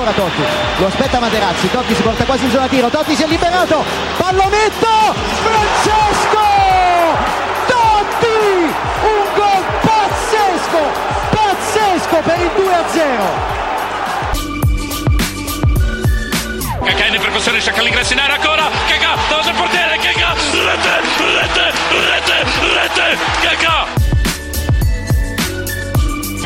Ancora 0.00 0.12
Totti, 0.12 0.42
lo 0.78 0.86
aspetta 0.86 1.20
Materazzi, 1.20 1.70
Totti 1.70 1.94
si 1.94 2.00
porta 2.02 2.24
quasi 2.24 2.44
in 2.44 2.50
zona 2.50 2.66
tiro, 2.68 2.88
Totti 2.88 3.14
si 3.14 3.22
è 3.22 3.26
liberato, 3.26 3.84
pallonetto, 4.16 4.88
Francesco! 5.42 6.38
Totti! 7.66 8.72
Un 9.02 9.24
gol 9.34 9.62
pazzesco, 9.82 10.78
pazzesco 11.30 12.16
per 12.24 12.38
il 12.40 12.50
2-0. 12.56 13.58
Cacà 16.82 17.04
in 17.04 17.20
percussione, 17.20 17.60
cerca 17.60 17.82
l'ingresso 17.82 18.14
in 18.14 18.20
area 18.20 18.36
ancora, 18.36 18.70
Cacà, 18.86 19.16
davanti 19.28 19.48
al 19.50 19.54
portiere, 19.54 19.98
Cacà, 19.98 20.32
rete, 20.32 21.00
rete, 21.36 21.72
rete, 21.90 22.44
rete, 22.74 23.18
Cacà! 23.42 23.99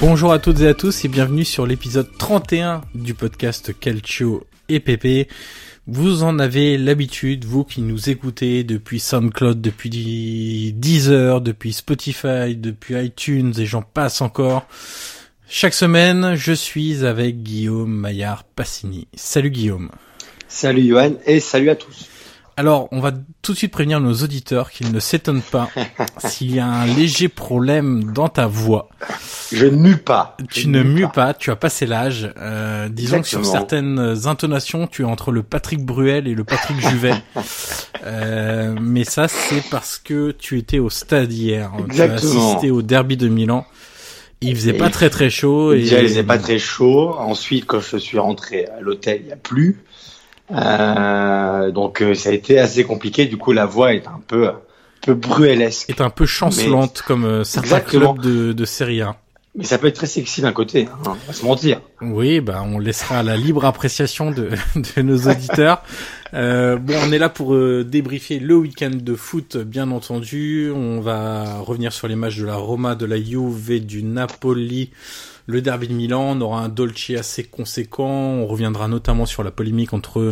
Bonjour 0.00 0.32
à 0.32 0.38
toutes 0.38 0.60
et 0.60 0.66
à 0.66 0.72
tous 0.72 1.04
et 1.04 1.08
bienvenue 1.08 1.44
sur 1.44 1.66
l'épisode 1.66 2.08
31 2.16 2.80
du 2.94 3.12
podcast 3.12 3.78
Calcio 3.78 4.46
et 4.70 4.80
PP. 4.80 5.28
Vous 5.86 6.22
en 6.22 6.38
avez 6.38 6.78
l'habitude, 6.78 7.44
vous 7.44 7.64
qui 7.64 7.82
nous 7.82 8.08
écoutez 8.08 8.64
depuis 8.64 8.98
SoundCloud, 8.98 9.60
depuis 9.60 10.72
Deezer, 10.74 11.42
depuis 11.42 11.74
Spotify, 11.74 12.56
depuis 12.56 12.94
iTunes 12.94 13.52
et 13.58 13.66
j'en 13.66 13.82
passe 13.82 14.22
encore. 14.22 14.66
Chaque 15.46 15.74
semaine, 15.74 16.34
je 16.34 16.54
suis 16.54 17.04
avec 17.04 17.42
Guillaume 17.42 17.92
Maillard 17.94 18.44
Passini. 18.44 19.06
Salut 19.14 19.50
Guillaume. 19.50 19.90
Salut 20.48 20.86
Johan 20.86 21.12
et 21.26 21.40
salut 21.40 21.68
à 21.68 21.76
tous. 21.76 22.09
Alors, 22.60 22.88
on 22.92 23.00
va 23.00 23.12
tout 23.40 23.52
de 23.52 23.56
suite 23.56 23.72
prévenir 23.72 24.00
nos 24.00 24.12
auditeurs 24.12 24.70
qu'ils 24.70 24.92
ne 24.92 25.00
s'étonnent 25.00 25.40
pas 25.40 25.70
s'il 26.18 26.54
y 26.54 26.58
a 26.60 26.66
un 26.66 26.84
léger 26.84 27.28
problème 27.28 28.12
dans 28.12 28.28
ta 28.28 28.46
voix. 28.46 28.90
Je 29.50 29.64
ne 29.64 29.76
mue 29.76 29.96
pas. 29.96 30.36
Tu 30.50 30.68
ne 30.68 30.82
mue 30.82 31.04
mues 31.04 31.08
pas, 31.08 31.32
tu 31.32 31.50
as 31.50 31.56
passé 31.56 31.86
l'âge. 31.86 32.30
Euh, 32.36 32.90
disons 32.90 33.22
que 33.22 33.26
sur 33.26 33.38
Exactement. 33.38 33.60
certaines 33.96 34.28
intonations, 34.28 34.86
tu 34.88 35.00
es 35.00 35.04
entre 35.06 35.32
le 35.32 35.42
Patrick 35.42 35.82
Bruel 35.82 36.28
et 36.28 36.34
le 36.34 36.44
Patrick 36.44 36.78
Juvet. 36.90 37.14
Euh, 38.04 38.76
mais 38.78 39.04
ça, 39.04 39.26
c'est 39.26 39.64
parce 39.70 39.96
que 39.96 40.30
tu 40.32 40.58
étais 40.58 40.80
au 40.80 40.90
stade 40.90 41.32
hier. 41.32 41.70
Tu 41.74 42.02
as 42.02 42.04
Exactement. 42.04 42.50
assisté 42.50 42.70
au 42.70 42.82
derby 42.82 43.16
de 43.16 43.28
Milan. 43.28 43.64
Il 44.42 44.54
faisait 44.54 44.74
Et 44.74 44.78
pas 44.78 44.90
très 44.90 45.08
très 45.08 45.30
chaud. 45.30 45.72
Et... 45.72 45.80
Il 45.80 45.88
faisait 45.88 46.24
pas 46.24 46.36
très 46.36 46.58
chaud. 46.58 47.14
Ensuite, 47.18 47.64
quand 47.64 47.80
je 47.80 47.96
suis 47.96 48.18
rentré 48.18 48.66
à 48.66 48.82
l'hôtel, 48.82 49.20
il 49.22 49.26
n'y 49.28 49.32
a 49.32 49.36
plus. 49.36 49.78
Euh, 50.52 51.70
donc, 51.70 52.02
euh, 52.02 52.14
ça 52.14 52.30
a 52.30 52.32
été 52.32 52.58
assez 52.58 52.84
compliqué. 52.84 53.26
Du 53.26 53.36
coup, 53.36 53.52
la 53.52 53.66
voix 53.66 53.94
est 53.94 54.06
un 54.06 54.20
peu, 54.26 54.48
un 54.48 54.60
peu 55.02 55.14
bruelesque. 55.14 55.90
est 55.90 56.00
un 56.00 56.10
peu 56.10 56.26
chancelante 56.26 57.02
comme 57.06 57.24
euh, 57.24 57.44
certains 57.44 57.76
Exactement. 57.78 58.14
clubs 58.14 58.24
de, 58.24 58.52
de 58.52 58.64
Serie 58.64 59.02
A. 59.02 59.16
Mais 59.56 59.64
ça 59.64 59.78
peut 59.78 59.88
être 59.88 59.96
très 59.96 60.06
sexy 60.06 60.42
d'un 60.42 60.52
côté, 60.52 60.88
hein, 60.92 60.98
on 61.04 61.26
va 61.26 61.32
se 61.32 61.44
mentir. 61.44 61.80
Oui, 62.00 62.40
bah 62.40 62.62
on 62.64 62.78
laissera 62.78 63.18
à 63.18 63.22
la 63.24 63.36
libre 63.36 63.64
appréciation 63.64 64.30
de, 64.30 64.50
de 64.96 65.02
nos 65.02 65.28
auditeurs. 65.28 65.82
Euh, 66.32 66.76
bon, 66.76 66.94
on 67.04 67.10
est 67.10 67.18
là 67.18 67.28
pour 67.28 67.56
euh, 67.56 67.82
débriefer 67.82 68.38
le 68.38 68.54
week-end 68.54 68.92
de 68.94 69.14
foot, 69.16 69.56
bien 69.56 69.90
entendu. 69.90 70.70
On 70.72 71.00
va 71.00 71.58
revenir 71.58 71.92
sur 71.92 72.06
les 72.06 72.14
matchs 72.14 72.38
de 72.38 72.46
la 72.46 72.54
Roma, 72.54 72.94
de 72.94 73.04
la 73.04 73.20
Juve, 73.20 73.84
du 73.84 74.04
Napoli, 74.04 74.90
le 75.46 75.62
derby 75.62 75.88
de 75.88 75.94
Milan. 75.94 76.36
On 76.36 76.40
aura 76.40 76.62
un 76.62 76.68
Dolce 76.68 77.10
assez 77.10 77.44
conséquent. 77.44 78.08
On 78.08 78.46
reviendra 78.46 78.88
notamment 78.88 79.26
sur 79.26 79.42
la 79.42 79.50
polémique 79.50 79.92
entre 79.92 80.30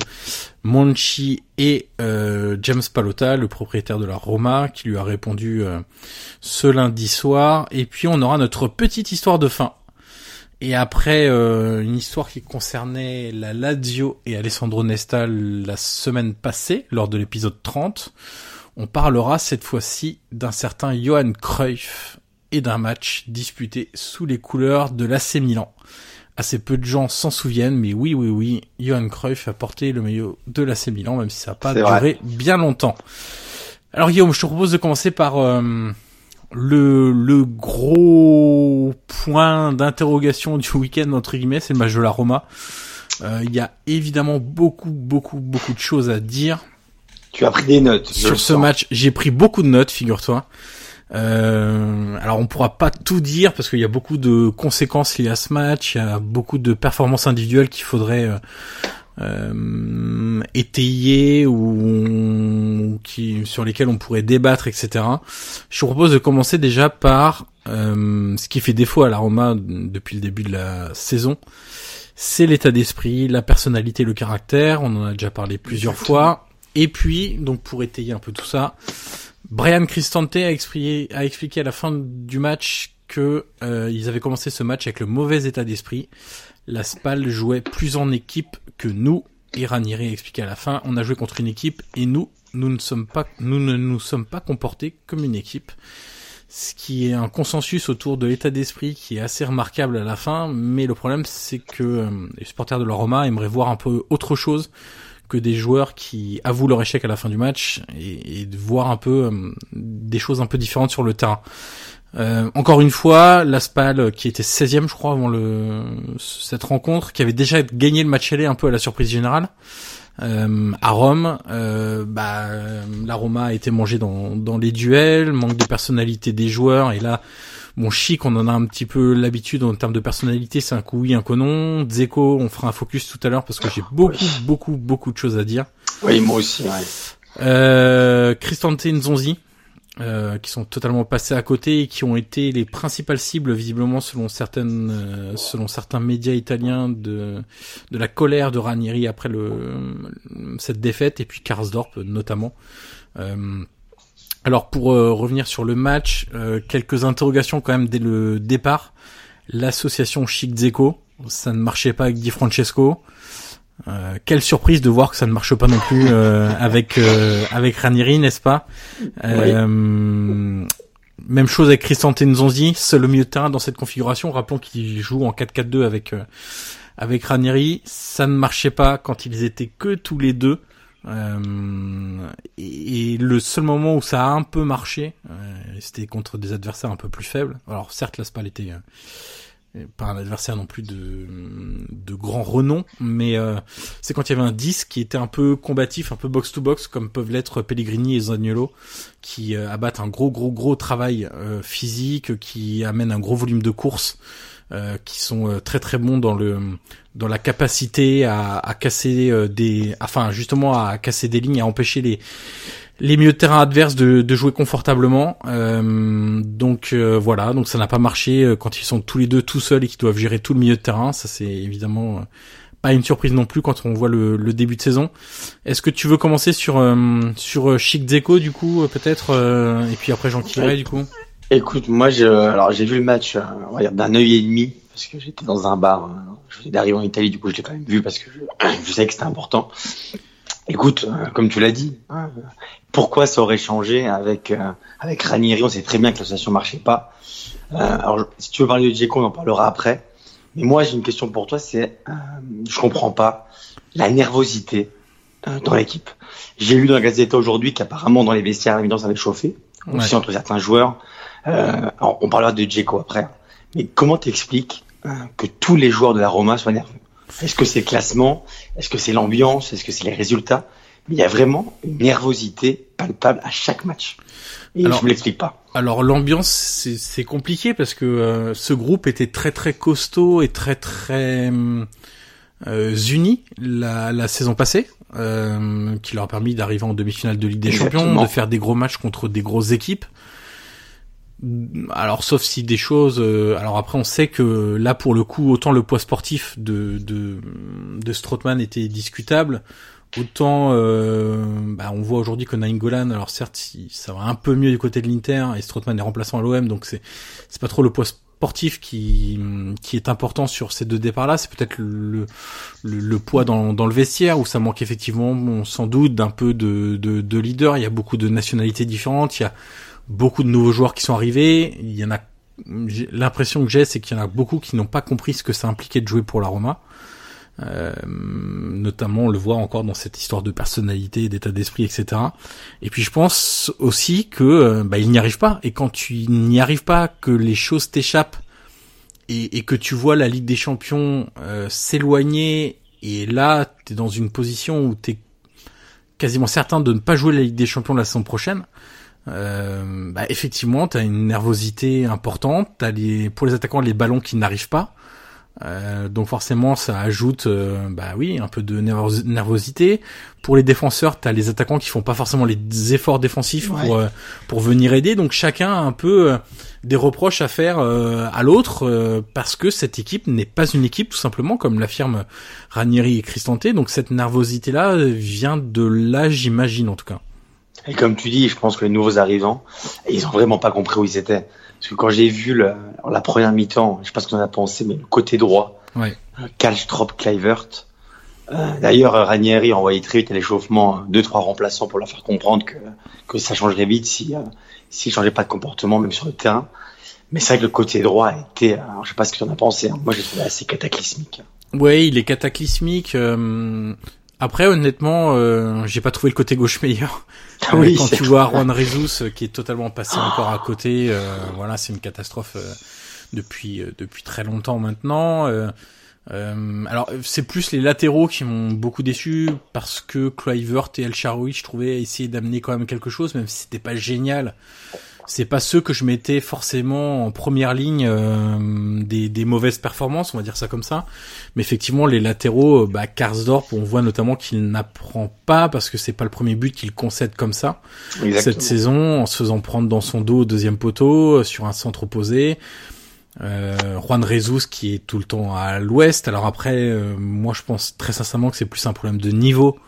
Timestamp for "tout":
52.91-53.21, 78.33-78.45, 133.09-133.21, 219.43-219.61, 220.39-220.53, 371.11-371.19, 376.95-377.05, 445.07-445.19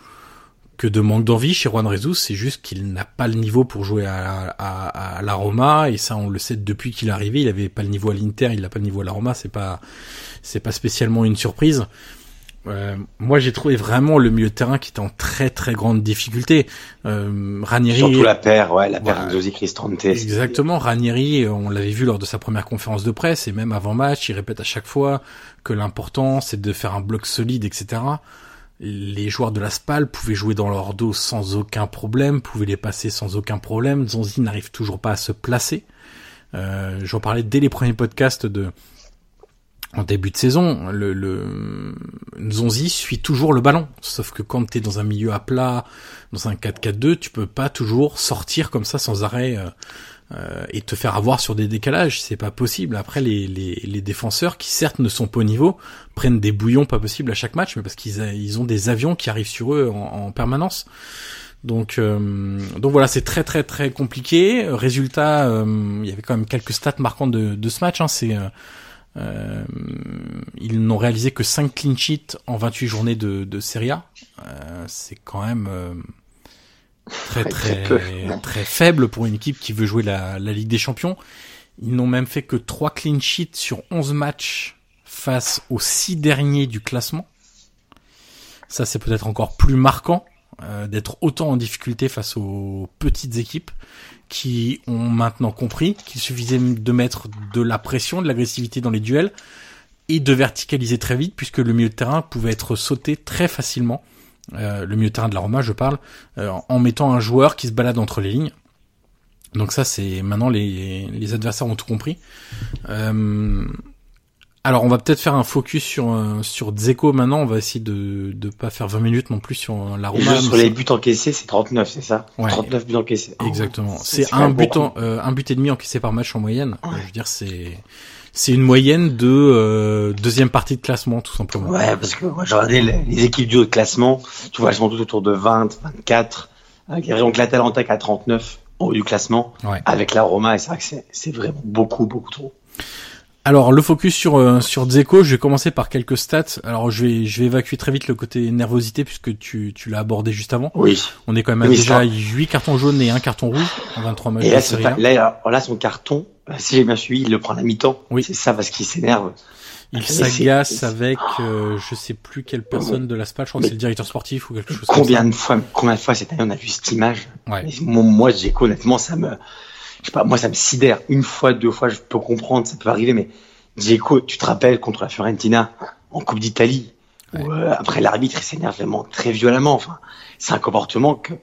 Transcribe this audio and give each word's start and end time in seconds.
que 0.80 0.86
de 0.86 1.02
manque 1.02 1.24
d'envie 1.24 1.52
chez 1.52 1.68
Juan 1.68 1.86
Jesus. 1.90 2.14
C'est 2.14 2.34
juste 2.34 2.62
qu'il 2.62 2.94
n'a 2.94 3.04
pas 3.04 3.28
le 3.28 3.34
niveau 3.34 3.64
pour 3.64 3.84
jouer 3.84 4.06
à, 4.06 4.54
à, 4.58 5.18
à 5.18 5.20
la 5.20 5.34
Roma 5.34 5.90
et 5.90 5.98
ça 5.98 6.16
on 6.16 6.30
le 6.30 6.38
sait 6.38 6.56
depuis 6.56 6.90
qu'il 6.90 7.08
est 7.08 7.12
arrivé. 7.12 7.42
Il 7.42 7.48
avait 7.48 7.68
pas 7.68 7.82
le 7.82 7.90
niveau 7.90 8.10
à 8.10 8.14
l'Inter, 8.14 8.48
il 8.54 8.62
n'a 8.62 8.70
pas 8.70 8.78
le 8.78 8.86
niveau 8.86 9.02
à 9.02 9.04
la 9.04 9.12
Roma. 9.12 9.34
C'est 9.34 9.50
pas 9.50 9.78
c'est 10.40 10.60
pas 10.60 10.72
spécialement 10.72 11.26
une 11.26 11.36
surprise. 11.36 11.84
Euh, 12.66 12.96
moi, 13.18 13.38
j'ai 13.40 13.52
trouvé 13.52 13.76
vraiment 13.76 14.16
le 14.18 14.30
milieu 14.30 14.48
de 14.48 14.54
terrain 14.54 14.78
qui 14.78 14.88
était 14.90 15.00
en 15.00 15.10
très 15.10 15.50
très 15.50 15.74
grande 15.74 16.02
difficulté. 16.02 16.66
Euh, 17.04 17.60
Ranieri, 17.62 17.98
Surtout 17.98 18.22
la 18.22 18.34
paire, 18.34 18.72
ouais, 18.72 18.88
la 18.88 19.00
paire 19.00 19.28
Cristante. 19.52 20.02
Exactement, 20.06 20.78
Ranieri, 20.78 21.46
on 21.46 21.68
l'avait 21.68 21.90
vu 21.90 22.06
lors 22.06 22.18
de 22.18 22.24
sa 22.24 22.38
première 22.38 22.64
conférence 22.64 23.04
de 23.04 23.10
presse 23.10 23.48
et 23.48 23.52
même 23.52 23.72
avant 23.72 23.92
match, 23.92 24.30
il 24.30 24.34
répète 24.34 24.60
à 24.60 24.64
chaque 24.64 24.86
fois 24.86 25.20
que 25.62 25.74
l'important 25.74 26.40
c'est 26.40 26.60
de 26.60 26.72
faire 26.72 26.94
un 26.94 27.02
bloc 27.02 27.26
solide, 27.26 27.66
etc. 27.66 28.00
Les 28.82 29.28
joueurs 29.28 29.52
de 29.52 29.60
la 29.60 29.68
SPAL 29.68 30.10
pouvaient 30.10 30.34
jouer 30.34 30.54
dans 30.54 30.70
leur 30.70 30.94
dos 30.94 31.12
sans 31.12 31.54
aucun 31.54 31.86
problème, 31.86 32.40
pouvaient 32.40 32.64
les 32.66 32.78
passer 32.78 33.10
sans 33.10 33.36
aucun 33.36 33.58
problème. 33.58 34.08
Zonzi 34.08 34.40
n'arrive 34.40 34.70
toujours 34.70 34.98
pas 34.98 35.12
à 35.12 35.16
se 35.16 35.32
placer. 35.32 35.84
Euh, 36.54 36.98
J'en 37.04 37.20
parlais 37.20 37.42
dès 37.42 37.60
les 37.60 37.68
premiers 37.68 37.92
podcasts 37.92 38.46
de 38.46 38.72
en 39.92 40.04
début 40.04 40.30
de 40.30 40.36
saison. 40.36 40.88
Le, 40.90 41.12
le 41.12 41.94
Zonzi 42.50 42.88
suit 42.88 43.18
toujours 43.18 43.52
le 43.52 43.60
ballon, 43.60 43.88
sauf 44.00 44.30
que 44.30 44.42
quand 44.42 44.64
t'es 44.70 44.80
dans 44.80 44.98
un 44.98 45.04
milieu 45.04 45.32
à 45.32 45.40
plat, 45.40 45.84
dans 46.32 46.48
un 46.48 46.54
4-4-2, 46.54 47.18
tu 47.18 47.30
peux 47.30 47.46
pas 47.46 47.68
toujours 47.68 48.18
sortir 48.18 48.70
comme 48.70 48.84
ça 48.84 48.98
sans 48.98 49.24
arrêt. 49.24 49.56
euh, 49.58 49.68
euh, 50.32 50.64
et 50.70 50.80
te 50.80 50.94
faire 50.94 51.16
avoir 51.16 51.40
sur 51.40 51.54
des 51.54 51.66
décalages, 51.66 52.22
c'est 52.22 52.36
pas 52.36 52.50
possible. 52.50 52.96
Après, 52.96 53.20
les, 53.20 53.46
les, 53.46 53.74
les 53.84 54.00
défenseurs 54.00 54.58
qui 54.58 54.70
certes 54.70 54.98
ne 54.98 55.08
sont 55.08 55.26
pas 55.26 55.40
au 55.40 55.44
niveau 55.44 55.76
prennent 56.14 56.40
des 56.40 56.52
bouillons 56.52 56.84
pas 56.84 56.98
possibles 56.98 57.30
à 57.32 57.34
chaque 57.34 57.56
match, 57.56 57.76
mais 57.76 57.82
parce 57.82 57.96
qu'ils 57.96 58.22
ils 58.34 58.60
ont 58.60 58.64
des 58.64 58.88
avions 58.88 59.16
qui 59.16 59.30
arrivent 59.30 59.48
sur 59.48 59.74
eux 59.74 59.90
en, 59.92 60.26
en 60.26 60.32
permanence. 60.32 60.86
Donc, 61.64 61.98
euh, 61.98 62.58
donc 62.78 62.92
voilà, 62.92 63.06
c'est 63.06 63.20
très 63.22 63.44
très 63.44 63.62
très 63.62 63.90
compliqué. 63.90 64.66
Résultat, 64.68 65.48
euh, 65.48 66.00
il 66.02 66.08
y 66.08 66.12
avait 66.12 66.22
quand 66.22 66.36
même 66.36 66.46
quelques 66.46 66.72
stats 66.72 66.94
marquantes 66.98 67.32
de, 67.32 67.54
de 67.54 67.68
ce 67.68 67.84
match. 67.84 68.00
Hein, 68.00 68.08
c'est 68.08 68.34
euh, 68.34 68.48
euh, 69.16 69.64
ils 70.56 70.80
n'ont 70.80 70.96
réalisé 70.96 71.30
que 71.32 71.42
5 71.42 71.74
clean 71.74 71.96
sheets 71.96 72.36
en 72.46 72.56
28 72.56 72.86
journées 72.86 73.16
de, 73.16 73.44
de 73.44 73.60
Serie 73.60 73.90
A. 73.90 74.04
Euh, 74.46 74.84
c'est 74.86 75.16
quand 75.22 75.44
même 75.44 75.68
euh, 75.70 75.94
très 77.26 77.44
très 77.44 77.84
Très 78.42 78.64
faible 78.64 79.08
pour 79.08 79.26
une 79.26 79.34
équipe 79.34 79.58
qui 79.58 79.72
veut 79.72 79.86
jouer 79.86 80.02
la, 80.02 80.38
la 80.38 80.52
Ligue 80.52 80.68
des 80.68 80.78
Champions. 80.78 81.16
Ils 81.82 81.94
n'ont 81.94 82.06
même 82.06 82.26
fait 82.26 82.42
que 82.42 82.56
3 82.56 82.90
clean 82.90 83.20
sheets 83.20 83.54
sur 83.54 83.82
11 83.90 84.12
matchs 84.12 84.76
face 85.04 85.62
aux 85.70 85.80
6 85.80 86.16
derniers 86.16 86.66
du 86.66 86.80
classement. 86.80 87.26
Ça 88.68 88.86
c'est 88.86 88.98
peut-être 88.98 89.26
encore 89.26 89.56
plus 89.56 89.76
marquant 89.76 90.24
euh, 90.62 90.86
d'être 90.86 91.16
autant 91.22 91.50
en 91.50 91.56
difficulté 91.56 92.08
face 92.08 92.36
aux 92.36 92.88
petites 92.98 93.36
équipes 93.36 93.70
qui 94.28 94.80
ont 94.86 95.08
maintenant 95.08 95.52
compris 95.52 95.94
qu'il 95.94 96.20
suffisait 96.20 96.58
de 96.58 96.92
mettre 96.92 97.28
de 97.54 97.62
la 97.62 97.78
pression, 97.78 98.20
de 98.20 98.28
l'agressivité 98.28 98.80
dans 98.80 98.90
les 98.90 99.00
duels 99.00 99.32
et 100.08 100.20
de 100.20 100.32
verticaliser 100.32 100.98
très 100.98 101.16
vite 101.16 101.34
puisque 101.34 101.58
le 101.58 101.72
milieu 101.72 101.88
de 101.88 101.94
terrain 101.94 102.20
pouvait 102.20 102.52
être 102.52 102.76
sauté 102.76 103.16
très 103.16 103.48
facilement. 103.48 104.02
Euh, 104.54 104.84
le 104.84 104.96
milieu 104.96 105.08
de 105.10 105.14
terrain 105.14 105.28
de 105.28 105.34
la 105.34 105.40
Roma, 105.40 105.62
je 105.62 105.72
parle, 105.72 105.98
euh, 106.38 106.50
en 106.68 106.78
mettant 106.78 107.12
un 107.12 107.20
joueur 107.20 107.54
qui 107.56 107.66
se 107.68 107.72
balade 107.72 107.98
entre 107.98 108.20
les 108.20 108.30
lignes. 108.32 108.50
Donc 109.54 109.72
ça, 109.72 109.84
c'est 109.84 110.22
maintenant 110.22 110.48
les, 110.48 111.06
les 111.06 111.34
adversaires 111.34 111.66
ont 111.66 111.74
tout 111.76 111.86
compris. 111.86 112.18
Euh, 112.88 113.64
alors 114.62 114.84
on 114.84 114.88
va 114.88 114.98
peut-être 114.98 115.20
faire 115.20 115.34
un 115.34 115.42
focus 115.42 115.82
sur 115.82 116.12
euh, 116.12 116.42
sur 116.42 116.72
Dzeko 116.72 117.12
maintenant. 117.12 117.38
On 117.38 117.46
va 117.46 117.56
essayer 117.58 117.80
de 117.80 118.32
de 118.34 118.50
pas 118.50 118.70
faire 118.70 118.88
20 118.88 119.00
minutes 119.00 119.30
non 119.30 119.40
plus 119.40 119.54
sur 119.54 119.96
la 119.96 120.08
Roma. 120.10 120.22
juste 120.34 120.48
sur 120.48 120.56
les 120.56 120.68
buts 120.70 120.84
encaissés, 120.90 121.32
c'est 121.32 121.46
39, 121.46 121.88
c'est 121.88 122.02
ça 122.02 122.26
Ouais. 122.38 122.50
39 122.50 122.86
buts 122.86 122.96
encaissés. 122.96 123.36
Exactement. 123.46 123.96
C'est 124.02 124.32
un 124.34 124.50
but, 124.50 124.76
en- 124.76 124.92
euh, 124.98 125.18
un 125.22 125.32
but 125.32 125.50
et 125.50 125.54
demi 125.54 125.70
encaissé 125.70 125.98
par 125.98 126.12
match 126.12 126.34
en 126.36 126.40
moyenne. 126.40 126.76
Je 126.84 127.06
veux 127.06 127.10
dire, 127.12 127.26
c'est 127.26 127.78
c'est 128.40 128.52
une 128.52 128.62
moyenne 128.62 129.16
de 129.16 129.28
euh, 129.28 130.12
deuxième 130.14 130.48
partie 130.48 130.76
de 130.76 130.80
classement 130.80 131.20
tout 131.20 131.34
simplement. 131.34 131.68
Ouais, 131.68 131.94
parce 131.96 132.14
que 132.14 132.24
moi, 132.24 132.44
j'ai 132.46 132.54
regardé 132.54 132.80
les, 132.80 133.02
les 133.06 133.24
équipes 133.24 133.48
du 133.48 133.56
haut 133.58 133.64
de 133.64 133.70
classement, 133.70 134.22
tu 134.50 134.62
vois, 134.62 134.70
elles 134.70 134.76
sont 134.76 134.88
toutes 134.88 135.00
autour 135.00 135.20
de 135.20 135.32
20, 135.32 135.78
24, 135.82 136.48
avec 136.88 137.08
donc 137.10 137.36
l'Atalanta 137.36 137.84
qui 137.84 137.92
a 137.92 137.98
39 137.98 138.58
au 138.78 138.86
haut 138.86 138.92
du 138.94 139.04
classement, 139.04 139.52
Ouais. 139.62 139.82
avec 139.84 140.14
la 140.14 140.22
Roma, 140.22 140.54
et 140.54 140.58
c'est 140.58 140.68
vrai 140.68 140.78
que 140.78 140.84
c'est 141.12 141.34
vraiment 141.36 141.60
beaucoup, 141.64 142.06
beaucoup 142.06 142.30
trop. 142.30 142.54
Alors 143.44 143.72
le 143.72 143.80
focus 143.80 144.14
sur 144.14 144.36
euh, 144.38 144.60
sur 144.60 144.86
Dzeko, 144.86 145.22
je 145.22 145.32
vais 145.32 145.38
commencer 145.38 145.70
par 145.70 145.88
quelques 145.88 146.18
stats. 146.18 146.60
Alors 146.62 146.90
je 146.90 147.06
vais 147.06 147.24
je 147.24 147.40
vais 147.40 147.46
évacuer 147.46 147.78
très 147.78 147.90
vite 147.90 148.06
le 148.06 148.14
côté 148.14 148.50
nervosité 148.50 149.02
puisque 149.02 149.38
tu 149.38 149.72
tu 149.74 149.88
l'as 149.88 150.00
abordé 150.00 150.30
juste 150.30 150.52
avant. 150.52 150.70
Oui. 150.74 151.02
On 151.26 151.34
est 151.34 151.42
quand 151.42 151.52
même 151.52 151.62
à 151.62 151.66
Oui, 151.70 151.76
déjà 151.76 152.00
ça. 152.00 152.04
8 152.04 152.46
cartons 152.48 152.76
jaunes 152.76 153.00
et 153.00 153.08
un 153.10 153.18
carton 153.18 153.48
rouge 153.48 153.66
en 153.96 154.02
23 154.02 154.32
matchs 154.32 154.44
Et 154.44 154.50
là, 154.50 154.60
pas- 154.82 154.88
A. 154.90 154.98
là, 154.98 155.40
là, 155.50 155.60
son 155.60 155.76
carton, 155.76 156.26
euh, 156.50 156.52
si 156.58 156.76
j'ai 156.76 156.84
bien 156.84 156.96
suivi, 156.96 157.22
il 157.22 157.30
le 157.30 157.40
prend 157.40 157.54
à 157.54 157.56
la 157.56 157.62
mi-temps. 157.62 158.02
Oui. 158.10 158.22
C'est 158.22 158.34
ça 158.34 158.52
parce 158.52 158.68
qu'il 158.68 158.84
s'énerve. 158.84 159.32
Il 159.92 160.02
c'est- 160.06 160.22
s'agace 160.24 160.82
avec 160.82 161.18
euh, 161.40 161.78
je 161.78 161.94
sais 161.94 162.14
plus 162.14 162.44
quelle 162.44 162.62
personne 162.62 163.06
de 163.08 163.14
la 163.14 163.24
SPAL, 163.24 163.46
je 163.46 163.50
crois 163.52 163.62
que 163.62 163.66
c'est 163.68 163.72
le 163.72 163.78
directeur 163.78 164.06
sportif 164.06 164.50
ou 164.50 164.54
quelque 164.54 164.74
chose 164.74 164.84
Combien 164.86 165.20
comme 165.20 165.30
de 165.30 165.34
fois, 165.34 165.58
combien 165.72 165.94
de 165.94 166.00
fois 166.00 166.14
cette 166.14 166.32
année 166.34 166.42
on 166.46 166.50
a 166.50 166.54
vu 166.56 166.68
cette 166.68 166.92
image? 166.92 167.26
Ça. 167.48 167.54
Ouais. 167.54 167.66
Moi, 167.80 168.30
Dzeko, 168.32 168.66
honnêtement, 168.66 168.98
ça 168.98 169.16
me, 169.16 169.30
je 170.02 170.06
sais 170.06 170.12
pas, 170.12 170.24
moi, 170.24 170.38
ça 170.38 170.48
me 170.48 170.54
sidère. 170.54 171.00
Une 171.08 171.22
fois, 171.22 171.52
deux 171.52 171.70
fois, 171.70 171.88
je 171.88 171.98
peux 171.98 172.18
comprendre, 172.18 172.66
ça 172.66 172.76
peut 172.76 172.88
arriver, 172.88 173.12
mais 173.12 173.28
Dzeko, 173.78 174.20
tu 174.20 174.38
te 174.38 174.44
rappelles 174.46 174.80
contre 174.80 175.02
la 175.02 175.08
Fiorentina 175.08 175.72
en 176.10 176.20
Coupe 176.20 176.40
d'Italie, 176.40 176.92
Ouais, 177.32 177.66
après 177.68 178.00
l'arbitre 178.00 178.38
il 178.40 178.42
s'énerve 178.42 178.74
vraiment 178.74 179.04
très 179.04 179.30
violemment. 179.30 179.74
Enfin, 179.74 179.98
c'est 180.38 180.52
un 180.52 180.58
comportement 180.58 181.14
que 181.14 181.34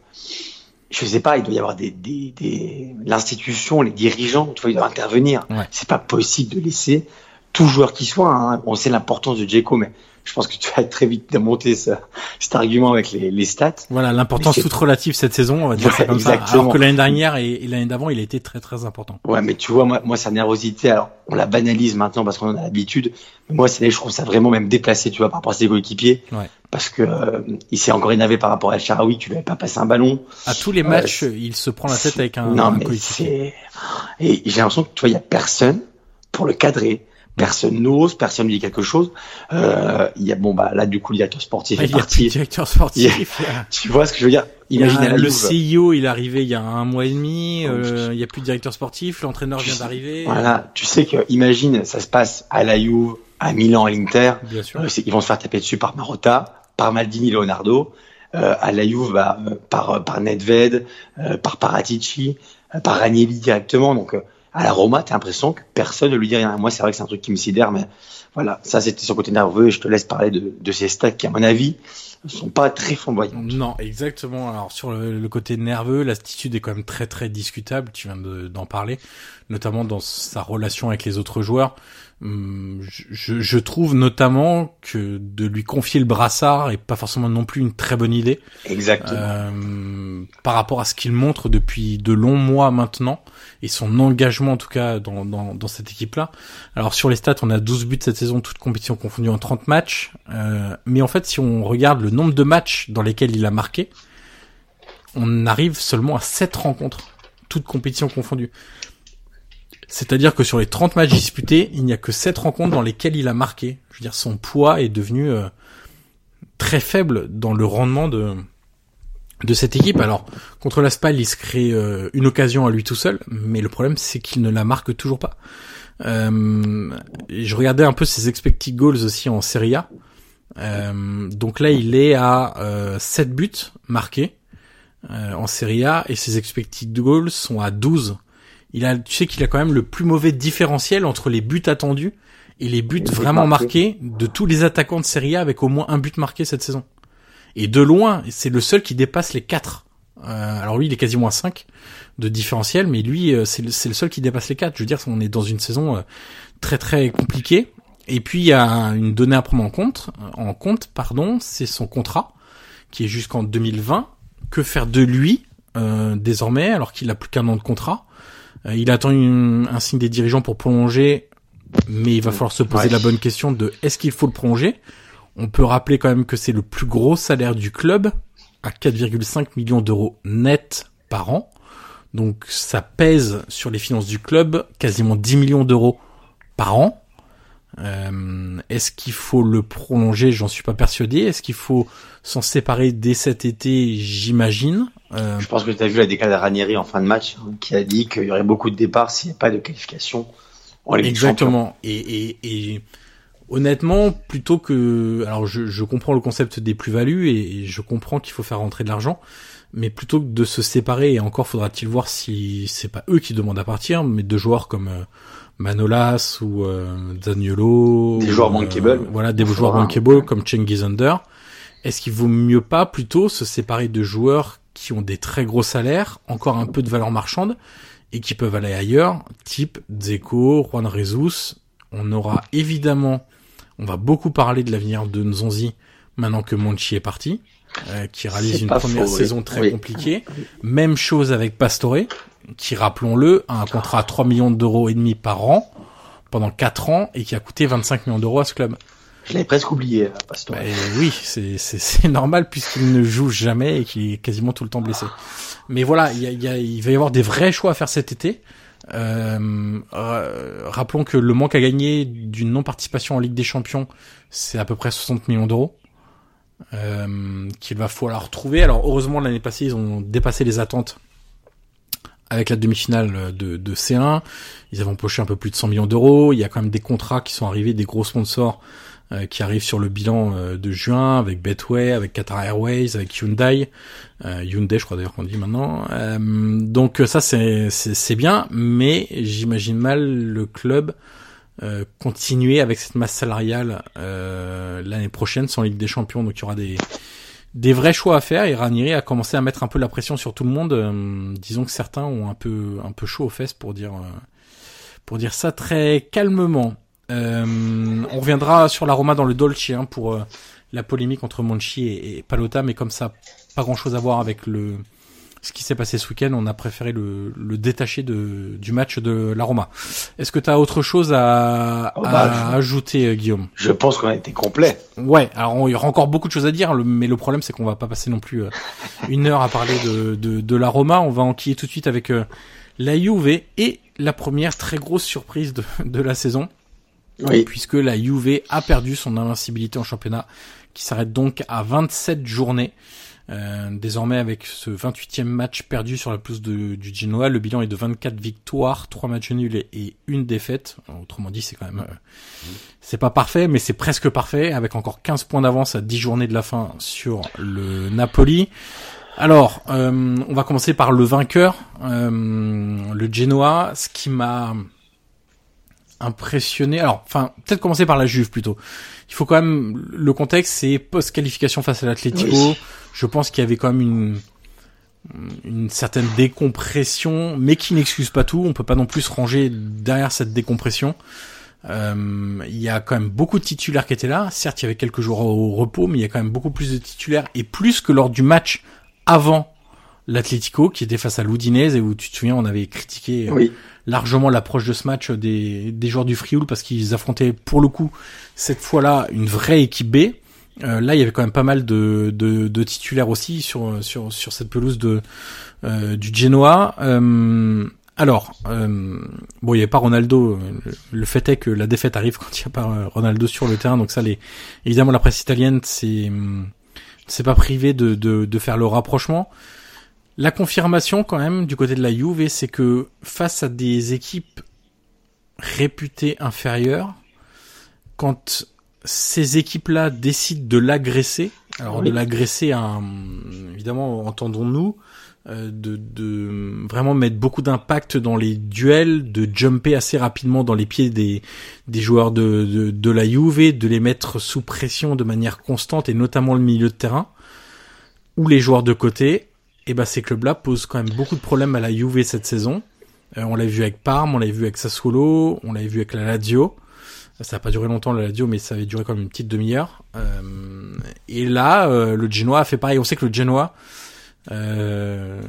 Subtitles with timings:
[0.89, 4.71] je sais pas, il doit y avoir des, des, des l'institution, les dirigeants, tu vois,
[4.71, 5.45] ils doivent intervenir.
[5.49, 5.67] Ouais.
[5.71, 7.07] C'est pas possible de laisser
[7.57, 8.31] tout joueur qui soit.
[8.31, 8.61] Hein.
[8.67, 9.91] On sait l'importance de Djeko, mais
[10.23, 11.91] je pense que tu vas très vite démonter ce,
[12.39, 13.73] cet argument avec les, les stats.
[13.89, 16.33] Voilà, l'importance toute relative cette saison, on va dire Ouais, ça comme ça.
[16.51, 19.19] Alors que l'année dernière et, et l'année d'avant, il a été très très important.
[19.25, 22.49] Ouais, mais tu vois, moi, moi, sa nervosité, alors, on la banalise maintenant parce qu'on
[22.49, 23.11] en a l'habitude.
[23.49, 25.67] Mais moi, c'est, je trouve ça vraiment même déplacé, tu vois, par rapport à ses
[25.67, 26.23] coéquipiers.
[26.31, 26.49] Ouais.
[26.69, 27.39] Parce que, euh,
[27.71, 29.85] il s'est encore énervé par rapport à El Sharawi, tu lui avais pas passé un
[29.87, 30.19] ballon.
[30.45, 32.83] À tous les Ouais, matchs, il se prend la tête avec un, non, un mais
[32.85, 33.53] coéquipier.
[34.19, 35.79] c'est, et j'ai l'impression que, tu vois, il y a personne
[36.33, 37.05] pour le cadrer.
[37.37, 39.11] Personne n'ose, personne ne dit quelque chose.
[39.53, 41.91] Euh, il y a, bon, bah, là, du coup, le directeur sportif Ah, est il
[41.91, 42.27] y a parti.
[42.27, 43.41] directeur sportif.
[43.69, 44.41] Tu vois ce que je veux dire?
[44.43, 45.31] A Imagine à la le Juve.
[45.31, 47.65] CIO, il est arrivé il y a un mois et demi.
[47.67, 49.21] Oh, euh, il y a plus de directeur sportif.
[49.21, 50.25] L'entraîneur vient d'arriver.
[50.25, 50.71] Voilà.
[50.73, 54.33] Tu sais que, imagine, ça se passe à la Juve, à Milan, à l'Inter.
[54.49, 54.81] Bien sûr.
[54.81, 57.93] Euh, qu'ils vont se faire taper dessus par Marotta, par Maldini Leonardo,
[58.35, 60.85] euh, à la Juve bah, euh, par euh, par Nedved,
[61.19, 62.37] euh, par Paratici,
[62.75, 63.93] euh, par Ranieri directement.
[63.95, 64.21] Donc euh,
[64.57, 66.57] à la Roma, t'as l'impression que personne ne lui dit rien.
[66.57, 67.85] Moi, c'est vrai que c'est un truc qui me sidère, mais
[68.33, 69.67] voilà, ça c'était son côté nerveux.
[69.67, 71.75] Et je te laisse parler de, de ces stats qui, à mon avis,
[72.25, 73.39] sont pas très flamboyants.
[73.41, 74.49] Non, exactement.
[74.49, 77.91] Alors sur le, côté nerveux, l'attitude est quand même très très discutable.
[77.93, 78.97] Tu viens de- d'en parler,
[79.49, 81.75] notamment dans sa relation avec les autres joueurs.
[82.19, 87.45] Hum, Je, je trouve notamment que de lui confier le brassard est pas forcément non
[87.45, 89.19] plus une très bonne idée Exactement.
[89.21, 93.23] euh, par rapport à ce qu'il montre depuis de longs mois maintenant
[93.61, 96.31] et son engagement en tout cas dans, dans, dans cette équipe-là.
[96.75, 99.67] Alors sur les stats, on a 12 buts cette saison, toutes compétitions confondues en 30
[99.67, 100.11] matchs.
[100.33, 103.51] Euh, mais en fait, si on regarde le nombre de matchs dans lesquels il a
[103.51, 103.89] marqué,
[105.15, 107.09] on arrive seulement à 7 rencontres,
[107.47, 108.51] toutes compétitions confondues.
[109.87, 113.15] C'est-à-dire que sur les 30 matchs disputés, il n'y a que 7 rencontres dans lesquelles
[113.15, 113.79] il a marqué.
[113.91, 115.47] Je veux dire, son poids est devenu euh,
[116.57, 118.35] très faible dans le rendement de
[119.43, 119.99] de cette équipe.
[119.99, 120.25] Alors,
[120.59, 123.69] contre la Spal, il se crée euh, une occasion à lui tout seul, mais le
[123.69, 125.37] problème, c'est qu'il ne la marque toujours pas.
[126.05, 126.89] Euh,
[127.29, 129.89] je regardais un peu ses expected goals aussi en Serie A.
[130.57, 133.51] Euh, donc là, il est à euh, 7 buts
[133.87, 134.35] marqués
[135.09, 138.17] euh, en Serie A et ses expected goals sont à 12.
[138.73, 141.63] Il a, tu sais qu'il a quand même le plus mauvais différentiel entre les buts
[141.65, 142.13] attendus
[142.59, 143.97] et les buts Et vraiment marqués.
[144.01, 146.83] de tous les attaquants de Serie A avec au moins un but marqué cette saison.
[147.55, 149.85] Et de loin, c'est le seul qui dépasse les 4.
[150.23, 151.65] Euh, alors lui, il est quasiment à 5
[152.19, 154.75] de différentiel, mais lui, euh, c'est le, seul qui dépasse les 4.
[154.75, 156.01] Je veux dire, on est dans une saison euh,
[156.61, 157.71] très très compliquée.
[158.07, 161.65] Et puis, il y a une donnée à prendre en compte, en compte, pardon, c'est
[161.65, 162.33] son contrat,
[162.89, 164.07] qui est jusqu'en 2020.
[164.49, 168.05] Que faire de lui, euh, désormais, alors qu'il a plus qu'un an de contrat?
[168.05, 168.06] Euh,
[168.73, 171.29] Il attend une- un signe des dirigeants pour prolonger,
[171.87, 172.89] mais il va falloir se poser Ouais.
[172.91, 174.75] la bonne question de est-ce qu'il faut le prolonger?
[175.35, 178.11] On peut rappeler quand même que c'est le plus gros salaire du club,
[178.63, 181.49] à 4,5 millions d'euros net par an.
[182.13, 185.99] Donc ça pèse sur les finances du club quasiment 10 millions d'euros
[186.55, 187.03] par an.
[187.79, 190.31] Euh, Est-ce qu'il faut le prolonger?
[190.31, 191.19] J'en suis pas persuadé.
[191.19, 191.87] Est-ce qu'il faut
[192.23, 193.95] s'en séparer dès cet été?
[193.97, 194.87] J'imagine.
[195.13, 197.37] Euh, Je pense que tu as vu la déclaration de Ranieri en fin de match,
[197.39, 199.57] hein, qui a dit qu'il y aurait beaucoup de départs s'il n'y a pas de
[199.57, 200.27] qualification
[200.85, 200.95] en.
[200.97, 201.77] Exactement.
[201.83, 202.81] Et, et, et
[203.49, 208.19] honnêtement, plutôt que, alors je, je comprends le concept des plus-values et, et je comprends
[208.19, 209.19] qu'il faut faire rentrer de l'argent,
[209.73, 213.33] mais plutôt que de se séparer, et encore faudra-t-il voir si c'est pas eux qui
[213.33, 215.03] demandent à partir, mais de joueurs comme euh,
[215.59, 218.99] Manolas ou euh, Zaniolo, Des ou, joueurs euh, bankable.
[219.11, 220.25] voilà, des joueurs faudra, bankable ouais.
[220.25, 221.23] comme Cengiz Under.
[221.83, 225.63] Est-ce qu'il vaut mieux pas plutôt se séparer de joueurs qui ont des très gros
[225.63, 227.57] salaires, encore un peu de valeur marchande,
[228.11, 231.55] et qui peuvent aller ailleurs, type Dzeko, Juan Jesus?
[231.91, 233.25] On aura évidemment,
[233.79, 235.73] on va beaucoup parler de l'avenir de Nzonzi
[236.17, 237.41] maintenant que Monchi est parti,
[237.89, 239.17] euh, qui réalise une première faux, oui.
[239.17, 239.71] saison très Oui.
[239.71, 240.23] compliquée.
[240.63, 241.97] Même chose avec Pastore,
[242.55, 245.69] qui rappelons-le a un contrat à 3 millions d'euros et demi par an
[246.31, 248.75] pendant 4 ans et qui a coûté 25 millions d'euros à ce club.
[249.25, 250.55] Je l'avais presque oublié, euh, Pastore.
[250.55, 250.61] Bah,
[250.97, 255.05] oui, c'est normal puisqu'il ne joue jamais et qu'il est quasiment tout le temps blessé.
[255.67, 257.71] Mais voilà, il y a, il y a- il va y avoir des vrais choix
[257.71, 258.41] à faire cet été.
[258.93, 263.87] Euh, rappelons que le manque à gagner d'une non-participation en Ligue des Champions,
[264.29, 265.75] c'est à peu près 60 millions d'euros
[266.73, 268.63] euh, qu'il va falloir retrouver.
[268.63, 270.99] Alors heureusement l'année passée ils ont dépassé les attentes
[272.29, 274.21] avec la demi-finale de, de C1.
[274.71, 276.33] Ils avaient empoché un peu plus de 100 millions d'euros.
[276.33, 278.61] Il y a quand même des contrats qui sont arrivés, des gros sponsors
[279.11, 283.15] euh, qui arrivent sur le bilan euh, de juin avec Betway, avec Qatar Airways, avec
[283.17, 283.69] Hyundai,
[284.25, 285.85] euh, Hyundai je crois d'ailleurs qu'on dit maintenant.
[285.91, 290.93] Euh, donc ça c'est c'est bien, mais j'imagine mal le club
[291.63, 296.23] euh, continuer avec cette masse salariale euh, l'année prochaine sans Ligue des Champions.
[296.23, 296.77] Donc il y aura des
[297.53, 300.17] des vrais choix à faire et Ranieri a commencé à mettre un peu la pression
[300.17, 300.73] sur tout le monde.
[300.73, 303.93] Euh, disons que certains ont un peu un peu chaud aux fesses pour dire
[305.05, 306.75] pour dire ça très calmement.
[307.09, 310.19] on reviendra sur la Roma dans le Dolce hein, pour
[310.73, 313.13] la polémique entre Monchi et, et Palota, mais comme ça,
[313.55, 314.77] pas grand chose à voir avec le
[315.41, 318.99] ce qui s'est passé ce week-end, on a préféré le, le détacher de, du match
[318.99, 319.69] de la Roma.
[320.17, 323.47] Est-ce que tu as autre chose à, oh bah, ajouter, euh, Guillaume?
[323.55, 324.79] Je pense qu'on a été complet.
[324.97, 327.53] Ouais, alors il y aura encore beaucoup de choses à dire, mais le problème c'est
[327.53, 328.49] qu'on va pas passer non plus euh,
[329.09, 331.01] une heure à parler de, de, de, la Roma.
[331.01, 332.25] On va enquiller tout de suite avec euh,
[332.79, 336.49] la Juve et la première très grosse surprise de, de la saison.
[337.19, 337.43] Oui.
[337.43, 340.27] Puisque la Juve a perdu son invincibilité en championnat,
[340.73, 342.73] qui s'arrête donc à 27 journées.
[343.29, 347.67] Euh, désormais, avec ce 28e match perdu sur la pelouse du Genoa, le bilan est
[347.67, 350.77] de 24 victoires, 3 matchs nuls et, une défaite.
[351.01, 351.93] Autrement dit, c'est quand même, euh,
[352.79, 356.27] c'est pas parfait, mais c'est presque parfait, avec encore 15 points d'avance à 10 journées
[356.27, 358.49] de la fin sur le Napoli.
[359.17, 364.53] Alors, euh, on va commencer par le vainqueur, le Genoa, ce qui m'a
[365.99, 366.79] impressionné.
[366.79, 368.57] Alors, enfin, peut-être commencer par la Juve plutôt.
[369.09, 372.55] Il faut quand même le contexte, c'est post-qualification face à l'Atlético
[372.97, 374.19] je pense qu'il y avait quand même une
[375.45, 378.43] une certaine décompression, mais qui n'excuse pas tout.
[378.45, 380.95] On peut pas non plus se ranger derrière cette décompression.
[381.69, 384.27] Euh, il y a quand même beaucoup de titulaires qui étaient là.
[384.31, 386.49] Certes, il y avait quelques jours au repos, mais il y a quand même beaucoup
[386.49, 388.63] plus de titulaires et plus que lors du match
[389.05, 389.53] avant
[390.07, 393.47] l'Atlético, qui était face à l'Udinese et où tu te souviens, on avait critiqué euh,
[393.87, 397.69] largement l'approche de ce match des, des joueurs du Frioul parce qu'ils affrontaient pour le
[397.69, 397.89] coup
[398.35, 399.97] cette fois-là une vraie équipe B.
[400.63, 404.11] Euh, là, il y avait quand même pas mal de, de, titulaires aussi sur sur
[404.11, 405.01] sur cette pelouse de
[405.63, 406.75] euh, du Genoa.
[406.81, 410.39] Euh, alors, bon, il n'y avait pas Ronaldo.
[410.91, 413.57] Le fait est que la défaite arrive quand il n'y a pas Ronaldo sur le
[413.57, 413.77] terrain.
[413.77, 414.19] Donc ça, les,
[414.65, 416.11] évidemment, la presse italienne, c'est
[417.07, 419.29] c'est pas privé de, de, de faire le rapprochement.
[420.17, 424.41] La confirmation, quand même, du côté de la Juve, c'est que face à des équipes
[425.37, 426.95] réputées inférieures,
[427.97, 428.47] quand
[428.83, 432.53] ces équipes-là décident de l'agresser, alors de l'agresser,
[433.53, 434.77] évidemment, entendons-nous,
[435.29, 440.53] euh, de, de, vraiment mettre beaucoup d'impact dans les duels, de jumper assez rapidement dans
[440.55, 441.21] les pieds des,
[441.67, 445.89] des joueurs de, de, de la Juve, de les mettre sous pression de manière constante
[445.89, 447.07] et notamment le milieu de terrain
[448.15, 449.27] ou les joueurs de côté.
[449.67, 452.25] Et eh ben ces clubs-là posent quand même beaucoup de problèmes à la Juve cette
[452.25, 452.61] saison.
[453.17, 455.91] Euh, on l'a vu avec Parme, on l'a vu avec Sassuolo, on l'a vu avec
[455.93, 456.55] la Lazio.
[457.19, 459.83] Ça n'a pas duré longtemps le Lazio, mais ça avait duré comme une petite demi-heure.
[459.97, 460.21] Euh,
[461.09, 462.79] et là, euh, le Genoa a fait pareil.
[462.79, 463.55] On sait que le Genoa,
[464.31, 465.19] euh,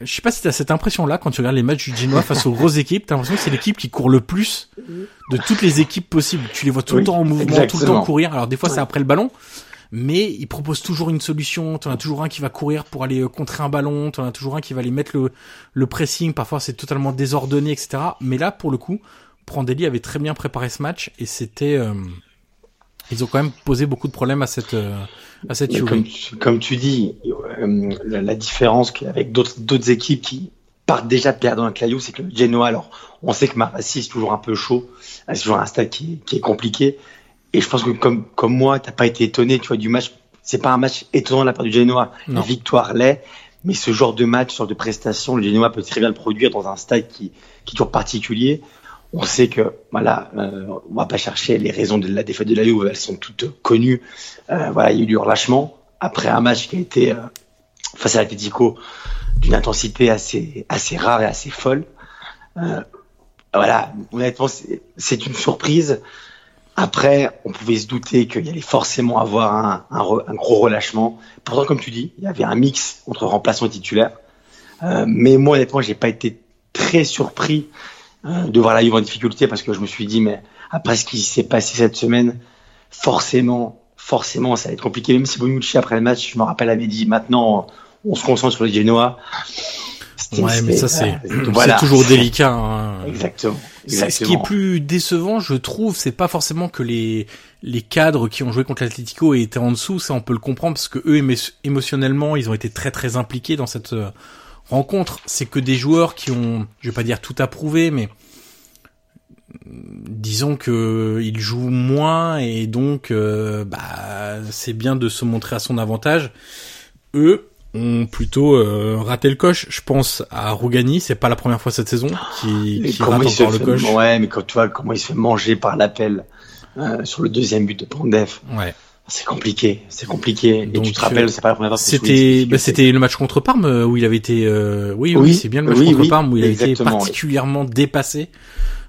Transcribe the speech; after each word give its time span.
je 0.00 0.10
sais 0.10 0.22
pas 0.22 0.30
si 0.30 0.40
t'as 0.40 0.52
cette 0.52 0.70
impression-là 0.70 1.18
quand 1.18 1.30
tu 1.30 1.42
regardes 1.42 1.56
les 1.56 1.62
matchs 1.62 1.90
du 1.90 1.96
Genoa 1.96 2.22
face 2.22 2.46
aux 2.46 2.52
grosses 2.52 2.78
équipes, 2.78 3.04
t'as 3.06 3.14
l'impression 3.14 3.36
que 3.36 3.42
c'est 3.42 3.50
l'équipe 3.50 3.76
qui 3.76 3.90
court 3.90 4.08
le 4.08 4.20
plus 4.20 4.70
de 5.30 5.36
toutes 5.36 5.60
les 5.60 5.80
équipes 5.80 6.08
possibles. 6.08 6.44
Tu 6.54 6.64
les 6.64 6.70
vois 6.70 6.82
tout 6.82 6.96
le 6.96 7.04
temps 7.04 7.18
en 7.18 7.24
mouvement, 7.24 7.66
tout 7.66 7.78
le 7.78 7.84
temps 7.84 8.02
courir. 8.04 8.32
Alors 8.32 8.46
des 8.46 8.56
fois 8.56 8.70
c'est 8.70 8.80
après 8.80 9.00
le 9.00 9.06
ballon, 9.06 9.30
mais 9.92 10.32
ils 10.32 10.46
proposent 10.46 10.82
toujours 10.82 11.10
une 11.10 11.20
solution. 11.20 11.78
T'en 11.78 11.90
as 11.90 11.96
toujours 11.96 12.22
un 12.22 12.28
qui 12.28 12.40
va 12.40 12.48
courir 12.48 12.84
pour 12.84 13.04
aller 13.04 13.20
euh, 13.20 13.28
contrer 13.28 13.62
un 13.62 13.68
ballon. 13.68 14.10
T'en 14.10 14.24
as 14.24 14.32
toujours 14.32 14.56
un 14.56 14.60
qui 14.60 14.74
va 14.74 14.80
aller 14.80 14.90
mettre 14.90 15.16
le, 15.16 15.32
le 15.72 15.86
pressing. 15.86 16.32
Parfois 16.32 16.60
c'est 16.60 16.74
totalement 16.74 17.12
désordonné, 17.12 17.72
etc. 17.72 17.98
Mais 18.20 18.38
là, 18.38 18.52
pour 18.52 18.70
le 18.70 18.78
coup, 18.78 19.00
Prandelli 19.50 19.84
avait 19.84 20.00
très 20.00 20.18
bien 20.18 20.34
préparé 20.34 20.68
ce 20.68 20.80
match 20.82 21.10
et 21.18 21.26
c'était 21.26 21.76
euh, 21.76 21.92
ils 23.10 23.24
ont 23.24 23.26
quand 23.26 23.42
même 23.42 23.52
posé 23.64 23.86
beaucoup 23.86 24.06
de 24.06 24.12
problèmes 24.12 24.42
à 24.42 24.46
cette 24.46 24.74
euh, 24.74 24.96
à 25.48 25.54
cette 25.54 25.76
comme, 25.84 26.04
comme, 26.38 26.58
tu 26.60 26.76
dis, 26.76 27.16
euh, 27.26 27.90
la, 28.04 28.34
différence 28.34 28.92
avec 29.02 29.32
d'autres 29.32 29.58
d'autres 29.58 29.90
équipes 29.90 30.20
qui 30.20 30.50
partent 30.86 31.08
déjà 31.08 31.32
perdant 31.32 31.64
un 31.64 31.72
Caillou, 31.72 31.98
c'est 31.98 32.12
que 32.12 32.22
le 32.22 32.30
Genoa, 32.34 32.68
alors 32.68 32.90
on 33.22 33.32
sait 33.32 33.48
que 33.48 33.56
Marassi 33.56 34.02
c'est 34.02 34.08
toujours 34.08 34.32
un 34.32 34.38
peu 34.38 34.54
chaud, 34.54 34.88
c'est 35.00 35.40
toujours 35.40 35.58
un 35.58 35.66
stade 35.66 35.88
qui, 35.88 36.20
qui, 36.26 36.36
est 36.36 36.40
compliqué. 36.40 36.98
Et 37.52 37.60
je 37.60 37.68
pense 37.68 37.82
que 37.82 37.90
comme 37.90 38.24
comme 38.34 38.56
moi, 38.56 38.78
t'as 38.78 38.92
pas 38.92 39.06
été 39.06 39.24
étonné, 39.24 39.58
tu 39.58 39.68
vois, 39.68 39.76
du 39.76 39.88
match. 39.88 40.12
C'est 40.42 40.62
pas 40.62 40.70
un 40.72 40.78
match 40.78 41.06
étonnant 41.12 41.42
de 41.42 41.46
la 41.46 41.52
part 41.52 41.64
du 41.64 41.72
Genoa. 41.72 42.12
La 42.26 42.40
victoire 42.40 42.94
l'est, 42.94 43.22
mais 43.64 43.74
ce 43.74 43.92
genre 43.92 44.14
de 44.14 44.24
match, 44.24 44.52
ce 44.52 44.58
genre 44.58 44.66
de 44.66 44.74
prestation, 44.74 45.36
le 45.36 45.42
Genoa 45.42 45.70
peut 45.70 45.82
très 45.82 46.00
bien 46.00 46.08
le 46.08 46.14
produire 46.14 46.50
dans 46.50 46.66
un 46.66 46.76
stade 46.76 47.08
qui, 47.08 47.30
qui 47.64 47.74
est 47.74 47.76
toujours 47.76 47.90
particulier 47.90 48.62
on 49.12 49.24
sait 49.24 49.48
que 49.48 49.74
voilà, 49.90 50.30
euh, 50.36 50.66
on 50.88 50.94
va 50.94 51.06
pas 51.06 51.16
chercher 51.16 51.58
les 51.58 51.70
raisons 51.70 51.98
de 51.98 52.08
la 52.08 52.22
défaite 52.22 52.48
de 52.48 52.54
la 52.54 52.62
Juve, 52.62 52.86
elles 52.88 52.96
sont 52.96 53.16
toutes 53.16 53.60
connues. 53.62 54.02
Euh, 54.50 54.70
voilà, 54.70 54.92
il 54.92 54.98
y 54.98 55.00
a 55.00 55.02
eu 55.04 55.06
du 55.06 55.16
relâchement 55.16 55.76
après 55.98 56.28
un 56.28 56.40
match 56.40 56.68
qui 56.68 56.76
a 56.76 56.80
été 56.80 57.12
euh, 57.12 57.16
face 57.96 58.16
à 58.16 58.22
l'Atletico 58.22 58.78
d'une 59.36 59.54
intensité 59.54 60.10
assez 60.10 60.64
assez 60.68 60.96
rare 60.96 61.22
et 61.22 61.26
assez 61.26 61.50
folle. 61.50 61.84
Euh, 62.56 62.82
voilà, 63.52 63.92
honnêtement, 64.12 64.46
c'est 64.96 65.26
une 65.26 65.34
surprise. 65.34 66.00
Après, 66.76 67.40
on 67.44 67.52
pouvait 67.52 67.76
se 67.76 67.86
douter 67.86 68.26
qu'il 68.26 68.48
allait 68.48 68.60
forcément 68.60 69.18
avoir 69.18 69.54
un, 69.54 69.84
un, 69.90 70.34
gros 70.34 70.60
relâchement. 70.60 71.18
Pourtant, 71.44 71.64
comme 71.64 71.80
tu 71.80 71.90
dis, 71.90 72.12
il 72.18 72.24
y 72.24 72.26
avait 72.26 72.44
un 72.44 72.54
mix 72.54 73.02
entre 73.06 73.26
remplaçant 73.26 73.66
et 73.66 73.70
titulaire. 73.70 74.12
Euh, 74.82 75.04
mais 75.06 75.36
moi, 75.36 75.56
honnêtement, 75.56 75.80
j'ai 75.80 75.94
pas 75.94 76.08
été 76.08 76.40
très 76.72 77.04
surpris 77.04 77.68
euh, 78.24 78.44
de 78.44 78.60
voir 78.60 78.74
la 78.74 78.82
Juve 78.82 78.94
en 78.94 79.00
difficulté 79.00 79.46
parce 79.46 79.62
que 79.62 79.72
je 79.72 79.80
me 79.80 79.86
suis 79.86 80.06
dit, 80.06 80.20
mais 80.20 80.42
après 80.70 80.96
ce 80.96 81.04
qui 81.04 81.20
s'est 81.20 81.42
passé 81.42 81.76
cette 81.76 81.96
semaine, 81.96 82.38
forcément, 82.90 83.80
forcément, 83.96 84.56
ça 84.56 84.68
va 84.68 84.72
être 84.72 84.82
compliqué. 84.82 85.12
Même 85.12 85.26
si 85.26 85.38
Bonucci, 85.38 85.76
après 85.76 85.96
le 85.96 86.00
match, 86.00 86.32
je 86.32 86.38
me 86.38 86.44
rappelle, 86.44 86.70
avait 86.70 86.86
dit, 86.86 87.06
maintenant, 87.06 87.66
on 88.04 88.14
se 88.14 88.24
concentre 88.24 88.54
sur 88.54 88.64
les 88.64 88.72
Genoa. 88.72 89.18
Ouais, 90.38 90.62
mais 90.62 90.76
ça 90.76 90.88
c'est 90.88 91.20
voilà. 91.48 91.78
toujours 91.78 92.04
délicat. 92.04 92.52
Hein. 92.52 93.04
Exactement. 93.06 93.58
Ce 93.86 94.24
qui 94.24 94.32
est 94.32 94.42
plus 94.42 94.80
décevant, 94.80 95.40
je 95.40 95.54
trouve, 95.54 95.96
c'est 95.96 96.12
pas 96.12 96.28
forcément 96.28 96.68
que 96.68 96.82
les 96.82 97.26
les 97.62 97.82
cadres 97.82 98.28
qui 98.28 98.42
ont 98.42 98.52
joué 98.52 98.64
contre 98.64 98.82
l'Atlético 98.82 99.34
étaient 99.34 99.58
en 99.58 99.70
dessous. 99.70 99.98
Ça, 99.98 100.14
on 100.14 100.20
peut 100.20 100.32
le 100.32 100.38
comprendre 100.38 100.74
parce 100.74 100.88
que 100.88 100.98
eux, 101.04 101.22
émotionnellement, 101.64 102.36
ils 102.36 102.48
ont 102.48 102.54
été 102.54 102.70
très 102.70 102.90
très 102.90 103.16
impliqués 103.16 103.56
dans 103.56 103.66
cette 103.66 103.92
euh, 103.92 104.10
rencontre, 104.70 105.20
c'est 105.26 105.46
que 105.46 105.58
des 105.58 105.74
joueurs 105.74 106.14
qui 106.14 106.30
ont, 106.30 106.66
je 106.80 106.88
vais 106.90 106.94
pas 106.94 107.02
dire 107.02 107.20
tout 107.20 107.34
approuvé, 107.38 107.90
mais 107.90 108.08
disons 109.74 110.56
que 110.56 111.20
il 111.22 111.38
joue 111.40 111.70
moins 111.70 112.38
et 112.38 112.66
donc 112.66 113.10
euh, 113.10 113.64
bah 113.64 114.38
c'est 114.50 114.72
bien 114.72 114.96
de 114.96 115.08
se 115.08 115.24
montrer 115.24 115.56
à 115.56 115.58
son 115.58 115.78
avantage. 115.78 116.30
Eux 117.14 117.50
ont 117.74 118.06
plutôt 118.06 118.54
euh, 118.54 118.98
raté 119.00 119.28
le 119.28 119.36
coche. 119.36 119.66
Je 119.68 119.80
pense 119.84 120.24
à 120.30 120.50
Rougani, 120.52 121.00
c'est 121.00 121.14
pas 121.14 121.28
la 121.28 121.36
première 121.36 121.60
fois 121.60 121.72
cette 121.72 121.88
saison 121.88 122.08
qui, 122.40 122.82
qui 122.82 123.02
rate 123.02 123.26
encore 123.26 123.50
le 123.50 123.58
coche. 123.58 123.84
Ouais, 123.92 124.18
mais 124.18 124.28
quand 124.28 124.46
tu 124.46 124.54
vois 124.54 124.68
comment 124.68 124.92
il 124.92 124.98
se 124.98 125.06
fait 125.06 125.14
manger 125.14 125.56
par 125.56 125.76
l'appel 125.76 126.24
euh, 126.78 127.04
sur 127.04 127.22
le 127.22 127.28
deuxième 127.28 127.66
but 127.66 127.78
de 127.78 127.84
Pondef. 127.84 128.42
Ouais. 128.56 128.74
C'est 129.10 129.24
compliqué, 129.24 129.82
c'est 129.88 130.06
compliqué. 130.06 130.66
Donc, 130.66 130.84
et 130.84 130.88
tu 130.88 130.92
te 130.94 131.00
rappelles, 131.00 131.24
euh, 131.24 131.28
c'est 131.28 131.40
pas 131.40 131.48
la 131.48 131.54
première 131.56 131.70
fois. 131.70 131.78
C'était 131.78 132.46
bah, 132.46 132.58
c'était 132.58 132.92
le 132.92 132.98
match 133.00 133.16
contre 133.16 133.40
Parme 133.40 133.64
euh, 133.64 133.84
où 133.84 133.96
il 133.96 134.04
avait 134.04 134.16
été 134.16 134.46
euh, 134.46 134.94
oui 134.96 135.16
oui, 135.16 135.22
Oui, 135.30 135.34
c'est 135.34 135.48
bien 135.48 135.62
le 135.62 135.68
match 135.68 135.78
oui, 135.78 135.92
contre 135.92 136.08
Parme 136.08 136.32
où 136.32 136.36
il 136.36 136.44
a 136.44 136.46
été 136.46 136.74
particulièrement 136.74 137.64
dépassé 137.64 138.28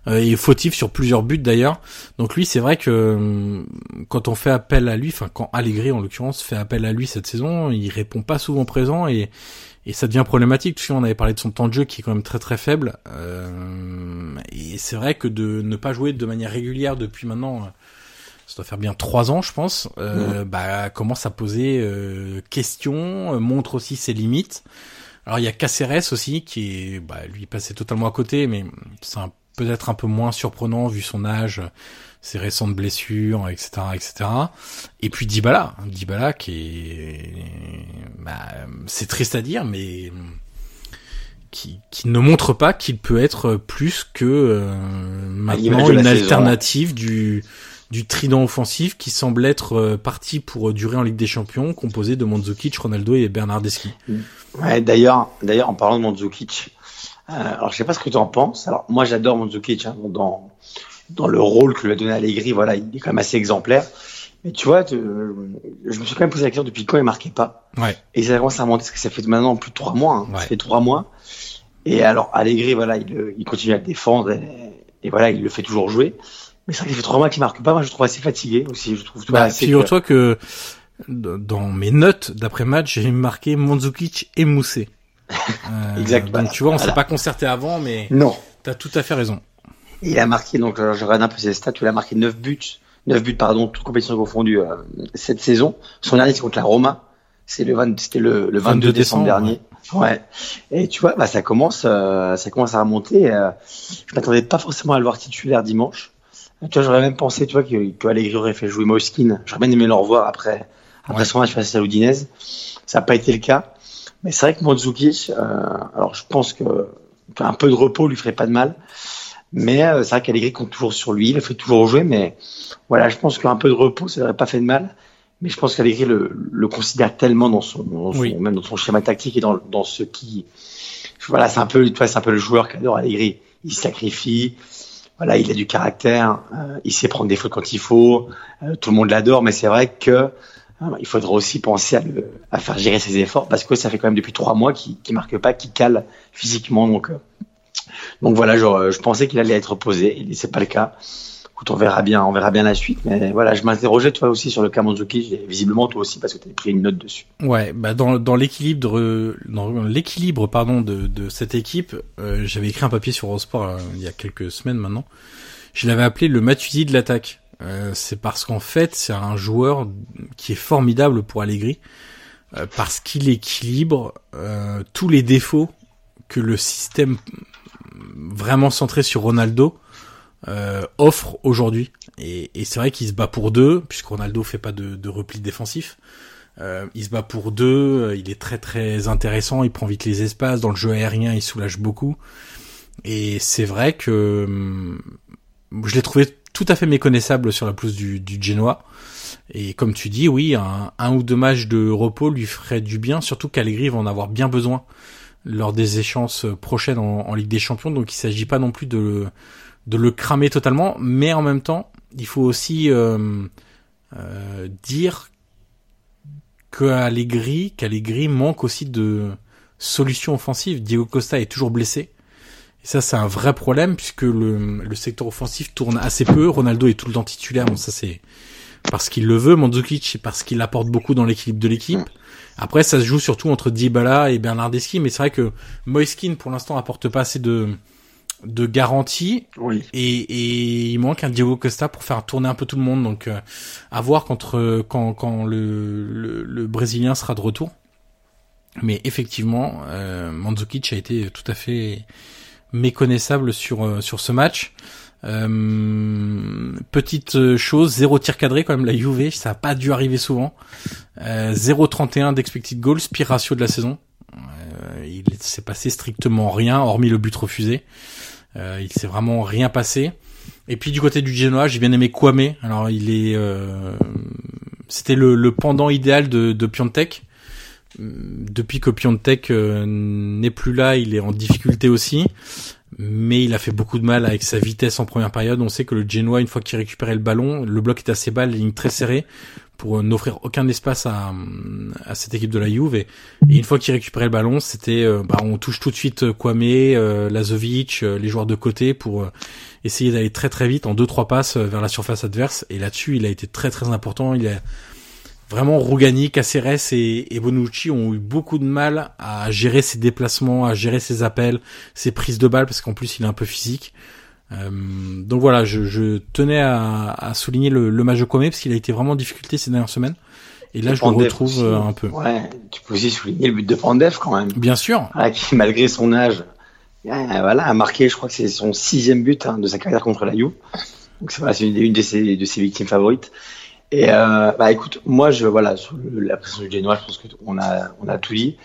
et 0.08 0.36
fautif 0.36 0.74
sur 0.74 0.90
plusieurs 0.90 1.22
buts 1.24 1.38
d'ailleurs. 1.38 1.80
Donc 2.18 2.36
lui 2.36 2.46
c'est 2.46 2.60
vrai 2.60 2.78
que 2.78 2.90
euh, 2.90 3.64
quand 4.10 4.28
on 4.28 4.36
fait 4.36 4.50
appel 4.50 4.88
à 4.90 4.98
lui, 4.98 5.10
enfin 5.10 5.30
quand 5.32 5.50
Allegri 5.54 5.92
en 5.92 6.00
l'occurrence 6.02 6.42
fait 6.42 6.56
appel 6.56 6.86
à 6.86 6.92
lui 6.94 7.06
cette 7.08 7.28
saison, 7.28 7.70
il 7.72 7.90
répond 7.90 8.22
pas 8.24 8.40
souvent 8.40 8.66
présent 8.66 9.08
et 9.08 9.30
et 9.88 9.94
ça 9.94 10.06
devient 10.08 10.24
problématique. 10.26 10.76
Tu 10.76 10.86
sais, 10.86 10.94
on 10.94 11.04
avait 11.04 11.16
parlé 11.16 11.34
de 11.34 11.40
son 11.40 11.50
temps 11.50 11.68
de 11.68 11.74
jeu 11.74 11.86
qui 11.86 12.02
est 12.02 12.04
quand 12.04 12.14
même 12.14 12.22
très 12.24 12.38
très 12.38 12.58
faible. 12.58 12.98
Euh, 13.08 14.36
et 14.52 14.78
c'est 14.78 14.96
vrai 14.96 15.16
que 15.16 15.28
de 15.28 15.62
ne 15.64 15.76
pas 15.76 15.94
jouer 15.94 16.14
de 16.14 16.26
manière 16.26 16.52
régulière 16.52 16.96
depuis 16.96 17.26
maintenant, 17.28 17.64
euh, 17.64 17.68
ça 18.46 18.58
doit 18.58 18.66
faire 18.66 18.78
bien 18.78 18.94
trois 18.94 19.32
ans, 19.32 19.42
je 19.42 19.52
pense, 19.54 19.90
euh, 19.98 20.46
bah 20.46 20.90
commence 20.92 21.26
à 21.26 21.30
poser 21.32 21.80
euh, 21.82 22.42
questions, 22.50 23.34
euh, 23.36 23.40
montre 23.40 23.76
aussi 23.76 23.96
ses 23.96 24.14
limites. 24.14 24.64
Alors 25.26 25.40
il 25.40 25.46
y 25.46 25.48
a 25.48 25.52
Caceres 25.52 26.12
aussi 26.12 26.44
qui 26.44 26.96
est, 26.96 27.00
bah, 27.00 27.26
lui 27.34 27.46
passé 27.46 27.74
totalement 27.74 28.08
à 28.08 28.12
côté, 28.12 28.48
mais 28.48 28.66
c'est 29.02 29.20
un- 29.20 29.32
peut-être 29.56 29.90
un 29.90 29.94
peu 29.94 30.08
moins 30.08 30.32
surprenant 30.32 30.88
vu 30.88 31.02
son 31.02 31.26
âge, 31.26 31.62
ses 32.22 32.38
récentes 32.38 32.76
blessures, 32.76 33.50
etc., 33.50 33.70
etc. 33.94 34.30
Et 35.02 35.10
puis 35.10 35.26
Dybala, 35.26 35.76
Dybala 35.86 36.34
qui 36.34 36.92
est, 36.92 37.34
bah, 38.20 38.40
c'est 38.88 39.08
triste 39.08 39.36
à 39.36 39.42
dire, 39.42 39.66
mais 39.66 40.12
qui, 41.50 41.80
qui 41.92 42.08
ne 42.08 42.20
montre 42.20 42.54
pas 42.54 42.74
qu'il 42.74 42.98
peut 42.98 43.22
être 43.22 43.56
plus 43.56 44.06
que 44.14 44.26
euh, 44.26 44.76
maintenant 45.30 45.90
une 45.90 46.04
saison. 46.04 46.10
alternative 46.10 46.94
du 46.94 47.44
du 47.92 48.06
trident 48.06 48.42
offensif 48.42 48.98
qui 48.98 49.10
semble 49.10 49.46
être 49.46 49.74
euh, 49.74 49.98
parti 49.98 50.40
pour 50.40 50.74
durer 50.74 50.96
en 50.96 51.04
Ligue 51.04 51.18
des 51.18 51.28
Champions, 51.28 51.74
composé 51.74 52.16
de 52.16 52.24
Mandzukic, 52.24 52.78
Ronaldo 52.78 53.16
et 53.16 53.28
Bernardeschi. 53.28 53.94
Ouais, 54.58 54.82
d'ailleurs, 54.82 55.30
d'ailleurs, 55.44 55.70
en 55.70 55.74
parlant 55.74 55.98
de 55.98 56.04
Mandzukic, 56.04 56.74
alors 57.28 57.72
je 57.72 57.78
sais 57.78 57.84
pas 57.84 57.94
ce 57.94 58.00
que 58.00 58.10
tu 58.10 58.18
en 58.18 58.26
penses. 58.26 58.68
Alors 58.68 58.86
moi, 58.90 59.06
j'adore 59.06 59.38
Mandzukic 59.38 59.86
hein, 59.86 59.96
dans 60.10 60.50
dans 61.10 61.28
le 61.28 61.40
rôle 61.42 61.74
que 61.74 61.86
lui 61.88 61.94
a 61.94 61.96
donné 61.96 62.12
Allegri. 62.12 62.52
Voilà, 62.52 62.76
il 62.76 62.96
est 62.96 63.00
quand 63.00 63.10
même 63.12 63.20
assez 63.20 63.38
exemplaire. 63.38 63.86
Mais 64.44 64.52
tu 64.52 64.66
vois, 64.66 64.84
je 64.86 64.96
me 64.96 66.06
suis 66.06 66.16
quand 66.16 66.22
même 66.22 66.30
posé 66.32 66.44
la 66.44 66.50
question 66.50 66.64
depuis 66.64 66.86
quand 66.86 66.98
il 66.98 67.04
marquait 67.04 67.30
pas. 67.30 67.70
Ouais. 67.78 67.96
Et 68.16 68.24
ça 68.24 68.38
commence 68.38 68.60
à 68.60 68.64
remonter 68.64 68.80
parce 68.82 68.92
que 68.92 68.98
ça 69.00 69.10
fait 69.12 69.26
maintenant 69.28 69.56
plus 69.56 69.70
de 69.70 69.76
trois 69.76 69.94
mois. 69.94 70.16
hein. 70.16 70.28
Ouais. 70.34 70.40
Ça 70.40 70.48
fait 70.48 70.58
trois 70.58 70.80
mois. 70.80 71.12
Et 71.86 72.02
alors 72.04 72.30
Allegri, 72.34 72.74
voilà, 72.74 72.98
il, 72.98 73.14
euh, 73.16 73.36
il 73.38 73.46
continue 73.46 73.74
à 73.74 73.78
le 73.78 73.84
défendre 73.84 74.32
et, 74.32 74.42
et 75.04 75.10
voilà, 75.10 75.30
il 75.30 75.44
le 75.44 75.50
fait 75.50 75.62
toujours 75.64 75.90
jouer. 75.90 76.16
Mais 76.68 76.74
qu'il 76.74 76.94
fait 76.94 77.02
trois 77.02 77.18
mois 77.18 77.30
qu'il 77.30 77.40
marque 77.42 77.62
pas. 77.62 77.74
Moi, 77.74 77.82
je 77.82 77.88
le 77.88 77.92
trouve 77.92 78.06
assez 78.06 78.22
fatigué 78.22 78.66
aussi. 78.70 78.96
Je 78.96 79.04
trouve. 79.04 79.26
Bah, 79.30 79.50
figure-toi 79.50 80.02
que 80.02 80.38
dans 81.08 81.68
mes 81.68 81.92
notes 81.92 82.32
d'après-match, 82.32 83.00
j'ai 83.00 83.12
marqué 83.12 83.56
Mandzukic 83.56 84.30
et 84.38 84.46
Moussé. 84.46 84.90
Euh, 85.30 85.96
Exact, 86.00 86.30
Donc 86.32 86.52
tu 86.52 86.64
vois, 86.64 86.74
on 86.74 86.78
s'est 86.78 86.86
Voilà. 86.86 86.94
pas 86.96 87.04
concerté 87.04 87.46
avant, 87.46 87.80
mais 87.80 88.08
Non. 88.12 88.36
t'as 88.64 88.74
tout 88.74 88.92
à 88.96 89.04
fait 89.04 89.14
raison. 89.14 89.40
Il 90.02 90.18
a 90.20 90.26
marqué, 90.26 90.58
donc 90.58 90.80
euh, 90.80 90.94
je 90.94 91.06
regarde 91.06 91.22
un 91.22 91.28
peu 91.28 91.38
ses 91.38 91.54
stats, 91.54 91.74
il 91.80 91.88
a 91.88 91.92
marqué 91.92 92.16
9 92.16 92.36
buts, 92.36 92.60
9 93.08 93.22
buts, 93.24 93.36
pardon, 93.36 93.68
toutes 93.68 93.84
compétitions 93.84 94.18
confondues 94.18 94.60
euh, 94.60 94.76
cette 95.14 95.40
saison. 95.42 95.76
Son 96.02 96.18
dernier, 96.18 96.34
c'est 96.34 96.42
contre 96.42 96.58
la 96.58 96.64
Roma. 96.64 97.04
C'est 97.46 97.64
le 97.64 97.74
20 97.76 98.00
c'était 98.00 98.20
le, 98.20 98.50
le 98.50 98.60
22, 98.60 98.88
22 98.88 98.94
décembre, 98.94 99.26
dernier. 99.26 99.60
Ouais. 99.94 100.22
Et 100.72 100.88
tu 100.88 101.02
vois, 101.02 101.16
bah, 101.18 101.28
ça 101.28 101.42
commence, 101.42 101.84
euh, 101.86 102.36
ça 102.38 102.50
commence 102.50 102.74
à 102.76 102.80
remonter. 102.82 103.32
euh, 103.32 103.50
je 104.08 104.16
m'attendais 104.16 104.42
pas 104.42 104.58
forcément 104.58 104.94
à 104.94 104.98
le 105.00 105.04
voir 105.04 105.18
titulaire 105.18 105.62
dimanche. 105.64 106.12
Tu 106.64 106.68
vois, 106.74 106.84
j'aurais 106.84 107.02
même 107.02 107.16
pensé, 107.16 107.48
tu 107.48 107.54
vois, 107.54 107.64
que, 107.64 107.90
que 107.92 108.08
Allegri 108.08 108.36
aurait 108.36 108.54
fait 108.54 108.68
jouer 108.68 108.86
Moiskin. 108.86 109.40
J'aurais 109.46 109.60
bien 109.68 109.72
aimé 109.72 109.88
le 109.88 109.94
revoir 109.94 110.28
après, 110.28 110.68
après 111.06 111.20
Ouais. 111.20 111.26
son 111.26 111.40
match 111.40 111.52
face 111.54 111.74
à 111.76 111.80
l'Udinese. 111.80 112.28
Ça 112.86 113.00
n'a 113.00 113.02
pas 113.06 113.16
été 113.16 113.32
le 113.34 113.40
cas. 113.40 113.74
Mais 114.24 114.32
c'est 114.32 114.46
vrai 114.46 114.56
que 114.56 114.64
Mandzukic, 114.64 115.32
euh, 115.32 115.34
alors 115.96 116.14
je 116.16 116.24
pense 116.30 116.54
que 116.54 116.64
un 117.40 117.54
peu 117.54 117.70
de 117.70 117.74
repos 117.74 118.08
lui 118.08 118.16
ferait 118.16 118.34
pas 118.34 118.46
de 118.46 118.52
mal. 118.52 118.76
Mais 119.54 119.84
euh, 119.84 120.04
c'est 120.04 120.12
vrai 120.12 120.22
qu'Allegri 120.22 120.54
compte 120.54 120.70
toujours 120.70 120.94
sur 120.94 121.12
lui, 121.14 121.30
il 121.30 121.36
le 121.36 121.42
fait 121.42 121.56
toujours 121.56 121.86
jouer, 121.88 122.04
mais 122.04 122.38
voilà, 122.88 123.10
je 123.10 123.18
pense 123.18 123.38
qu'un 123.38 123.56
peu 123.58 123.68
de 123.68 123.74
repos, 123.74 124.08
ça 124.08 124.22
n'aurait 124.22 124.36
pas 124.38 124.46
fait 124.46 124.60
de 124.60 124.66
mal. 124.66 124.96
Mais 125.42 125.50
je 125.50 125.58
pense 125.58 125.76
qu'Allegri 125.76 126.06
le, 126.06 126.32
le 126.52 126.68
considère 126.68 127.18
tellement 127.18 127.50
dans 127.50 127.62
son, 127.62 127.84
dans 127.84 128.14
son- 128.14 128.20
Oui. 128.20 128.34
même 128.36 128.54
dans 128.56 128.62
son 128.62 128.76
schéma 128.78 129.02
tactique 129.02 129.36
et 129.38 129.42
dans, 129.42 129.58
dans 129.72 129.84
ce 129.84 130.04
qui, 130.04 130.46
voilà, 131.28 131.50
c'est 131.50 131.60
un 131.60 131.66
peu, 131.66 131.84
tu 131.90 131.94
vois, 131.98 132.08
c'est 132.08 132.18
un 132.18 132.22
peu 132.22 132.32
le 132.32 132.38
joueur 132.38 132.68
qu'adore 132.70 132.98
Allegri. 132.98 133.38
Il 133.66 133.74
sacrifie, 133.74 134.56
voilà, 135.18 135.38
il 135.38 135.50
a 135.52 135.54
du 135.54 135.68
caractère, 135.68 136.40
euh, 136.54 136.80
il 136.84 136.94
sait 136.94 137.08
prendre 137.08 137.28
des 137.28 137.36
fautes 137.36 137.52
quand 137.52 137.74
il 137.74 137.80
faut, 137.80 138.30
euh, 138.64 138.76
tout 138.76 138.92
le 138.92 138.96
monde 138.96 139.10
l'adore, 139.10 139.42
mais 139.44 139.52
c'est 139.52 139.68
vrai 139.68 139.88
que 139.92 140.30
il 141.00 141.08
faudra 141.08 141.32
aussi 141.32 141.60
penser 141.60 141.96
à, 141.96 142.02
le, 142.02 142.32
à 142.52 142.60
faire 142.60 142.78
gérer 142.78 143.00
ses 143.00 143.18
efforts 143.18 143.48
parce 143.48 143.64
que 143.64 143.76
ça 143.76 143.90
fait 143.90 143.98
quand 143.98 144.08
même 144.08 144.16
depuis 144.16 144.34
trois 144.34 144.54
mois 144.54 144.74
qu'il 144.74 144.98
qu'il 144.98 145.16
marque 145.16 145.38
pas, 145.38 145.54
qu'il 145.54 145.72
cale 145.72 146.06
physiquement, 146.32 146.88
donc. 146.88 147.10
euh, 147.10 147.20
donc 148.22 148.36
voilà, 148.36 148.58
je, 148.58 148.92
je 148.92 149.00
pensais 149.00 149.28
qu'il 149.28 149.40
allait 149.40 149.54
être 149.54 149.76
posé, 149.76 150.20
et 150.20 150.34
c'est 150.34 150.52
pas 150.52 150.60
le 150.60 150.66
cas. 150.66 150.94
On 151.70 151.76
verra 151.76 152.02
bien, 152.02 152.26
on 152.26 152.32
verra 152.32 152.50
bien 152.50 152.64
la 152.64 152.74
suite. 152.74 152.98
Mais 153.06 153.32
voilà, 153.32 153.54
je 153.54 153.62
m'interrogeais 153.62 154.12
toi 154.12 154.30
aussi 154.30 154.50
sur 154.50 154.64
le 154.64 154.70
cas 154.70 154.82
Mandzukic, 154.82 155.48
visiblement 155.48 155.88
toi 155.88 156.02
aussi 156.02 156.18
parce 156.18 156.34
que 156.34 156.40
tu 156.40 156.50
as 156.50 156.54
pris 156.54 156.72
une 156.72 156.82
note 156.82 156.98
dessus. 156.98 157.28
Ouais, 157.40 157.72
bah 157.72 157.94
dans, 157.94 158.18
dans 158.18 158.36
l'équilibre 158.36 159.36
dans 159.48 159.84
l'équilibre 159.84 160.48
pardon 160.48 160.82
de, 160.82 161.06
de 161.06 161.30
cette 161.30 161.54
équipe, 161.54 161.96
euh, 162.20 162.42
j'avais 162.46 162.70
écrit 162.70 162.84
un 162.84 162.90
papier 162.90 163.14
sur 163.14 163.28
Eurosport 163.28 163.64
euh, 163.64 163.78
il 163.94 164.02
y 164.02 164.08
a 164.08 164.12
quelques 164.12 164.50
semaines 164.50 164.78
maintenant. 164.78 165.06
Je 165.76 165.88
l'avais 165.88 166.02
appelé 166.02 166.30
le 166.30 166.42
Matuidi 166.42 166.84
de 166.86 166.94
l'attaque. 166.94 167.41
Euh, 167.62 167.92
c'est 167.94 168.20
parce 168.20 168.46
qu'en 168.46 168.60
fait, 168.60 168.96
c'est 168.96 169.14
un 169.14 169.36
joueur 169.38 169.88
qui 170.38 170.54
est 170.54 170.56
formidable 170.56 171.24
pour 171.24 171.42
Allegri 171.42 171.80
euh, 172.58 172.66
parce 172.76 173.00
qu'il 173.00 173.30
équilibre 173.30 174.14
euh, 174.34 174.84
tous 174.94 175.10
les 175.10 175.24
défauts 175.24 175.70
que 176.28 176.40
le 176.40 176.58
système 176.58 177.18
vraiment 178.16 178.70
centré 178.70 179.04
sur 179.04 179.22
Ronaldo 179.22 179.78
euh, 180.48 180.86
offre 180.98 181.38
aujourd'hui. 181.44 181.92
Et, 182.18 182.50
et 182.60 182.66
c'est 182.66 182.80
vrai 182.80 182.92
qu'il 182.92 183.08
se 183.08 183.14
bat 183.14 183.28
pour 183.28 183.52
deux, 183.52 183.82
puisque 183.82 184.08
Ronaldo 184.08 184.44
fait 184.44 184.58
pas 184.58 184.72
de, 184.72 184.96
de 184.96 185.10
repli 185.10 185.40
défensif. 185.40 185.98
Euh, 186.60 186.88
il 186.96 187.06
se 187.06 187.10
bat 187.10 187.24
pour 187.24 187.52
deux, 187.52 188.14
il 188.18 188.30
est 188.30 188.40
très 188.40 188.58
très 188.58 189.08
intéressant, 189.08 189.64
il 189.64 189.72
prend 189.72 189.86
vite 189.86 190.06
les 190.06 190.22
espaces, 190.22 190.62
dans 190.62 190.70
le 190.70 190.76
jeu 190.76 190.92
aérien 190.92 191.34
il 191.34 191.42
soulage 191.42 191.78
beaucoup. 191.80 192.18
Et 193.04 193.40
c'est 193.40 193.66
vrai 193.66 193.94
que 193.94 194.46
hum, 194.48 195.02
je 195.86 195.96
l'ai 195.96 196.02
trouvé 196.02 196.28
tout 196.54 196.66
à 196.68 196.76
fait 196.76 196.86
méconnaissable 196.86 197.54
sur 197.54 197.66
la 197.66 197.74
pelouse 197.74 197.96
du, 197.96 198.20
du 198.20 198.42
Genoa. 198.42 198.84
Et 199.54 199.74
comme 199.74 199.94
tu 199.94 200.10
dis, 200.10 200.28
oui, 200.28 200.56
un, 200.56 201.14
ou 201.14 201.24
deux 201.24 201.36
matchs 201.36 201.68
de 201.68 201.90
repos 201.90 202.30
lui 202.30 202.46
ferait 202.46 202.82
du 202.82 203.00
bien, 203.00 203.22
surtout 203.22 203.50
qu'Allegri 203.50 203.90
va 203.90 203.98
en 203.98 204.06
avoir 204.06 204.28
bien 204.28 204.48
besoin 204.48 204.84
lors 205.44 205.74
des 205.74 206.00
échéances 206.00 206.46
prochaines 206.60 207.00
en, 207.00 207.34
Ligue 207.36 207.48
des 207.48 207.60
Champions. 207.60 207.92
Donc 207.92 208.12
il 208.14 208.16
s'agit 208.16 208.46
pas 208.46 208.60
non 208.60 208.72
plus 208.72 208.86
de, 208.86 209.28
le 209.92 210.12
cramer 210.12 210.50
totalement, 210.50 210.96
mais 211.00 211.34
en 211.34 211.42
même 211.42 211.62
temps, 211.62 211.92
il 212.18 212.28
faut 212.28 212.44
aussi 212.44 212.90
euh, 212.92 213.48
euh, 214.18 214.68
dire 214.84 215.30
qu'Allegri 216.72 218.28
manque 218.28 218.64
aussi 218.64 218.86
de 218.86 219.32
solutions 219.78 220.36
offensives. 220.36 220.82
Diego 220.82 221.06
Costa 221.06 221.40
est 221.40 221.52
toujours 221.52 221.72
blessé. 221.72 222.12
Et 222.84 222.88
ça, 222.88 223.02
c'est 223.02 223.16
un 223.16 223.28
vrai 223.28 223.54
problème 223.54 223.96
puisque 223.96 224.24
le, 224.24 224.84
le 224.84 224.96
secteur 224.96 225.28
offensif 225.28 225.74
tourne 225.76 225.98
assez 225.98 226.26
peu. 226.26 226.50
Ronaldo 226.50 226.88
est 226.88 226.96
tout 226.96 227.08
le 227.08 227.14
temps 227.14 227.24
titulaire. 227.24 227.66
Bon, 227.66 227.76
ça 227.78 227.92
c'est 227.92 228.22
parce 228.90 229.10
qu'il 229.10 229.28
le 229.28 229.38
veut. 229.38 229.56
Mandzukic, 229.56 230.06
c'est 230.06 230.22
parce 230.22 230.42
qu'il 230.44 230.62
apporte 230.62 230.88
beaucoup 230.88 231.14
dans 231.14 231.26
l'équilibre 231.26 231.60
de 231.60 231.68
l'équipe. 231.68 232.00
Après, 232.58 232.84
ça 232.84 233.00
se 233.00 233.06
joue 233.06 233.20
surtout 233.20 233.50
entre 233.50 233.70
Dybala 233.70 234.32
et 234.32 234.40
Bernardeschi. 234.40 235.00
Mais 235.00 235.10
c'est 235.10 235.20
vrai 235.20 235.30
que 235.32 235.52
Moiskin, 235.86 236.36
pour 236.36 236.50
l'instant, 236.52 236.78
apporte 236.78 237.08
pas 237.10 237.22
assez 237.22 237.40
de 237.40 237.70
de 238.44 238.66
garantie 238.66 239.46
Oui. 239.58 239.84
et, 239.94 240.20
et 240.22 240.90
il 240.94 240.98
manque 240.98 241.24
un 241.24 241.30
Diego 241.30 241.58
Costa 241.58 241.88
pour 241.90 242.04
faire 242.04 242.26
tourner 242.26 242.50
un 242.50 242.56
peu 242.56 242.66
tout 242.66 242.76
le 242.76 242.82
monde. 242.82 243.04
Donc, 243.04 243.28
euh, 243.28 243.40
à 243.92 244.02
voir 244.02 244.26
quand, 244.26 244.56
euh, 244.56 244.82
quand, 244.82 245.14
quand 245.14 245.46
le, 245.46 246.08
le, 246.12 246.42
le 246.44 246.66
Brésilien 246.66 247.14
sera 247.14 247.36
de 247.36 247.42
retour. 247.42 247.70
Mais 248.82 249.00
effectivement, 249.04 249.82
euh, 249.86 250.32
Mandzukic 250.32 250.92
a 250.92 250.96
été 250.96 251.30
tout 251.30 251.44
à 251.46 251.54
fait 251.54 252.06
méconnaissable 252.74 253.54
sur, 253.54 253.86
euh, 253.86 254.02
sur 254.02 254.20
ce 254.20 254.32
match. 254.32 254.74
Euh, 255.24 256.74
petite 256.92 257.56
chose, 257.58 257.94
zéro 257.94 258.18
tir 258.18 258.38
cadré 258.38 258.64
quand 258.64 258.76
même 258.76 258.86
la 258.86 258.96
Juve, 258.96 259.32
ça 259.32 259.52
a 259.52 259.56
pas 259.56 259.76
dû 259.76 259.92
arriver 259.94 260.18
souvent. 260.18 260.56
Euh, 261.22 261.54
0,31 261.54 262.34
d'expected 262.34 262.80
goals, 262.80 263.02
pire 263.12 263.28
ratio 263.28 263.56
de 263.56 263.62
la 263.62 263.68
saison. 263.68 263.98
Euh, 264.34 265.06
il 265.06 265.24
s'est 265.40 265.62
passé 265.62 265.90
strictement 265.90 266.50
rien, 266.50 266.80
hormis 266.80 267.10
le 267.10 267.18
but 267.18 267.36
refusé. 267.36 267.84
Euh, 268.56 268.80
il 268.82 268.92
s'est 268.92 269.08
vraiment 269.08 269.42
rien 269.44 269.70
passé. 269.70 270.12
Et 270.68 270.78
puis 270.78 270.92
du 270.92 271.02
côté 271.02 271.22
du 271.22 271.34
Genoa, 271.34 271.68
j'ai 271.68 271.80
bien 271.80 271.92
aimé 271.92 272.10
Kwame. 272.12 272.54
Alors 272.62 272.90
il 272.90 273.10
est, 273.10 273.36
euh, 273.36 273.94
c'était 274.88 275.16
le, 275.16 275.36
le 275.36 275.52
pendant 275.52 275.90
idéal 275.90 276.30
de, 276.30 276.52
de 276.52 276.66
Piontek 276.66 277.24
depuis 278.00 278.80
que 278.80 278.90
Piontek 278.90 279.50
n'est 279.52 280.52
plus 280.52 280.74
là, 280.74 280.96
il 280.96 281.14
est 281.14 281.20
en 281.20 281.32
difficulté 281.32 281.90
aussi 281.90 282.28
mais 282.98 283.44
il 283.44 283.54
a 283.54 283.60
fait 283.60 283.72
beaucoup 283.72 284.00
de 284.00 284.06
mal 284.06 284.26
avec 284.26 284.44
sa 284.44 284.60
vitesse 284.60 285.00
en 285.00 285.06
première 285.06 285.32
période. 285.32 285.62
On 285.62 285.70
sait 285.70 285.86
que 285.86 285.96
le 285.96 286.06
Genoa, 286.08 286.42
une 286.42 286.48
fois 286.48 286.62
qu'il 286.62 286.78
récupérait 286.78 287.14
le 287.14 287.20
ballon, 287.20 287.64
le 287.66 287.82
bloc 287.82 288.00
est 288.00 288.10
assez 288.10 288.32
bas, 288.32 288.46
la 288.46 288.54
ligne 288.54 288.74
très 288.74 288.90
serrée 288.90 289.26
pour 289.78 290.04
n'offrir 290.04 290.38
aucun 290.44 290.68
espace 290.68 291.08
à, 291.08 291.34
à 292.06 292.14
cette 292.14 292.36
équipe 292.36 292.52
de 292.52 292.60
la 292.60 292.70
Juve. 292.70 292.94
Et, 292.94 293.08
une 293.50 293.64
fois 293.64 293.80
qu'il 293.80 293.94
récupérait 293.94 294.26
le 294.26 294.32
ballon, 294.32 294.60
c'était, 294.60 295.04
euh, 295.04 295.24
bah, 295.28 295.38
on 295.42 295.58
touche 295.58 295.80
tout 295.80 295.90
de 295.90 295.96
suite 295.96 296.32
Kwame, 296.34 296.62
euh, 296.62 297.32
Lazovic, 297.32 298.04
euh, 298.04 298.20
les 298.20 298.28
joueurs 298.28 298.46
de 298.46 298.54
côté 298.54 298.94
pour 298.94 299.28
essayer 299.84 300.12
d'aller 300.12 300.30
très 300.30 300.50
très 300.50 300.68
vite 300.68 300.86
en 300.86 300.94
deux 300.94 301.08
trois 301.08 301.28
passes 301.28 301.58
vers 301.58 301.82
la 301.82 301.88
surface 301.88 302.24
adverse. 302.24 302.64
Et 302.70 302.78
là-dessus, 302.78 303.16
il 303.16 303.26
a 303.26 303.30
été 303.30 303.48
très 303.48 303.72
très 303.72 303.88
important. 303.88 304.36
Il 304.36 304.62
vraiment 305.52 305.78
Rougani, 305.78 306.32
Caceres 306.32 306.94
et, 306.94 307.36
et, 307.36 307.40
Bonucci 307.40 307.92
ont 307.92 308.14
eu 308.14 308.20
beaucoup 308.20 308.58
de 308.58 308.64
mal 308.64 309.12
à 309.20 309.52
gérer 309.52 309.82
ses 309.82 310.00
déplacements, 310.00 310.66
à 310.66 310.74
gérer 310.74 311.00
ses 311.00 311.22
appels, 311.22 311.60
ses 311.94 312.12
prises 312.12 312.40
de 312.40 312.48
balles, 312.48 312.66
parce 312.66 312.82
qu'en 312.82 312.94
plus 312.94 313.20
il 313.20 313.26
est 313.26 313.28
un 313.28 313.34
peu 313.34 313.46
physique. 313.46 313.94
Euh, 314.52 314.70
donc 314.72 315.42
voilà, 315.42 315.64
je, 315.64 315.86
je 315.86 316.20
tenais 316.34 316.62
à, 316.62 317.12
à, 317.12 317.34
souligner 317.34 317.70
le, 317.70 317.90
le 317.90 318.04
match 318.04 318.20
de 318.20 318.26
Kwame 318.26 318.50
parce 318.50 318.60
qu'il 318.60 318.72
a 318.74 318.76
été 318.76 318.92
vraiment 318.92 319.12
en 319.12 319.16
difficulté 319.16 319.58
ces 319.58 319.72
dernières 319.72 319.90
semaines. 319.90 320.16
Et 320.74 320.82
là, 320.82 320.94
je 320.94 321.02
le 321.04 321.10
retrouve 321.10 321.64
euh, 321.64 321.78
un 321.78 321.92
peu. 321.92 322.08
Ouais, 322.08 322.50
tu 322.72 322.82
peux 322.82 322.94
aussi 322.94 323.12
souligner 323.12 323.48
le 323.48 323.54
but 323.54 323.68
de 323.68 323.76
Pandev 323.76 324.18
quand 324.20 324.36
même. 324.36 324.52
Bien 324.54 324.76
sûr. 324.76 325.10
qui, 325.34 325.56
malgré 325.56 325.88
son 325.90 326.14
âge, 326.14 326.44
voilà, 327.04 327.66
a 327.66 327.74
marqué, 327.74 328.08
je 328.08 328.16
crois 328.16 328.30
que 328.30 328.36
c'est 328.36 328.48
son 328.48 328.72
sixième 328.72 329.24
but 329.24 329.46
hein, 329.46 329.58
de 329.58 329.68
sa 329.68 329.80
carrière 329.80 330.02
contre 330.02 330.26
la 330.26 330.34
Juve. 330.34 330.52
Donc 331.20 331.32
c'est 331.32 331.40
voilà, 331.40 331.58
une, 331.60 331.76
une 331.78 331.94
de 331.94 332.02
ses, 332.02 332.38
de 332.38 332.46
ses 332.46 332.62
victimes 332.62 332.88
favorites. 332.88 333.32
Et 333.92 334.10
euh, 334.10 334.52
bah 334.58 334.72
écoute, 334.72 335.02
moi 335.06 335.32
je 335.32 335.48
voilà 335.48 335.76
sur 335.76 335.96
la 336.14 336.38
pression 336.38 336.64
du 336.64 336.72
Genoa, 336.72 336.96
je 336.96 337.06
pense 337.06 337.18
qu'on 337.18 337.58
a 337.60 337.90
on 338.02 338.08
a 338.08 338.18
tout 338.18 338.34
dit. 338.34 338.58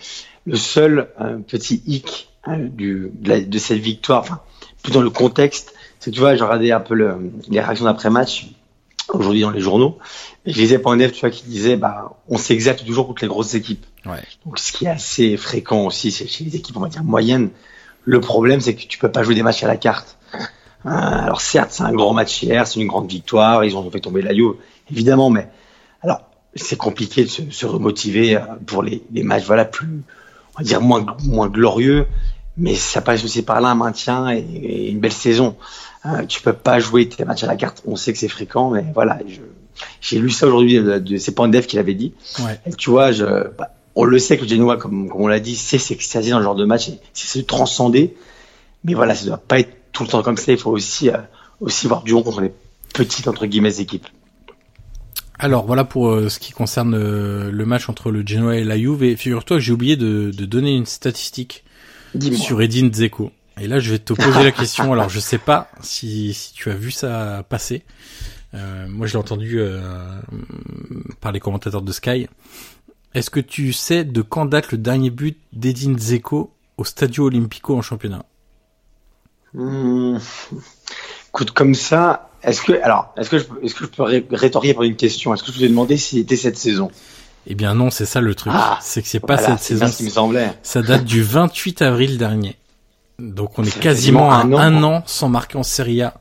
Le 0.45 0.55
seul 0.55 1.09
euh, 1.19 1.37
petit 1.39 1.83
hic 1.85 2.29
hein, 2.45 2.57
du 2.59 3.11
de, 3.13 3.41
de, 3.41 3.57
cette 3.57 3.79
victoire, 3.79 4.21
enfin 4.21 4.39
plus 4.81 4.93
dans 4.93 5.01
le 5.01 5.09
contexte, 5.09 5.73
c'est 5.99 6.11
tu 6.11 6.21
vois, 6.21 6.35
j'ai 6.35 6.43
regardé 6.43 6.71
un 6.71 6.79
peu 6.79 6.93
le, 6.93 7.31
les 7.49 7.59
réactions 7.59 7.85
d'après 7.85 8.09
match 8.09 8.47
aujourd'hui 9.09 9.41
dans 9.41 9.51
les 9.51 9.59
journaux, 9.59 9.97
et 10.45 10.53
je 10.53 10.59
lisais 10.59 10.79
Pandev, 10.79 11.11
tu 11.11 11.19
vois, 11.19 11.29
qui 11.29 11.43
disait 11.43 11.75
bah 11.75 12.15
on 12.29 12.37
s'exalte 12.37 12.85
toujours 12.85 13.05
contre 13.07 13.23
les 13.23 13.27
grosses 13.27 13.53
équipes. 13.53 13.85
Ouais. 14.05 14.23
Donc 14.45 14.59
ce 14.59 14.71
qui 14.71 14.85
est 14.85 14.89
assez 14.89 15.35
fréquent 15.35 15.85
aussi, 15.85 16.11
c'est 16.11 16.25
chez 16.25 16.45
les 16.45 16.55
équipes 16.55 16.77
on 16.77 16.81
va 16.81 16.87
dire 16.87 17.03
moyennes. 17.03 17.49
Le 18.05 18.21
problème 18.21 18.61
c'est 18.61 18.75
que 18.75 18.87
tu 18.87 18.97
peux 18.97 19.11
pas 19.11 19.23
jouer 19.23 19.35
des 19.35 19.43
matchs 19.43 19.63
à 19.63 19.67
la 19.67 19.75
carte. 19.75 20.17
Euh, 20.85 20.89
alors 20.89 21.41
certes, 21.41 21.71
c'est 21.71 21.83
un 21.83 21.91
grand 21.91 22.13
match 22.13 22.41
hier, 22.43 22.65
c'est 22.65 22.79
une 22.79 22.87
grande 22.87 23.09
victoire, 23.09 23.65
ils 23.65 23.75
ont 23.75 23.91
fait 23.91 23.99
tomber 23.99 24.21
la 24.21 24.33
Juve 24.33 24.53
évidemment, 24.91 25.29
mais 25.29 25.47
alors 26.01 26.21
c'est 26.55 26.77
compliqué 26.77 27.23
de 27.23 27.29
se, 27.29 27.49
se, 27.49 27.65
remotiver 27.65 28.35
euh, 28.35 28.41
pour 28.65 28.83
les, 28.83 29.03
les, 29.11 29.23
matchs 29.23 29.45
voilà 29.45 29.65
plus 29.65 30.03
on 30.55 30.59
va 30.59 30.63
dire 30.63 30.81
moins 30.81 31.05
moins 31.25 31.47
glorieux, 31.47 32.07
mais 32.57 32.75
ça 32.75 33.01
passe 33.01 33.23
aussi 33.23 33.43
par 33.43 33.61
là 33.61 33.69
un 33.69 33.75
maintien 33.75 34.29
et, 34.29 34.39
et 34.39 34.89
une 34.89 34.99
belle 34.99 35.11
saison. 35.11 35.55
Euh, 36.05 36.25
tu 36.25 36.41
peux 36.41 36.53
pas 36.53 36.79
jouer 36.79 37.09
tes 37.09 37.25
matchs 37.25 37.43
à 37.43 37.47
la 37.47 37.55
carte, 37.55 37.83
on 37.85 37.95
sait 37.95 38.13
que 38.13 38.19
c'est 38.19 38.27
fréquent, 38.27 38.71
mais 38.71 38.85
voilà, 38.93 39.19
j'ai 40.01 40.19
lu 40.19 40.29
ça 40.29 40.47
aujourd'hui 40.47 40.79
c'est 41.19 41.33
Pandev 41.33 41.65
qui 41.65 41.75
l'avait 41.75 41.93
dit. 41.93 42.13
Ouais. 42.39 42.59
Et 42.65 42.73
tu 42.73 42.89
vois, 42.89 43.11
je, 43.11 43.25
bah, 43.57 43.71
on 43.99 44.03
le 44.03 44.19
sait 44.19 44.37
que 44.37 44.43
le 44.43 44.47
Genoa, 44.47 44.77
comme, 44.77 45.09
comme 45.09 45.21
on 45.21 45.27
l'a 45.27 45.39
dit, 45.39 45.55
c'est 45.55 45.79
s'extasier 45.79 46.31
dans 46.31 46.37
le 46.37 46.43
genre 46.43 46.55
de 46.55 46.65
match, 46.65 46.91
c'est 47.13 47.39
se 47.39 47.43
transcender. 47.43 48.15
Mais 48.83 48.93
voilà, 48.93 49.15
ça 49.15 49.25
doit 49.25 49.37
pas 49.39 49.59
être 49.59 49.75
tout 49.91 50.03
le 50.03 50.09
temps 50.09 50.21
comme 50.21 50.37
ça. 50.37 50.51
Il 50.51 50.59
faut 50.59 50.69
aussi 50.69 51.09
euh, 51.09 51.17
aussi 51.61 51.87
voir 51.87 52.03
du 52.03 52.13
bon 52.13 52.21
contre 52.21 52.41
les 52.41 52.53
petites 52.93 53.27
entre 53.27 53.47
guillemets 53.47 53.79
équipes. 53.79 54.05
Alors 55.39 55.65
voilà 55.65 55.83
pour 55.83 56.09
euh, 56.09 56.29
ce 56.29 56.39
qui 56.39 56.51
concerne 56.51 56.95
euh, 56.95 57.51
le 57.51 57.65
match 57.65 57.89
entre 57.89 58.09
le 58.09 58.25
Genoa 58.25 58.55
et 58.55 58.63
la 58.63 58.77
Juve. 58.77 59.03
Et 59.03 59.15
figure-toi 59.15 59.57
que 59.57 59.63
j'ai 59.63 59.71
oublié 59.71 59.95
de, 59.95 60.31
de, 60.31 60.45
donner 60.45 60.75
une 60.75 60.85
statistique 60.85 61.63
sur 62.35 62.61
Edin 62.61 62.89
Dzeko. 62.89 63.31
Et 63.59 63.67
là, 63.67 63.79
je 63.79 63.91
vais 63.91 63.99
te 63.99 64.13
poser 64.13 64.43
la 64.43 64.51
question. 64.51 64.93
Alors, 64.93 65.09
je 65.09 65.19
sais 65.19 65.37
pas 65.37 65.69
si, 65.81 66.33
si 66.33 66.53
tu 66.53 66.69
as 66.69 66.75
vu 66.75 66.91
ça 66.91 67.43
passer. 67.49 67.83
Euh, 68.53 68.87
moi, 68.87 69.07
je 69.07 69.13
l'ai 69.13 69.19
entendu 69.19 69.59
euh, 69.59 69.81
par 71.21 71.31
les 71.31 71.39
commentateurs 71.39 71.81
de 71.81 71.91
Sky. 71.91 72.27
Est-ce 73.13 73.29
que 73.29 73.39
tu 73.39 73.73
sais 73.73 74.03
de 74.03 74.21
quand 74.21 74.45
date 74.45 74.71
le 74.71 74.77
dernier 74.77 75.09
but 75.09 75.39
d'Edin 75.53 75.93
Dzeko 75.93 76.53
au 76.77 76.83
Stadio 76.83 77.25
Olimpico 77.25 77.75
en 77.75 77.81
championnat? 77.81 78.25
Mmh. 79.53 80.17
Écoute, 81.29 81.51
comme 81.51 81.73
ça, 81.73 82.29
est-ce 82.47 82.61
que, 82.61 82.81
alors, 82.81 83.13
est-ce 83.17 83.29
que 83.29 83.37
je, 83.37 83.45
est-ce 83.61 83.75
que 83.75 83.83
je 83.85 83.89
peux 83.89 84.03
rétorquer 84.31 84.73
par 84.73 84.83
une 84.83 84.95
question? 84.95 85.33
Est-ce 85.33 85.43
que 85.43 85.51
je 85.51 85.57
vous 85.57 85.63
ai 85.65 85.69
demandé 85.69 85.97
si 85.97 86.19
c'était 86.19 86.37
cette 86.37 86.57
saison? 86.57 86.89
Eh 87.45 87.55
bien 87.55 87.75
non, 87.75 87.91
c'est 87.91 88.05
ça 88.05 88.21
le 88.21 88.33
truc. 88.35 88.53
Ah, 88.55 88.79
c'est 88.81 89.01
que 89.01 89.07
c'est 89.07 89.19
pas 89.19 89.35
voilà, 89.35 89.57
cette 89.57 89.79
saison. 89.79 89.87
Ce 89.87 89.97
qui 89.97 90.03
me 90.03 90.09
semblait. 90.09 90.51
Ça 90.63 90.81
date 90.81 91.05
du 91.05 91.21
28 91.21 91.81
avril 91.81 92.17
dernier. 92.17 92.57
Donc 93.19 93.59
on 93.59 93.63
est, 93.63 93.79
quasiment 93.79 94.31
à 94.31 94.37
un, 94.37 94.53
an, 94.53 94.57
un 94.59 94.83
an, 94.83 95.03
sans 95.05 95.29
marquer 95.29 95.57
en 95.57 95.63
Serie 95.63 96.01
A 96.01 96.13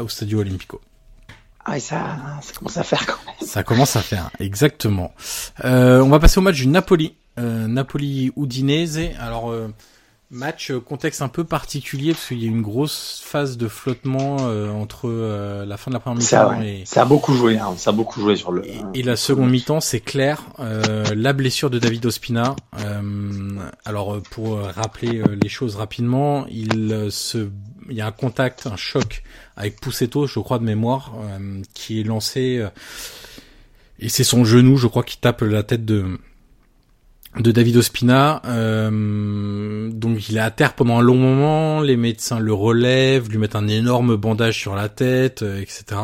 au 0.00 0.08
Stadio 0.08 0.40
Olimpico. 0.40 0.80
Ah, 1.64 1.78
ça, 1.78 2.18
ça 2.42 2.52
commence 2.54 2.76
à 2.76 2.82
faire 2.82 3.06
quand 3.06 3.18
même. 3.26 3.48
Ça 3.48 3.62
commence 3.62 3.96
à 3.96 4.00
faire, 4.00 4.30
exactement. 4.40 5.12
Euh, 5.64 6.00
on 6.00 6.08
va 6.08 6.18
passer 6.18 6.38
au 6.38 6.42
match 6.42 6.56
du 6.56 6.66
Napoli. 6.66 7.14
Euh, 7.38 7.66
Napoli-Udinese. 7.66 9.16
Alors, 9.18 9.50
euh, 9.50 9.72
match 10.32 10.70
euh, 10.70 10.80
contexte 10.80 11.20
un 11.20 11.28
peu 11.28 11.44
particulier 11.44 12.12
parce 12.12 12.28
qu'il 12.28 12.42
y 12.42 12.46
a 12.46 12.48
une 12.48 12.62
grosse 12.62 13.22
phase 13.22 13.58
de 13.58 13.68
flottement 13.68 14.38
euh, 14.40 14.70
entre 14.70 15.02
euh, 15.04 15.66
la 15.66 15.76
fin 15.76 15.90
de 15.90 15.94
la 15.94 16.00
première 16.00 16.18
mi-temps 16.18 16.58
ouais. 16.58 16.80
et 16.80 16.86
ça 16.86 17.02
a 17.02 17.04
beaucoup 17.04 17.34
joué 17.34 17.58
hein, 17.58 17.74
ça 17.76 17.90
a 17.90 17.92
beaucoup 17.92 18.18
joué 18.18 18.34
sur 18.34 18.50
le 18.50 18.66
et, 18.66 18.80
et 18.94 19.02
la 19.02 19.16
seconde 19.16 19.50
mi-temps 19.50 19.80
c'est 19.80 20.00
clair 20.00 20.42
euh, 20.58 21.04
la 21.14 21.34
blessure 21.34 21.68
de 21.68 21.78
David 21.78 22.06
Ospina 22.06 22.56
alors 23.84 24.20
pour 24.30 24.58
rappeler 24.58 25.22
les 25.40 25.48
choses 25.50 25.76
rapidement 25.76 26.46
il 26.48 27.08
se 27.10 27.48
il 27.90 27.96
y 27.96 28.00
a 28.00 28.06
un 28.06 28.12
contact 28.12 28.66
un 28.66 28.76
choc 28.76 29.22
avec 29.56 29.80
Poussetto 29.80 30.26
je 30.26 30.40
crois 30.40 30.58
de 30.58 30.64
mémoire 30.64 31.12
qui 31.74 32.00
est 32.00 32.04
lancé 32.04 32.66
et 33.98 34.08
c'est 34.08 34.24
son 34.24 34.44
genou 34.44 34.78
je 34.78 34.86
crois 34.86 35.02
qui 35.02 35.18
tape 35.18 35.42
la 35.42 35.62
tête 35.62 35.84
de 35.84 36.18
de 37.38 37.50
David 37.50 37.76
Ospina. 37.76 38.42
Euh, 38.44 39.90
donc 39.90 40.28
il 40.28 40.36
est 40.36 40.40
à 40.40 40.50
terre 40.50 40.74
pendant 40.74 40.98
un 40.98 41.02
long 41.02 41.16
moment, 41.16 41.80
les 41.80 41.96
médecins 41.96 42.38
le 42.38 42.52
relèvent, 42.52 43.30
lui 43.30 43.38
mettent 43.38 43.56
un 43.56 43.68
énorme 43.68 44.16
bandage 44.16 44.58
sur 44.58 44.74
la 44.74 44.88
tête, 44.88 45.42
euh, 45.42 45.60
etc. 45.60 46.00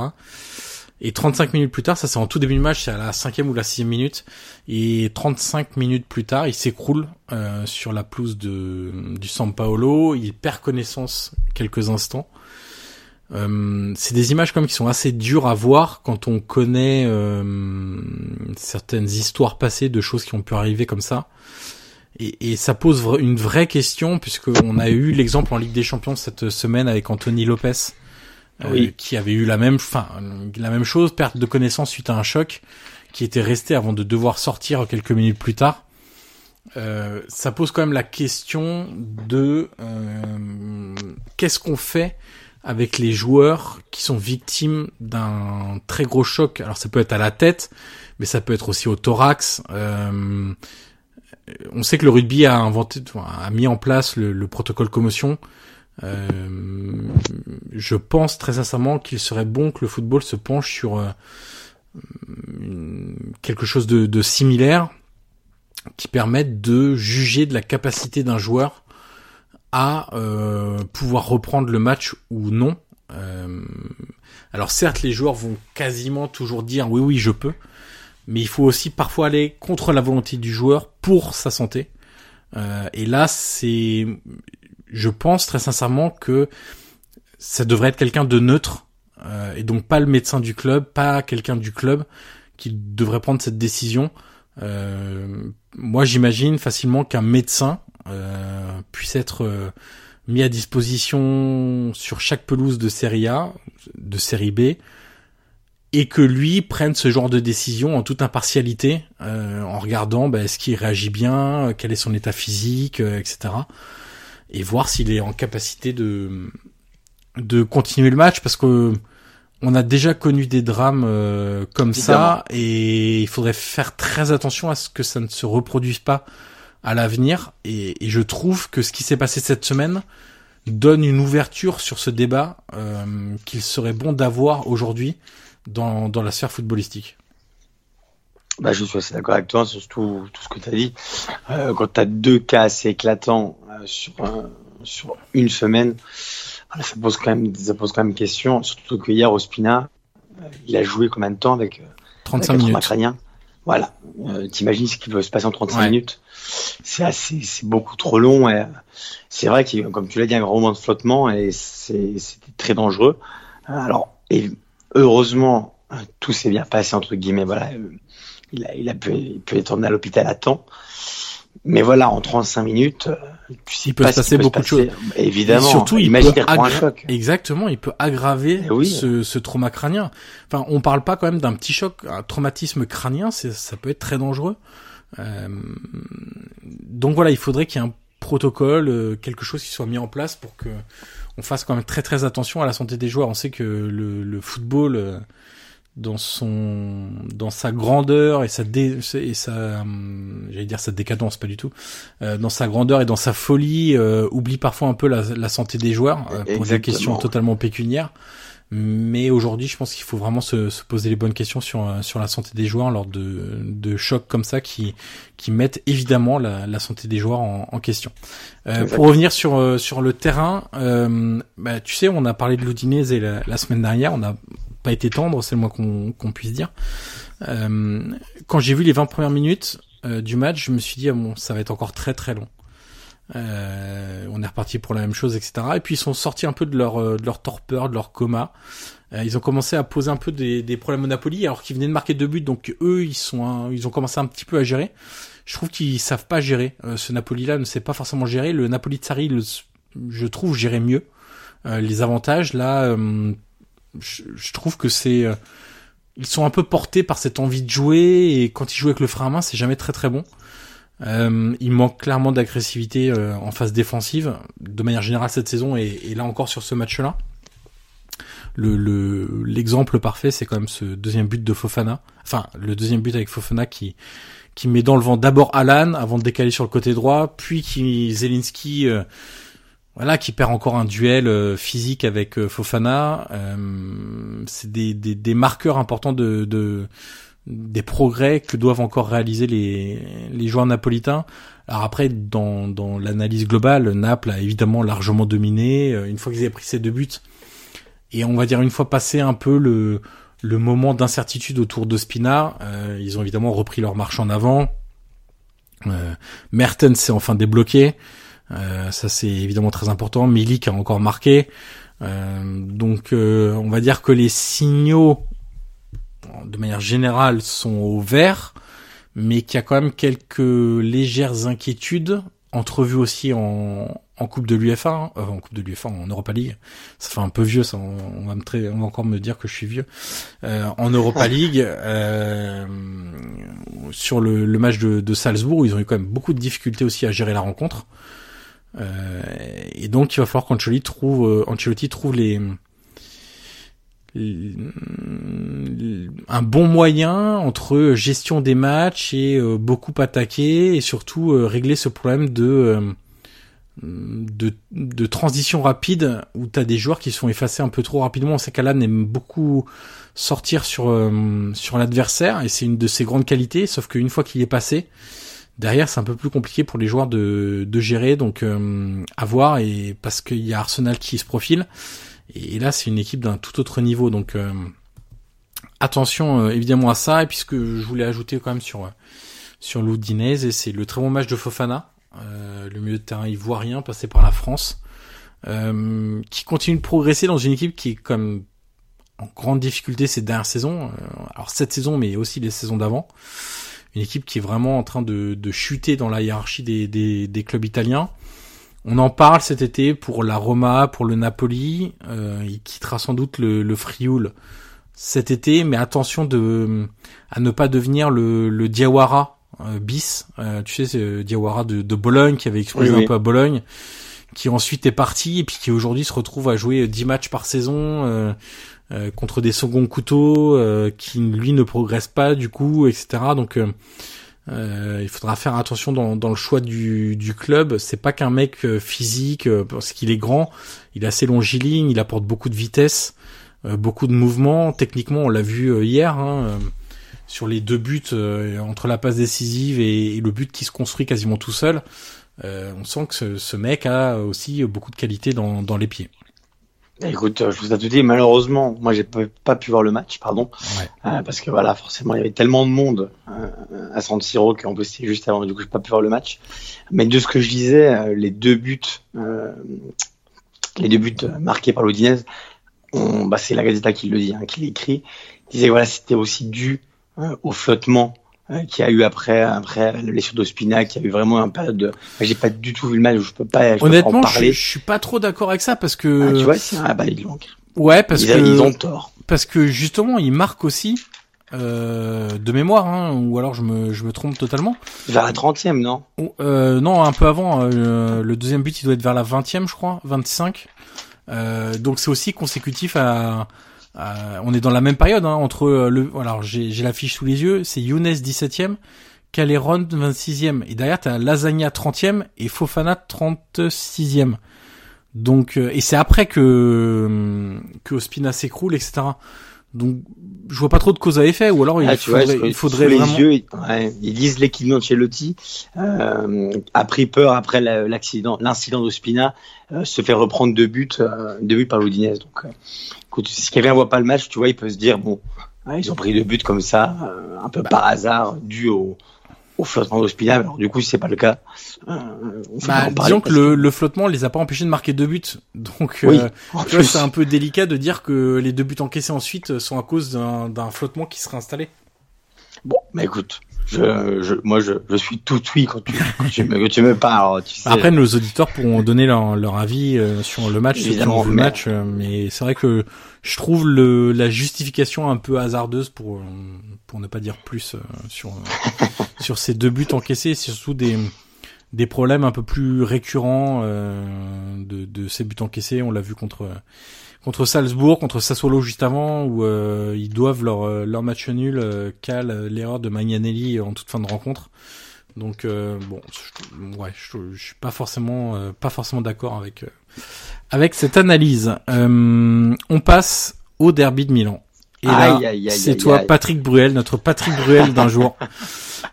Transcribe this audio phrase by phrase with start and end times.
[1.00, 3.12] Et 35 minutes plus tard, ça c'est en tout début de match, c'est à la
[3.12, 4.24] cinquième ou la sixième minute,
[4.66, 10.16] et 35 minutes plus tard, il s'écroule euh, sur la pelouse de, du San Paolo,
[10.16, 12.28] il perd connaissance quelques instants.
[13.32, 18.00] Euh, c'est des images comme qui sont assez dures à voir quand on connaît euh,
[18.56, 21.28] certaines histoires passées de choses qui ont pu arriver comme ça.
[22.18, 25.82] Et, et ça pose une vraie question puisque on a eu l'exemple en Ligue des
[25.82, 27.92] Champions cette semaine avec Anthony Lopez,
[28.64, 28.94] euh, oui.
[28.96, 30.08] qui avait eu la même, enfin
[30.56, 32.62] la même chose, perte de connaissance suite à un choc,
[33.12, 35.84] qui était resté avant de devoir sortir quelques minutes plus tard.
[36.76, 38.88] Euh, ça pose quand même la question
[39.26, 40.94] de euh,
[41.36, 42.16] qu'est-ce qu'on fait
[42.68, 46.60] avec les joueurs qui sont victimes d'un très gros choc.
[46.60, 47.70] Alors ça peut être à la tête,
[48.18, 49.62] mais ça peut être aussi au thorax.
[49.70, 50.52] Euh,
[51.72, 55.38] on sait que le rugby a inventé, a mis en place le, le protocole commotion.
[56.04, 57.08] Euh,
[57.72, 61.08] je pense très sincèrement qu'il serait bon que le football se penche sur euh,
[63.42, 64.90] quelque chose de, similaire
[65.96, 68.84] qui permette de juger de la capacité d'un joueur
[69.72, 72.76] à euh, pouvoir reprendre le match ou non.
[73.12, 73.64] Euh,
[74.52, 77.52] alors certes, les joueurs vont quasiment toujours dire oui, oui, je peux,
[78.26, 81.90] mais il faut aussi parfois aller contre la volonté du joueur pour sa santé.
[82.56, 84.06] Euh, et là, c'est,
[84.90, 86.48] je pense très sincèrement que
[87.38, 88.86] ça devrait être quelqu'un de neutre
[89.24, 92.04] euh, et donc pas le médecin du club, pas quelqu'un du club
[92.56, 94.10] qui devrait prendre cette décision.
[95.76, 97.80] moi, j'imagine facilement qu'un médecin
[98.92, 99.72] puisse être
[100.28, 103.52] mis à disposition sur chaque pelouse de Série A,
[103.96, 104.76] de Série B,
[105.92, 110.42] et que lui prenne ce genre de décision en toute impartialité, euh, en regardant bah,
[110.42, 113.54] est-ce qu'il réagit bien, quel est son état physique, euh, etc.
[114.50, 116.50] Et voir s'il est en capacité de
[117.36, 118.92] de continuer le match, parce que
[119.62, 124.70] on a déjà connu des drames euh, comme ça, et il faudrait faire très attention
[124.70, 126.26] à ce que ça ne se reproduise pas
[126.82, 127.52] à l'avenir.
[127.64, 130.02] Et, et, je trouve que ce qui s'est passé cette semaine
[130.66, 132.58] donne une ouverture sur ce débat
[133.46, 135.16] qu'il serait bon d'avoir aujourd'hui
[135.66, 137.16] dans, dans la sphère footballistique.
[138.60, 140.94] Bah, je suis assez d'accord avec toi sur tout, tout ce que tu as dit.
[141.50, 144.14] Euh, quand tu as deux cas assez éclatants euh, sur,
[144.82, 145.94] sur une semaine,
[146.80, 148.62] ça pose quand même, ça pose quand même question.
[148.64, 149.88] Surtout que hier, Ospina,
[150.40, 151.82] euh, il a joué combien de temps avec
[152.24, 153.18] 35 avec minutes.
[153.68, 153.92] Voilà.
[154.50, 156.22] T'imagines ce qui peut se passer en 35 minutes
[156.82, 158.48] C'est assez, c'est beaucoup trop long.
[158.48, 158.64] Et
[159.28, 162.16] c'est vrai qu'il, comme tu l'as dit, un grand moment de flottement et c'était
[162.56, 163.18] très dangereux.
[163.66, 164.50] Alors, et
[164.94, 165.74] heureusement,
[166.18, 167.44] tout s'est bien passé entre guillemets.
[167.44, 167.68] Voilà,
[168.52, 170.64] il a, il a pu, il peut être emmené à l'hôpital à temps.
[171.68, 173.10] Mais voilà, en 35 minutes,
[173.84, 174.88] il peut se passer beaucoup de choses.
[175.16, 175.68] Évidemment.
[175.68, 177.04] surtout, il peut un choc.
[177.08, 180.10] Exactement, il peut aggraver eh ce, ce, trauma crânien.
[180.50, 183.98] Enfin, on parle pas quand même d'un petit choc, un traumatisme crânien, ça peut être
[183.98, 184.56] très dangereux.
[185.18, 185.48] Euh,
[186.62, 189.98] donc voilà, il faudrait qu'il y ait un protocole, euh, quelque chose qui soit mis
[189.98, 190.70] en place pour que
[191.36, 193.28] on fasse quand même très très attention à la santé des joueurs.
[193.28, 195.18] On sait que le, le football, euh,
[195.96, 201.36] dans son, dans sa grandeur et sa dé, et sa, hum, j'allais dire sa décadence,
[201.36, 201.70] pas du tout,
[202.22, 205.48] euh, dans sa grandeur et dans sa folie, euh, oublie parfois un peu la, la
[205.48, 208.12] santé des joueurs pour des questions totalement pécuniaires.
[208.70, 212.18] Mais aujourd'hui, je pense qu'il faut vraiment se, se, poser les bonnes questions sur sur
[212.18, 214.94] la santé des joueurs lors de, de chocs comme ça qui
[215.38, 218.12] qui mettent évidemment la, la santé des joueurs en, en question.
[218.66, 222.58] Euh, pour revenir sur euh, sur le terrain, euh, bah, tu sais, on a parlé
[222.58, 224.36] de l'Udinese la, la semaine dernière, on n'a
[224.82, 226.72] pas été tendre, c'est le moins qu'on puisse dire.
[227.48, 228.02] Euh,
[228.46, 231.34] quand j'ai vu les 20 premières minutes du match, je me suis dit ah bon,
[231.34, 232.46] ça va être encore très très long.
[233.36, 235.66] Euh, on est reparti pour la même chose, etc.
[235.76, 238.12] Et puis ils sont sortis un peu de leur, euh, de leur torpeur, de leur
[238.12, 238.52] coma.
[239.12, 241.76] Euh, ils ont commencé à poser un peu des, des problèmes au Napoli, alors qu'ils
[241.76, 244.58] venaient de marquer deux buts, donc eux ils sont, ils ont commencé un petit peu
[244.58, 244.92] à gérer.
[245.44, 246.76] Je trouve qu'ils savent pas gérer.
[246.96, 248.52] ce Napoli-là ne sait pas forcément gérer.
[248.52, 249.30] Le Napoli de Sarri,
[250.10, 251.04] je trouve, gérer mieux.
[251.64, 252.94] les avantages, là,
[253.98, 255.26] je, je, trouve que c'est,
[256.16, 259.00] ils sont un peu portés par cette envie de jouer et quand ils jouent avec
[259.00, 260.24] le frein à main, c'est jamais très très bon.
[261.06, 266.00] Euh, il manque clairement d'agressivité euh, en phase défensive, de manière générale cette saison et,
[266.04, 267.16] et là encore sur ce match-là.
[268.56, 272.02] Le l'exemple parfait, c'est quand même ce deuxième but de Fofana.
[272.24, 273.94] Enfin, le deuxième but avec Fofana qui
[274.56, 277.62] qui met dans le vent d'abord Alan avant de décaler sur le côté droit, puis
[277.62, 279.04] qui Zelinski euh,
[279.98, 283.28] voilà qui perd encore un duel euh, physique avec Fofana.
[284.46, 286.88] c'est des, des, des marqueurs importants de, de
[287.48, 291.24] des progrès que doivent encore réaliser les, les joueurs napolitains.
[291.66, 295.92] Alors après, dans, dans l'analyse globale, Naples a évidemment largement dominé.
[295.92, 297.08] Euh, une fois qu'ils avaient pris ces deux buts,
[298.12, 300.00] et on va dire une fois passé un peu le,
[300.42, 304.68] le moment d'incertitude autour de Spina, euh, ils ont évidemment repris leur marche en avant.
[305.86, 306.14] Euh,
[306.52, 307.94] Mertens s'est enfin débloqué.
[308.50, 310.26] Euh, ça c'est évidemment très important.
[310.26, 311.48] Milik a encore marqué.
[312.00, 315.26] donc on va dire que les signaux
[316.44, 318.54] de manière générale, sont au vert,
[319.14, 322.22] mais qu'il y a quand même quelques légères inquiétudes
[322.52, 326.32] entrevues aussi en, en Coupe de l'UFA, hein, euh, en Coupe de l'UFA, en Europa
[326.32, 326.56] League.
[326.98, 327.76] Ça fait un peu vieux, ça.
[327.76, 329.84] On, va me on va encore me dire que je suis vieux.
[330.44, 332.66] Euh, en Europa League, euh,
[333.90, 336.84] sur le, le match de, de, Salzbourg, ils ont eu quand même beaucoup de difficultés
[336.84, 337.86] aussi à gérer la rencontre.
[338.76, 339.22] Euh,
[339.72, 342.40] et donc, il va falloir qu'Ancelotti trouve, euh, Ancelotti trouve les
[346.28, 351.88] un bon moyen entre gestion des matchs et euh, beaucoup attaquer et surtout régler ce
[351.88, 352.94] problème de,
[353.82, 358.32] de, transition rapide où tu as des joueurs qui sont effacés un peu trop rapidement.
[358.32, 359.66] On sait qu'Alan aime beaucoup
[360.16, 360.90] sortir sur,
[361.54, 364.88] sur l'adversaire et c'est une de ses grandes qualités, sauf qu'une fois qu'il est passé,
[365.58, 368.44] derrière c'est un peu plus compliqué pour les joueurs de, de gérer, donc
[369.16, 371.66] à voir et parce qu'il y a Arsenal qui se profile.
[372.34, 374.10] Et, là, c'est une équipe d'un tout autre niveau.
[374.10, 374.52] Donc, euh,
[375.80, 377.22] attention euh, évidemment à ça.
[377.22, 378.90] Et puisque je voulais ajouter quand même sur euh,
[379.60, 383.82] sur l'Oudinez, et c'est le très bon match de Fofana, le milieu de terrain ivoirien
[383.82, 384.80] passé par la France,
[385.44, 388.44] qui continue de progresser dans une équipe qui est comme
[389.18, 390.92] en grande difficulté ces dernières saisons.
[391.34, 393.08] alors cette saison, mais aussi les saisons d'avant
[393.94, 397.28] une équipe qui est vraiment en train de, de chuter dans la hiérarchie des, des,
[397.28, 398.10] des, clubs italiens.
[398.84, 401.94] On en parle cet été pour la Roma, pour le Napoli.
[402.08, 404.32] Euh, il quittera sans doute le, le Frioul
[405.00, 406.88] cet été, mais attention de
[407.30, 410.26] à ne pas devenir le, le Diawara euh, bis.
[410.40, 413.62] Euh, tu sais, c'est Diawara de, de Bologne qui avait explosé un peu à Bologne,
[414.34, 417.46] qui ensuite est parti et puis qui aujourd'hui se retrouve à jouer 10 matchs par
[417.46, 418.04] saison.
[418.06, 418.32] Euh,
[418.90, 423.06] euh, contre des seconds couteaux euh, qui lui ne progressent pas du coup, etc.
[423.36, 427.76] Donc euh, il faudra faire attention dans, dans le choix du, du club.
[427.76, 430.50] C'est pas qu'un mec physique parce qu'il est grand,
[430.94, 433.14] il est assez longiligne, il apporte beaucoup de vitesse,
[433.64, 434.72] beaucoup de mouvement.
[434.72, 436.16] Techniquement, on l'a vu hier.
[436.16, 436.58] Hein,
[437.26, 438.02] sur les deux buts
[438.58, 441.82] entre la passe décisive et, le but qui se construit quasiment tout seul,
[442.42, 446.08] on sent que ce, mec a aussi beaucoup de qualité dans, dans les pieds.
[447.04, 448.02] Écoute, je vous ai tout dit.
[448.02, 450.88] Malheureusement, moi, j'ai pas pu voir le match, pardon, ouais.
[451.06, 453.48] euh, parce que voilà, forcément, il y avait tellement de monde euh,
[453.94, 455.44] à San Siro qu'en plus c'était juste avant.
[455.44, 456.40] Du coup, j'ai pas pu voir le match.
[456.90, 458.80] Mais de ce que je disais, euh, les deux buts,
[459.14, 459.52] euh,
[460.76, 462.16] les deux buts marqués par l'Odinez,
[462.92, 465.04] bah, c'est la Gazeta qui le dit, hein, qui l'écrit.
[465.50, 466.80] Disait voilà, c'était aussi dû
[467.42, 468.14] au flottement
[468.68, 471.92] qui a eu après après la blessure d'Ospina qui a eu vraiment un période de
[472.20, 474.32] j'ai pas du tout vu le match je peux pas je honnêtement peux pas en
[474.32, 474.52] parler.
[474.52, 476.94] Je, je, suis pas trop d'accord avec ça parce que ah, tu vois c'est un
[476.94, 477.26] bah, ils
[477.76, 479.12] ouais parce ils, que ils ont tort.
[479.26, 480.98] parce que justement ils marquent aussi
[481.52, 484.76] euh, de mémoire hein, ou alors je me je me trompe totalement.
[485.08, 486.02] Vers la 30e non?
[486.40, 489.66] Euh, non un peu avant euh, le deuxième but il doit être vers la 20e
[489.68, 490.68] je crois 25
[491.30, 493.48] euh, donc c'est aussi consécutif à
[493.98, 496.10] euh, on est dans la même période hein, entre euh, le.
[496.20, 498.76] Alors j'ai l'affiche sous les yeux, c'est Younes 17e,
[499.32, 504.34] Caleron 26e et derrière t'as Lasagna 30e et Fofana 36e.
[505.14, 509.02] Donc euh, et c'est après que que Ospina s'écroule etc.
[509.74, 509.96] Donc
[510.48, 512.54] je vois pas trop de cause à effet ou alors il ah, faudrait, vois, il
[512.54, 513.18] faudrait les vraiment...
[513.18, 513.28] yeux
[513.68, 515.36] ouais, ils lisent l'équipe d'Ancelotti
[515.76, 519.34] euh, a pris peur après l'accident l'incident d'Ospina
[519.72, 522.48] euh, se fait reprendre deux buts euh, deux buts par l'Odinez donc euh,
[523.18, 525.20] écoute si quelqu'un voit pas le match tu vois il peut se dire bon
[525.66, 528.96] ouais, ils ont pris deux buts comme ça euh, un peu par hasard dû au
[529.58, 530.36] au flottement d'Ospina.
[530.36, 531.38] Alors du coup, si c'est pas le cas,
[531.88, 535.20] euh, bah, disons que le, le, flottement les a pas empêchés de marquer deux buts.
[535.56, 539.58] Donc, oui, euh, c'est un peu délicat de dire que les deux buts encaissés ensuite
[539.58, 541.68] sont à cause d'un flottement qui serait installé.
[542.64, 546.44] Bon, mais écoute, je, je, moi, je, je suis tout oui quand tu, quand tu,
[546.44, 547.42] me, tu me parles.
[547.44, 547.68] Tu sais.
[547.68, 551.42] Après, nos auditeurs pourront donner leur, leur avis euh, sur le match, Évidemment, le mais...
[551.42, 552.84] match, euh, mais c'est vrai que
[553.22, 556.22] je trouve le, la justification un peu hasardeuse pour, euh,
[556.86, 558.32] pour ne pas dire plus euh, sur,
[559.20, 560.96] sur ces deux buts encaissés, c'est surtout des,
[561.74, 564.02] des problèmes un peu plus récurrents euh,
[564.56, 565.82] de, de ces buts encaissés.
[565.82, 566.48] On l'a vu contre
[567.24, 571.90] contre Salzbourg, contre Sassuolo juste avant, où euh, ils doivent leur, leur match nul euh,
[572.00, 574.50] cale l'erreur de Magnanelli en toute fin de rencontre.
[575.18, 579.64] Donc euh, bon, je, ouais, je, je, suis pas forcément euh, pas forcément d'accord avec
[579.64, 579.68] euh,
[580.50, 581.56] avec cette analyse.
[581.66, 584.42] on passe au derby de Milan.
[584.84, 585.18] Et là,
[585.50, 588.16] c'est toi, Patrick Bruel, notre Patrick Bruel d'un jour.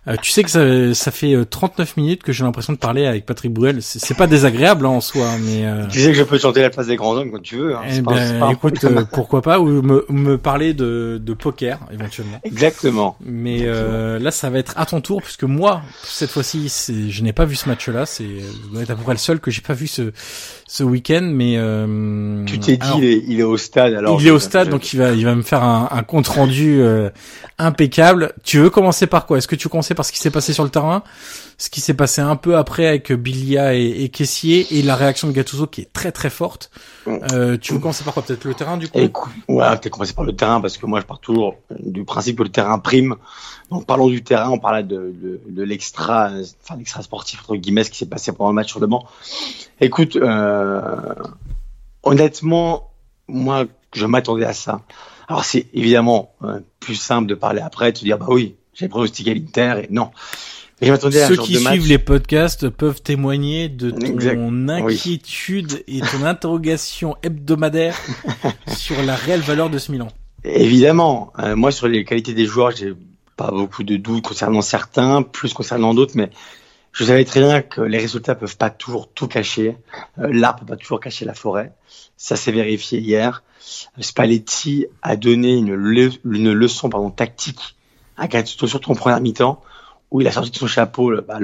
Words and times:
Euh, 0.07 0.15
tu 0.21 0.31
sais 0.31 0.43
que 0.43 0.49
ça, 0.49 0.93
ça 0.93 1.11
fait 1.11 1.35
39 1.49 1.97
minutes 1.97 2.23
que 2.23 2.31
j'ai 2.31 2.43
l'impression 2.43 2.73
de 2.73 2.77
parler 2.77 3.05
avec 3.05 3.25
Patrick 3.25 3.51
Bruel. 3.51 3.81
C'est 3.81 4.15
pas 4.15 4.27
désagréable 4.27 4.85
hein, 4.85 4.89
en 4.89 5.01
soi, 5.01 5.27
mais 5.43 5.65
euh... 5.65 5.87
tu 5.87 5.99
sais 5.99 6.07
que 6.07 6.17
je 6.17 6.23
peux 6.23 6.37
chanter 6.37 6.61
la 6.61 6.69
place 6.69 6.87
des 6.87 6.95
grands 6.95 7.15
hommes 7.15 7.31
quand 7.31 7.41
tu 7.41 7.57
veux. 7.57 7.75
Hein. 7.75 7.81
Eh 7.89 8.01
ben, 8.01 8.39
pas, 8.39 8.51
écoute, 8.51 8.83
euh, 8.83 9.03
pourquoi 9.11 9.41
pas 9.41 9.59
ou 9.59 9.81
me, 9.81 10.05
me 10.09 10.37
parler 10.37 10.73
de, 10.73 11.19
de 11.21 11.33
poker 11.33 11.79
éventuellement. 11.91 12.39
Exactement. 12.43 13.17
Mais 13.25 13.61
euh, 13.63 14.19
là, 14.19 14.31
ça 14.31 14.49
va 14.49 14.59
être 14.59 14.73
à 14.77 14.85
ton 14.85 15.01
tour 15.01 15.21
puisque 15.21 15.43
moi, 15.43 15.81
cette 16.03 16.29
fois-ci, 16.29 16.71
je 17.09 17.23
n'ai 17.23 17.33
pas 17.33 17.45
vu 17.45 17.55
ce 17.55 17.67
match-là. 17.69 18.05
C'est 18.05 18.25
être 18.79 18.91
à 18.91 18.95
peu 18.95 19.03
près 19.03 19.13
le 19.13 19.19
seul 19.19 19.39
que 19.39 19.51
j'ai 19.51 19.61
pas 19.61 19.73
vu 19.73 19.87
ce 19.87 20.11
ce 20.67 20.83
week-end. 20.83 21.29
Mais 21.31 21.55
euh, 21.57 22.43
tu 22.45 22.59
t'es 22.59 22.77
dit, 22.77 22.87
il 22.97 23.05
est, 23.05 23.23
il 23.27 23.39
est, 23.39 23.43
au 23.43 23.57
stade. 23.57 23.93
Alors 23.93 24.19
il 24.21 24.27
est 24.27 24.31
au 24.31 24.39
stade, 24.39 24.69
donc 24.69 24.93
il 24.93 24.99
va 24.99 25.11
il 25.11 25.25
va 25.25 25.35
me 25.35 25.41
faire 25.41 25.63
un, 25.63 25.89
un 25.91 26.03
compte 26.03 26.27
rendu 26.27 26.81
impeccable. 27.57 28.33
Tu 28.43 28.59
veux 28.59 28.69
commencer 28.69 29.07
par 29.07 29.25
quoi? 29.25 29.37
Est-ce 29.37 29.47
que 29.47 29.55
tu 29.55 29.69
par 29.95 30.05
ce 30.05 30.11
qui 30.11 30.19
s'est 30.19 30.29
passé 30.31 30.53
sur 30.53 30.63
le 30.63 30.69
terrain, 30.69 31.03
ce 31.57 31.69
qui 31.69 31.81
s'est 31.81 31.93
passé 31.93 32.21
un 32.21 32.35
peu 32.35 32.57
après 32.57 32.85
avec 32.85 33.11
Bilia 33.11 33.73
et, 33.73 34.03
et 34.03 34.09
Caissier 34.09 34.67
et 34.77 34.81
la 34.83 34.95
réaction 34.95 35.27
de 35.27 35.33
Gattuso 35.33 35.65
qui 35.67 35.81
est 35.81 35.91
très 35.91 36.11
très 36.11 36.29
forte. 36.29 36.69
Euh, 37.07 37.57
tu 37.57 37.73
veux 37.73 37.79
commencer 37.79 38.03
par 38.03 38.13
quoi 38.13 38.23
Peut-être 38.23 38.45
le 38.45 38.53
terrain 38.53 38.77
du 38.77 38.87
coup? 38.87 38.99
Écoute, 38.99 39.31
Ouais, 39.47 39.67
peut-être 39.77 39.89
commencer 39.89 40.13
par 40.13 40.25
le 40.25 40.35
terrain 40.35 40.61
parce 40.61 40.77
que 40.77 40.85
moi 40.85 40.99
je 40.99 41.05
pars 41.05 41.19
toujours 41.19 41.55
du 41.79 42.03
principe 42.03 42.37
que 42.37 42.43
le 42.43 42.49
terrain 42.49 42.77
prime. 42.77 43.15
Donc 43.71 43.85
parlons 43.87 44.07
du 44.09 44.23
terrain, 44.23 44.49
on 44.49 44.59
parlait 44.59 44.83
de, 44.83 45.13
de, 45.15 45.41
de 45.47 45.63
l'extra, 45.63 46.29
enfin 46.63 46.77
l'extra 46.77 47.01
sportif 47.01 47.39
entre 47.41 47.55
guillemets, 47.55 47.83
ce 47.83 47.89
qui 47.91 47.97
s'est 47.97 48.05
passé 48.05 48.31
pendant 48.31 48.51
le 48.51 48.55
match 48.55 48.69
sur 48.69 48.79
le 48.79 48.87
banc. 48.87 49.05
Écoute, 49.81 50.15
euh, 50.17 51.15
honnêtement, 52.03 52.91
moi 53.27 53.65
je 53.93 54.05
m'attendais 54.05 54.45
à 54.45 54.53
ça. 54.53 54.81
Alors 55.27 55.43
c'est 55.45 55.67
évidemment 55.73 56.33
euh, 56.43 56.59
plus 56.79 56.95
simple 56.95 57.27
de 57.27 57.35
parler 57.35 57.61
après, 57.61 57.91
de 57.91 57.97
se 57.97 58.03
dire 58.03 58.17
bah 58.17 58.27
oui, 58.29 58.55
j'ai 58.75 58.89
pronostiqué 58.89 59.33
l'Inter 59.33 59.83
et 59.83 59.87
non. 59.89 60.11
Mais 60.81 60.89
à 60.89 60.99
Ceux 60.99 61.37
qui 61.37 61.55
suivent 61.55 61.87
les 61.87 61.97
podcasts 61.97 62.69
peuvent 62.69 63.01
témoigner 63.01 63.69
de 63.69 63.91
ton 63.91 64.05
exact. 64.05 64.39
inquiétude 64.69 65.83
oui. 65.87 65.99
et 65.99 66.01
ton 66.01 66.25
interrogation 66.25 67.15
hebdomadaire 67.23 67.97
sur 68.67 69.01
la 69.01 69.15
réelle 69.15 69.39
valeur 69.39 69.69
de 69.69 69.77
ce 69.77 69.91
Milan. 69.91 70.09
Évidemment, 70.43 71.31
euh, 71.39 71.55
moi 71.55 71.71
sur 71.71 71.87
les 71.87 72.03
qualités 72.03 72.33
des 72.33 72.45
joueurs, 72.45 72.71
j'ai 72.71 72.93
pas 73.37 73.51
beaucoup 73.51 73.83
de 73.83 73.95
doutes 73.95 74.23
concernant 74.23 74.61
certains, 74.61 75.21
plus 75.21 75.53
concernant 75.53 75.93
d'autres, 75.93 76.13
mais 76.15 76.29
je 76.91 77.05
savais 77.05 77.23
très 77.23 77.39
bien 77.39 77.61
que 77.61 77.81
les 77.81 77.97
résultats 77.97 78.35
peuvent 78.35 78.57
pas 78.57 78.69
toujours 78.69 79.09
tout 79.09 79.27
cacher. 79.27 79.77
Euh, 80.19 80.27
L'arbre 80.31 80.59
peut 80.59 80.65
pas 80.65 80.77
toujours 80.77 80.99
cacher 80.99 81.23
la 81.23 81.33
forêt. 81.33 81.73
Ça 82.17 82.35
s'est 82.35 82.51
vérifié 82.51 82.99
hier. 82.99 83.43
Spalletti 83.99 84.85
a 85.01 85.15
donné 85.15 85.55
une, 85.55 85.73
le 85.73 86.11
une 86.25 86.51
leçon 86.51 86.89
pardon, 86.89 87.09
tactique 87.09 87.74
à 88.17 88.27
Gattuso 88.27 88.67
surtout 88.67 88.91
en 88.91 88.95
première 88.95 89.21
mi-temps 89.21 89.61
où 90.11 90.21
il 90.21 90.27
a 90.27 90.31
sorti 90.31 90.51
de 90.51 90.55
son 90.55 90.67
chapeau 90.67 91.13
bah, 91.21 91.39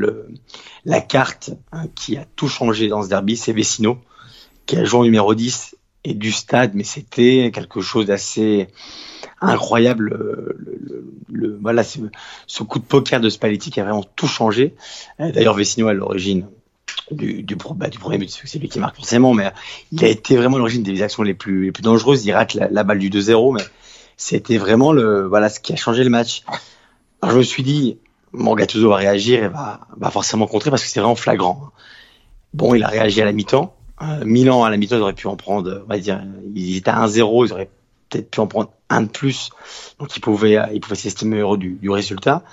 la 0.85 1.01
carte 1.01 1.51
hein, 1.71 1.85
qui 1.95 2.17
a 2.17 2.25
tout 2.35 2.47
changé 2.47 2.87
dans 2.87 3.03
ce 3.03 3.09
derby, 3.09 3.35
c'est 3.35 3.53
Vecino 3.53 3.97
qui 4.65 4.77
a 4.77 4.83
joué 4.83 4.99
en 4.99 5.03
numéro 5.03 5.33
10 5.33 5.75
et 6.03 6.13
du 6.13 6.31
stade, 6.31 6.71
mais 6.73 6.83
c'était 6.83 7.51
quelque 7.53 7.81
chose 7.81 8.07
d'assez 8.07 8.67
incroyable. 9.39 10.09
Le, 11.29 11.57
voilà, 11.61 11.83
ce 11.83 12.63
coup 12.63 12.79
de 12.79 12.85
poker 12.85 13.19
de 13.19 13.29
Spalletti 13.29 13.71
qui 13.71 13.79
a 13.79 13.83
vraiment 13.83 14.03
tout 14.15 14.27
changé. 14.27 14.75
D'ailleurs, 15.19 15.55
Vecino 15.55 15.87
à 15.87 15.93
l'origine 15.93 16.47
du, 17.11 17.43
du, 17.43 17.55
bah, 17.75 17.89
du 17.89 17.99
premier 17.99 18.17
but, 18.17 18.29
c'est 18.29 18.59
lui 18.59 18.69
qui 18.69 18.79
marque 18.79 18.95
forcément, 18.95 19.33
mais 19.33 19.51
il 19.91 20.03
a 20.03 20.07
été 20.07 20.37
vraiment 20.37 20.57
l'origine 20.57 20.83
des 20.83 21.01
actions 21.01 21.23
les 21.23 21.33
plus, 21.33 21.65
les 21.65 21.71
plus 21.71 21.83
dangereuses. 21.83 22.25
Il 22.25 22.31
rate 22.31 22.53
la, 22.53 22.83
balle 22.83 22.99
du 22.99 23.09
2-0, 23.09 23.55
mais 23.55 23.63
c'était 24.21 24.59
vraiment 24.59 24.93
le, 24.93 25.25
voilà, 25.25 25.49
ce 25.49 25.59
qui 25.59 25.73
a 25.73 25.75
changé 25.75 26.03
le 26.03 26.11
match. 26.11 26.43
Alors, 27.21 27.33
je 27.33 27.39
me 27.39 27.43
suis 27.43 27.63
dit, 27.63 27.97
mon 28.33 28.53
Gattuso 28.53 28.87
va 28.87 28.97
réagir 28.97 29.43
et 29.43 29.47
va, 29.47 29.79
va 29.97 30.11
forcément 30.11 30.45
contrer 30.45 30.69
parce 30.69 30.83
que 30.83 30.89
c'est 30.89 30.99
vraiment 30.99 31.15
flagrant. 31.15 31.71
Bon, 32.53 32.75
il 32.75 32.83
a 32.83 32.87
réagi 32.87 33.19
à 33.23 33.25
la 33.25 33.31
mi-temps. 33.31 33.75
Euh, 34.03 34.23
Milan, 34.23 34.63
à 34.63 34.69
la 34.69 34.77
mi-temps, 34.77 34.97
ils 34.97 35.01
auraient 35.01 35.13
pu 35.13 35.25
en 35.25 35.35
prendre, 35.35 35.81
on 35.85 35.89
va 35.89 35.97
dire, 35.97 36.21
ils 36.53 36.77
étaient 36.77 36.91
à 36.91 37.03
1-0, 37.07 37.47
ils 37.47 37.51
auraient 37.51 37.71
peut-être 38.09 38.29
pu 38.29 38.39
en 38.41 38.45
prendre 38.45 38.71
un 38.89 39.01
de 39.01 39.09
plus. 39.09 39.49
Donc, 39.97 40.15
ils 40.15 40.21
pouvaient, 40.21 40.59
ils 40.71 40.81
pouvaient 40.81 40.95
s'estimer 40.95 41.39
heureux 41.39 41.57
du, 41.57 41.79
du, 41.81 41.89
résultat. 41.89 42.43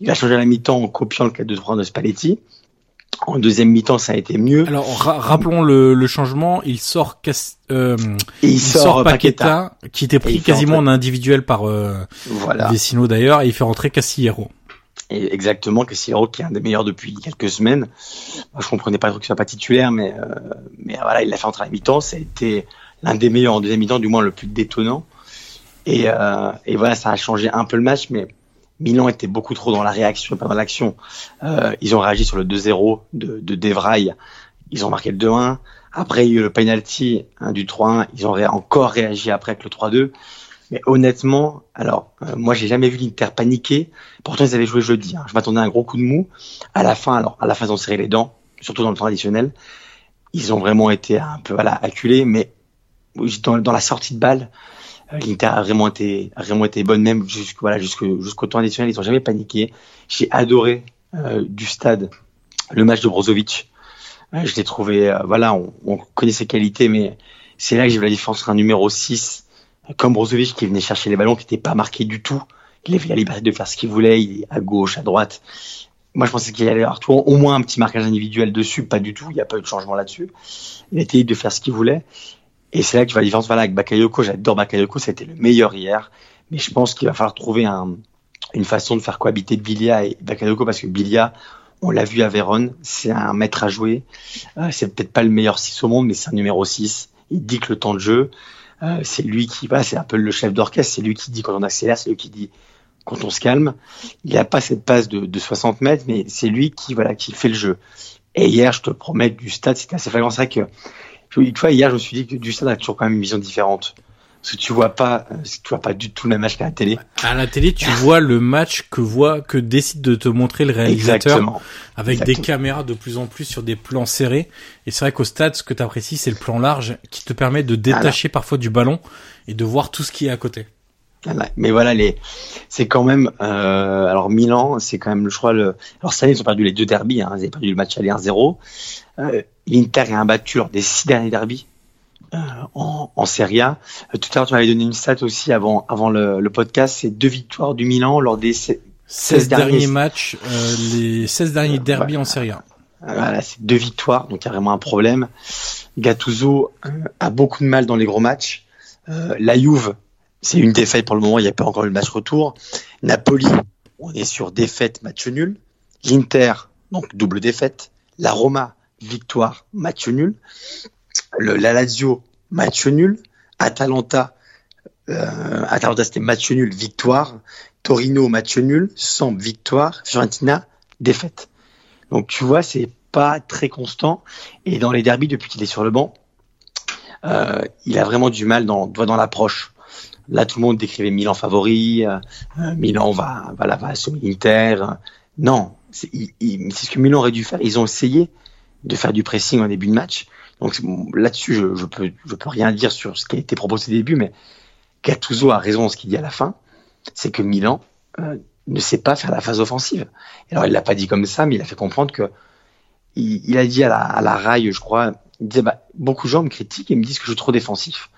Il 0.00 0.10
a 0.10 0.14
changé 0.14 0.34
à 0.34 0.38
la 0.38 0.44
mi-temps 0.44 0.82
en 0.82 0.88
copiant 0.88 1.24
le 1.24 1.30
4-2-3 1.30 1.78
de 1.78 1.82
Spalletti. 1.82 2.40
En 3.26 3.38
deuxième 3.38 3.70
mi-temps, 3.70 3.98
ça 3.98 4.12
a 4.12 4.16
été 4.16 4.38
mieux. 4.38 4.66
Alors 4.66 4.86
rappelons 4.98 5.62
le, 5.62 5.94
le, 5.94 6.06
changement. 6.06 6.62
Il 6.64 6.78
sort, 6.78 7.20
euh, 7.70 7.96
il, 8.42 8.60
sort, 8.60 9.04
Paqueta, 9.04 9.76
qui 9.92 10.04
était 10.04 10.18
pris 10.18 10.40
quasiment 10.40 10.76
en 10.76 10.86
individuel 10.86 11.44
par 11.44 11.68
euh, 11.68 12.04
voilà. 12.26 12.68
Vecino 12.68 13.06
d'ailleurs, 13.06 13.42
et 13.42 13.46
il 13.46 13.52
fait 13.52 13.64
rentrer 13.64 13.90
Castillero. 13.90 14.50
Et 15.10 15.32
exactement, 15.32 15.84
Castillero 15.84 16.26
qui 16.26 16.42
est 16.42 16.44
un 16.44 16.50
des 16.50 16.60
meilleurs 16.60 16.84
depuis 16.84 17.14
quelques 17.14 17.48
semaines. 17.48 17.86
Moi, 18.52 18.60
je 18.60 18.68
comprenais 18.68 18.98
pas 18.98 19.10
trop 19.10 19.18
qu'il 19.18 19.26
soit 19.26 19.36
pas 19.36 19.44
titulaire, 19.44 19.92
mais 19.92 20.12
euh, 20.12 20.34
mais 20.78 20.98
voilà, 21.00 21.22
il 21.22 21.28
l'a 21.28 21.36
fait 21.36 21.46
entrer 21.46 21.62
à 21.62 21.66
la 21.66 21.72
mi-temps. 21.72 22.00
Ça 22.00 22.16
a 22.16 22.20
été 22.20 22.66
l'un 23.02 23.14
des 23.14 23.30
meilleurs 23.30 23.54
en 23.54 23.60
deuxième 23.60 23.80
mi-temps, 23.80 23.98
du 23.98 24.08
moins 24.08 24.22
le 24.22 24.32
plus 24.32 24.46
détonnant. 24.46 25.04
Et, 25.86 26.04
euh, 26.06 26.50
et 26.66 26.76
voilà, 26.76 26.96
ça 26.96 27.10
a 27.10 27.16
changé 27.16 27.48
un 27.52 27.64
peu 27.64 27.76
le 27.76 27.82
match, 27.82 28.10
mais 28.10 28.26
Milan 28.80 29.08
était 29.08 29.26
beaucoup 29.26 29.54
trop 29.54 29.72
dans 29.72 29.82
la 29.82 29.90
réaction, 29.90 30.36
pas 30.36 30.46
dans 30.46 30.54
l'action. 30.54 30.96
Euh, 31.42 31.74
ils 31.80 31.96
ont 31.96 32.00
réagi 32.00 32.24
sur 32.24 32.36
le 32.36 32.44
2-0 32.44 33.00
de, 33.12 33.40
de 33.40 33.54
Devraille. 33.54 34.14
Ils 34.70 34.84
ont 34.84 34.90
marqué 34.90 35.10
le 35.12 35.18
2-1. 35.18 35.58
Après, 35.92 36.26
il 36.26 36.32
y 36.32 36.36
a 36.36 36.40
eu 36.40 36.42
le 36.42 36.50
penalty 36.50 37.24
hein, 37.40 37.52
du 37.52 37.64
3-1. 37.64 38.06
Ils 38.14 38.26
ont 38.26 38.34
encore 38.34 38.90
réagi 38.90 39.30
après 39.30 39.52
avec 39.52 39.64
le 39.64 39.70
3-2. 39.70 40.12
Mais 40.70 40.80
honnêtement, 40.86 41.62
alors, 41.74 42.12
euh, 42.22 42.34
moi, 42.36 42.54
j'ai 42.54 42.66
jamais 42.66 42.88
vu 42.88 42.98
l'Inter 42.98 43.28
paniquer. 43.34 43.90
Pourtant, 44.24 44.44
ils 44.44 44.54
avaient 44.54 44.66
joué 44.66 44.80
jeudi. 44.80 45.16
Hein. 45.16 45.24
Je 45.28 45.34
m'attendais 45.34 45.60
à 45.60 45.62
un 45.62 45.68
gros 45.68 45.84
coup 45.84 45.96
de 45.96 46.02
mou. 46.02 46.28
À 46.74 46.82
la 46.82 46.94
fin, 46.94 47.16
alors, 47.16 47.38
à 47.40 47.46
la 47.46 47.54
fin, 47.54 47.66
ils 47.66 47.72
ont 47.72 47.76
serré 47.76 47.96
les 47.96 48.08
dents, 48.08 48.34
surtout 48.60 48.82
dans 48.82 48.90
le 48.90 48.96
traditionnel. 48.96 49.52
Ils 50.32 50.52
ont 50.52 50.58
vraiment 50.58 50.90
été 50.90 51.18
un 51.18 51.38
peu, 51.42 51.54
voilà, 51.54 51.72
acculés. 51.72 52.24
Mais 52.24 52.52
dans, 53.42 53.58
dans 53.58 53.72
la 53.72 53.80
sortie 53.80 54.14
de 54.14 54.18
balle, 54.18 54.50
euh, 55.12 55.18
L'Inter 55.18 55.46
a 55.46 55.62
vraiment 55.62 55.88
été, 55.88 56.30
a 56.36 56.42
vraiment 56.42 56.64
été 56.64 56.82
bonne, 56.84 57.02
même 57.02 57.28
jusqu'au 57.28 57.60
voilà, 57.62 57.78
jusqu'au 57.78 58.46
temps 58.46 58.58
additionnel. 58.58 58.92
Ils 58.92 58.98
ont 58.98 59.02
jamais 59.02 59.20
paniqué. 59.20 59.72
J'ai 60.08 60.28
adoré 60.30 60.84
euh, 61.14 61.44
du 61.46 61.66
stade 61.66 62.10
le 62.70 62.84
match 62.84 63.00
de 63.00 63.08
Brozovic. 63.08 63.70
Euh, 64.34 64.44
je 64.44 64.54
l'ai 64.56 64.64
trouvé, 64.64 65.08
euh, 65.08 65.18
voilà, 65.24 65.54
on, 65.54 65.72
on, 65.84 65.98
connaît 66.14 66.32
ses 66.32 66.46
qualités, 66.46 66.88
mais 66.88 67.16
c'est 67.58 67.76
là 67.76 67.84
que 67.84 67.90
j'ai 67.90 67.98
vu 67.98 68.04
la 68.04 68.10
différence 68.10 68.40
entre 68.40 68.50
un 68.50 68.54
numéro 68.54 68.88
6 68.88 69.46
comme 69.96 70.14
Brozovic 70.14 70.54
qui 70.54 70.66
venait 70.66 70.80
chercher 70.80 71.10
les 71.10 71.16
ballons, 71.16 71.36
qui 71.36 71.44
n'était 71.44 71.58
pas 71.58 71.74
marqué 71.74 72.04
du 72.04 72.22
tout. 72.22 72.42
Il 72.86 72.94
avait 72.94 73.08
la 73.08 73.14
liberté 73.14 73.40
de 73.40 73.52
faire 73.52 73.66
ce 73.66 73.76
qu'il 73.76 73.88
voulait, 73.88 74.22
il 74.22 74.42
est 74.42 74.46
à 74.50 74.60
gauche, 74.60 74.98
à 74.98 75.02
droite. 75.02 75.42
Moi, 76.14 76.26
je 76.26 76.32
pensais 76.32 76.52
qu'il 76.52 76.68
allait 76.68 76.82
avoir 76.82 76.98
tout, 76.98 77.12
au 77.12 77.36
moins 77.36 77.56
un 77.56 77.60
petit 77.60 77.78
marquage 77.78 78.04
individuel 78.04 78.52
dessus, 78.52 78.84
pas 78.84 79.00
du 79.00 79.12
tout. 79.12 79.26
Il 79.30 79.34
n'y 79.34 79.40
a 79.40 79.44
pas 79.44 79.58
eu 79.58 79.60
de 79.60 79.66
changement 79.66 79.94
là-dessus. 79.94 80.30
Il 80.92 80.98
était 80.98 81.18
libre 81.18 81.30
de 81.30 81.34
faire 81.34 81.52
ce 81.52 81.60
qu'il 81.60 81.72
voulait. 81.72 82.04
Et 82.76 82.82
c'est 82.82 82.98
là 82.98 83.06
que 83.06 83.12
vois 83.12 83.22
la 83.22 83.24
différence. 83.24 83.46
Voilà, 83.46 83.62
avec 83.62 83.74
Bakayoko, 83.74 84.22
j'adore 84.22 84.54
Bakayoko, 84.54 84.98
c'était 84.98 85.24
le 85.24 85.34
meilleur 85.34 85.74
hier. 85.74 86.10
Mais 86.50 86.58
je 86.58 86.70
pense 86.70 86.92
qu'il 86.92 87.08
va 87.08 87.14
falloir 87.14 87.32
trouver 87.32 87.64
un, 87.64 87.96
une 88.52 88.66
façon 88.66 88.96
de 88.96 89.00
faire 89.00 89.18
cohabiter 89.18 89.56
Bilia 89.56 90.04
et 90.04 90.18
Bakayoko 90.20 90.66
parce 90.66 90.80
que 90.80 90.86
Bilia, 90.86 91.32
on 91.80 91.90
l'a 91.90 92.04
vu 92.04 92.20
à 92.20 92.28
Vérone, 92.28 92.74
c'est 92.82 93.10
un 93.10 93.32
maître 93.32 93.64
à 93.64 93.68
jouer. 93.68 94.02
Euh, 94.58 94.68
c'est 94.72 94.94
peut-être 94.94 95.10
pas 95.10 95.22
le 95.22 95.30
meilleur 95.30 95.58
6 95.58 95.84
au 95.84 95.88
monde, 95.88 96.06
mais 96.06 96.12
c'est 96.12 96.28
un 96.28 96.34
numéro 96.34 96.66
6. 96.66 97.08
Il 97.30 97.46
dit 97.46 97.60
que 97.60 97.72
le 97.72 97.78
temps 97.78 97.94
de 97.94 97.98
jeu. 97.98 98.30
Euh, 98.82 99.00
c'est 99.04 99.22
lui 99.22 99.46
qui 99.46 99.68
va, 99.68 99.82
c'est 99.82 99.96
un 99.96 100.04
peu 100.04 100.18
le 100.18 100.30
chef 100.30 100.52
d'orchestre, 100.52 100.96
c'est 100.96 101.02
lui 101.02 101.14
qui 101.14 101.30
dit 101.30 101.40
quand 101.40 101.56
on 101.56 101.62
accélère, 101.62 101.96
c'est 101.96 102.10
lui 102.10 102.16
qui 102.18 102.28
dit 102.28 102.50
quand 103.06 103.24
on 103.24 103.30
se 103.30 103.40
calme. 103.40 103.72
Il 104.26 104.34
n'a 104.34 104.44
pas 104.44 104.60
cette 104.60 104.84
passe 104.84 105.08
de, 105.08 105.20
de 105.20 105.38
60 105.38 105.80
mètres, 105.80 106.04
mais 106.06 106.26
c'est 106.28 106.48
lui 106.48 106.72
qui 106.72 106.92
voilà 106.92 107.14
qui 107.14 107.32
fait 107.32 107.48
le 107.48 107.54
jeu. 107.54 107.78
Et 108.34 108.48
hier, 108.48 108.70
je 108.74 108.82
te 108.82 108.90
promets, 108.90 109.30
du 109.30 109.48
stade, 109.48 109.78
c'était 109.78 109.94
assez 109.94 110.10
flagrant. 110.10 110.28
C'est 110.28 110.42
vrai 110.42 110.48
que 110.50 110.70
une 111.42 111.56
fois 111.56 111.70
hier, 111.70 111.90
je 111.90 111.94
me 111.94 111.98
suis 111.98 112.16
dit 112.16 112.26
que 112.26 112.36
du 112.36 112.52
stade 112.52 112.68
a 112.68 112.76
toujours 112.76 112.96
quand 112.96 113.06
même 113.06 113.14
une 113.14 113.22
vision 113.22 113.38
différente. 113.38 113.94
Parce 114.42 114.52
que 114.52 114.60
tu 114.60 114.72
vois 114.72 114.90
pas, 114.90 115.26
euh, 115.32 115.36
tu 115.42 115.68
vois 115.70 115.80
pas 115.80 115.92
du 115.92 116.10
tout 116.10 116.28
le 116.28 116.34
même 116.34 116.42
match 116.42 116.56
qu'à 116.56 116.66
la 116.66 116.70
télé. 116.70 116.98
À 117.22 117.34
la 117.34 117.48
télé, 117.48 117.72
tu 117.72 117.90
vois 117.98 118.20
le 118.20 118.38
match 118.38 118.84
que 118.90 119.00
voit, 119.00 119.40
que 119.40 119.58
décide 119.58 120.02
de 120.02 120.14
te 120.14 120.28
montrer 120.28 120.64
le 120.64 120.72
réalisateur. 120.72 121.32
Exactement. 121.32 121.60
Avec 121.96 122.22
des 122.22 122.36
caméras 122.36 122.84
de 122.84 122.94
plus 122.94 123.18
en 123.18 123.26
plus 123.26 123.44
sur 123.44 123.64
des 123.64 123.74
plans 123.74 124.06
serrés. 124.06 124.48
Et 124.86 124.92
c'est 124.92 125.04
vrai 125.04 125.12
qu'au 125.12 125.24
stade, 125.24 125.56
ce 125.56 125.64
que 125.64 125.74
tu 125.74 125.82
apprécies, 125.82 126.16
c'est 126.16 126.30
le 126.30 126.36
plan 126.36 126.60
large 126.60 126.96
qui 127.10 127.24
te 127.24 127.32
permet 127.32 127.64
de 127.64 127.74
détacher 127.74 128.28
parfois 128.28 128.56
du 128.56 128.70
ballon 128.70 129.00
et 129.48 129.54
de 129.54 129.64
voir 129.64 129.90
tout 129.90 130.04
ce 130.04 130.12
qui 130.12 130.26
est 130.26 130.30
à 130.30 130.36
côté. 130.36 130.66
Mais 131.56 131.70
voilà, 131.70 131.94
les, 131.94 132.16
c'est 132.68 132.86
quand 132.86 133.02
même, 133.02 133.30
euh, 133.40 134.06
alors 134.06 134.30
Milan, 134.30 134.78
c'est 134.78 134.98
quand 134.98 135.10
même, 135.10 135.28
je 135.28 135.36
crois, 135.36 135.52
le, 135.52 135.74
alors 136.00 136.12
cette 136.12 136.24
année, 136.24 136.32
ils 136.32 136.40
ont 136.40 136.44
perdu 136.44 136.62
les 136.62 136.72
deux 136.72 136.86
derbies, 136.86 137.22
hein, 137.22 137.34
ils 137.38 137.46
ont 137.46 137.50
perdu 137.50 137.68
le 137.68 137.74
match 137.74 137.98
aller 137.98 138.10
1-0. 138.10 138.56
Euh, 139.18 139.42
L'Inter 139.66 140.02
est 140.08 140.12
imbattu 140.12 140.58
lors 140.58 140.68
des 140.68 140.82
six 140.82 141.06
derniers 141.06 141.30
derbies 141.30 141.66
euh, 142.34 142.38
en, 142.74 143.10
en 143.14 143.26
Serie 143.26 143.60
A. 143.60 143.78
Euh, 144.14 144.18
tout 144.18 144.28
à 144.34 144.38
l'heure, 144.38 144.46
tu 144.46 144.54
m'avais 144.54 144.66
donné 144.66 144.84
une 144.84 144.92
stat 144.92 145.16
aussi 145.22 145.52
avant, 145.52 145.84
avant 145.88 146.10
le, 146.10 146.40
le 146.40 146.50
podcast, 146.50 146.98
c'est 147.00 147.10
deux 147.10 147.28
victoires 147.28 147.74
du 147.74 147.84
Milan 147.84 148.20
lors 148.20 148.36
des 148.36 148.52
16, 148.52 149.48
derniers, 149.48 149.86
matchs, 149.86 150.36
euh, 150.46 150.74
les 150.92 151.26
16 151.26 151.52
derniers 151.52 151.78
derbies 151.78 152.16
en 152.16 152.24
Serie 152.24 152.50
A. 152.50 152.62
Voilà, 153.00 153.40
c'est 153.42 153.64
deux 153.64 153.76
victoires, 153.76 154.26
donc 154.26 154.44
il 154.44 154.46
y 154.46 154.48
a 154.48 154.52
vraiment 154.52 154.72
un 154.72 154.78
problème. 154.78 155.28
Gattuso 155.98 156.72
a 157.20 157.30
beaucoup 157.30 157.62
de 157.62 157.68
mal 157.68 157.86
dans 157.86 157.96
les 157.96 158.06
gros 158.06 158.20
matchs. 158.20 158.64
la 159.06 159.58
Juve, 159.58 159.94
c'est 160.42 160.58
une 160.58 160.72
défaite 160.72 161.06
pour 161.06 161.14
le 161.14 161.22
moment, 161.22 161.38
il 161.38 161.42
n'y 161.42 161.48
a 161.48 161.52
pas 161.52 161.64
encore 161.64 161.84
eu 161.84 161.88
le 161.88 161.92
match 161.92 162.08
retour. 162.08 162.54
Napoli, 163.02 163.46
on 163.98 164.12
est 164.12 164.24
sur 164.24 164.50
défaite, 164.50 165.02
match 165.02 165.26
nul. 165.28 165.56
L'Inter, 166.04 166.52
donc 166.90 167.14
double 167.14 167.40
défaite. 167.40 167.90
La 168.18 168.32
Roma, 168.32 168.75
victoire, 169.00 169.66
match 169.72 170.08
nul. 170.08 170.34
Le, 171.38 171.56
la 171.56 171.72
Lazio, 171.72 172.22
match 172.50 172.86
nul. 172.86 173.18
Atalanta, 173.58 174.34
euh, 175.08 175.64
Atalanta 175.68 176.04
c'était 176.04 176.20
match 176.20 176.50
nul, 176.50 176.74
victoire. 176.74 177.40
Torino, 177.82 178.28
match 178.28 178.58
nul. 178.58 178.90
Samp, 178.96 179.38
victoire. 179.38 180.02
Fiorentina, 180.04 180.66
défaite. 181.00 181.48
Donc 182.10 182.28
tu 182.28 182.44
vois, 182.44 182.62
c'est 182.62 182.90
pas 183.12 183.40
très 183.40 183.68
constant. 183.68 184.22
Et 184.64 184.78
dans 184.78 184.92
les 184.92 185.02
derbies, 185.02 185.28
depuis 185.28 185.48
qu'il 185.48 185.62
est 185.62 185.66
sur 185.66 185.84
le 185.84 185.90
banc, 185.90 186.14
euh, 187.24 187.62
il 187.86 187.98
a 187.98 188.04
vraiment 188.04 188.30
du 188.30 188.44
mal 188.44 188.66
dans, 188.66 188.86
dans 188.86 189.16
l'approche. 189.16 189.72
Là, 190.28 190.44
tout 190.44 190.58
le 190.58 190.66
monde 190.66 190.76
décrivait 190.76 191.10
Milan 191.10 191.34
favori, 191.34 192.04
euh, 192.04 192.18
Milan 192.76 193.12
va, 193.12 193.54
va, 193.56 193.76
va 193.76 193.88
assommer 193.88 194.18
l'Inter. 194.22 194.76
Non, 195.38 195.76
c'est 195.90 196.10
ce 196.10 196.90
que 196.90 196.98
Milan 196.98 197.20
aurait 197.20 197.32
dû 197.32 197.44
faire. 197.44 197.60
Ils 197.62 197.78
ont 197.78 197.84
essayé, 197.84 198.28
de 198.86 198.96
faire 198.96 199.12
du 199.12 199.22
pressing 199.22 199.60
en 199.60 199.68
début 199.68 199.88
de 199.88 199.92
match. 199.92 200.26
Donc 200.60 200.80
là-dessus, 201.14 201.54
je, 201.54 201.74
je 201.74 201.84
peux, 201.84 202.12
rien 202.48 202.72
dire 202.72 202.92
sur 202.92 203.18
ce 203.18 203.26
qui 203.26 203.36
a 203.36 203.38
été 203.38 203.54
proposé 203.56 203.92
au 203.92 203.96
début, 203.96 204.16
mais 204.16 204.32
Gattuso 205.02 205.50
a 205.50 205.58
raison 205.58 205.82
dans 205.82 205.88
ce 205.88 205.96
qu'il 205.96 206.08
dit 206.08 206.16
à 206.16 206.22
la 206.22 206.30
fin, 206.30 206.54
c'est 207.14 207.30
que 207.30 207.42
Milan 207.42 207.80
euh, 208.18 208.36
ne 208.66 208.80
sait 208.80 208.98
pas 208.98 209.16
faire 209.16 209.30
la 209.30 209.40
phase 209.40 209.60
offensive. 209.60 210.06
Alors 210.50 210.64
il 210.66 210.72
l'a 210.72 210.82
pas 210.82 210.94
dit 210.94 211.08
comme 211.08 211.26
ça, 211.26 211.46
mais 211.46 211.56
il 211.56 211.60
a 211.60 211.64
fait 211.64 211.76
comprendre 211.76 212.12
que 212.12 212.30
il, 213.16 213.56
a 213.56 213.66
dit 213.66 213.82
à 213.82 213.88
la, 213.88 213.98
à 213.98 214.20
la 214.20 214.36
raille, 214.36 214.70
je 214.72 214.80
crois, 214.80 215.12
il 215.40 215.48
disait 215.48 215.62
bah, 215.62 215.86
beaucoup 215.94 216.26
de 216.26 216.32
gens 216.32 216.42
me 216.42 216.48
critiquent 216.48 216.90
et 216.90 216.96
me 216.96 217.04
disent 217.04 217.18
que 217.18 217.24
je 217.24 217.30
suis 217.30 217.36
trop 217.36 217.52
défensif. 217.52 218.10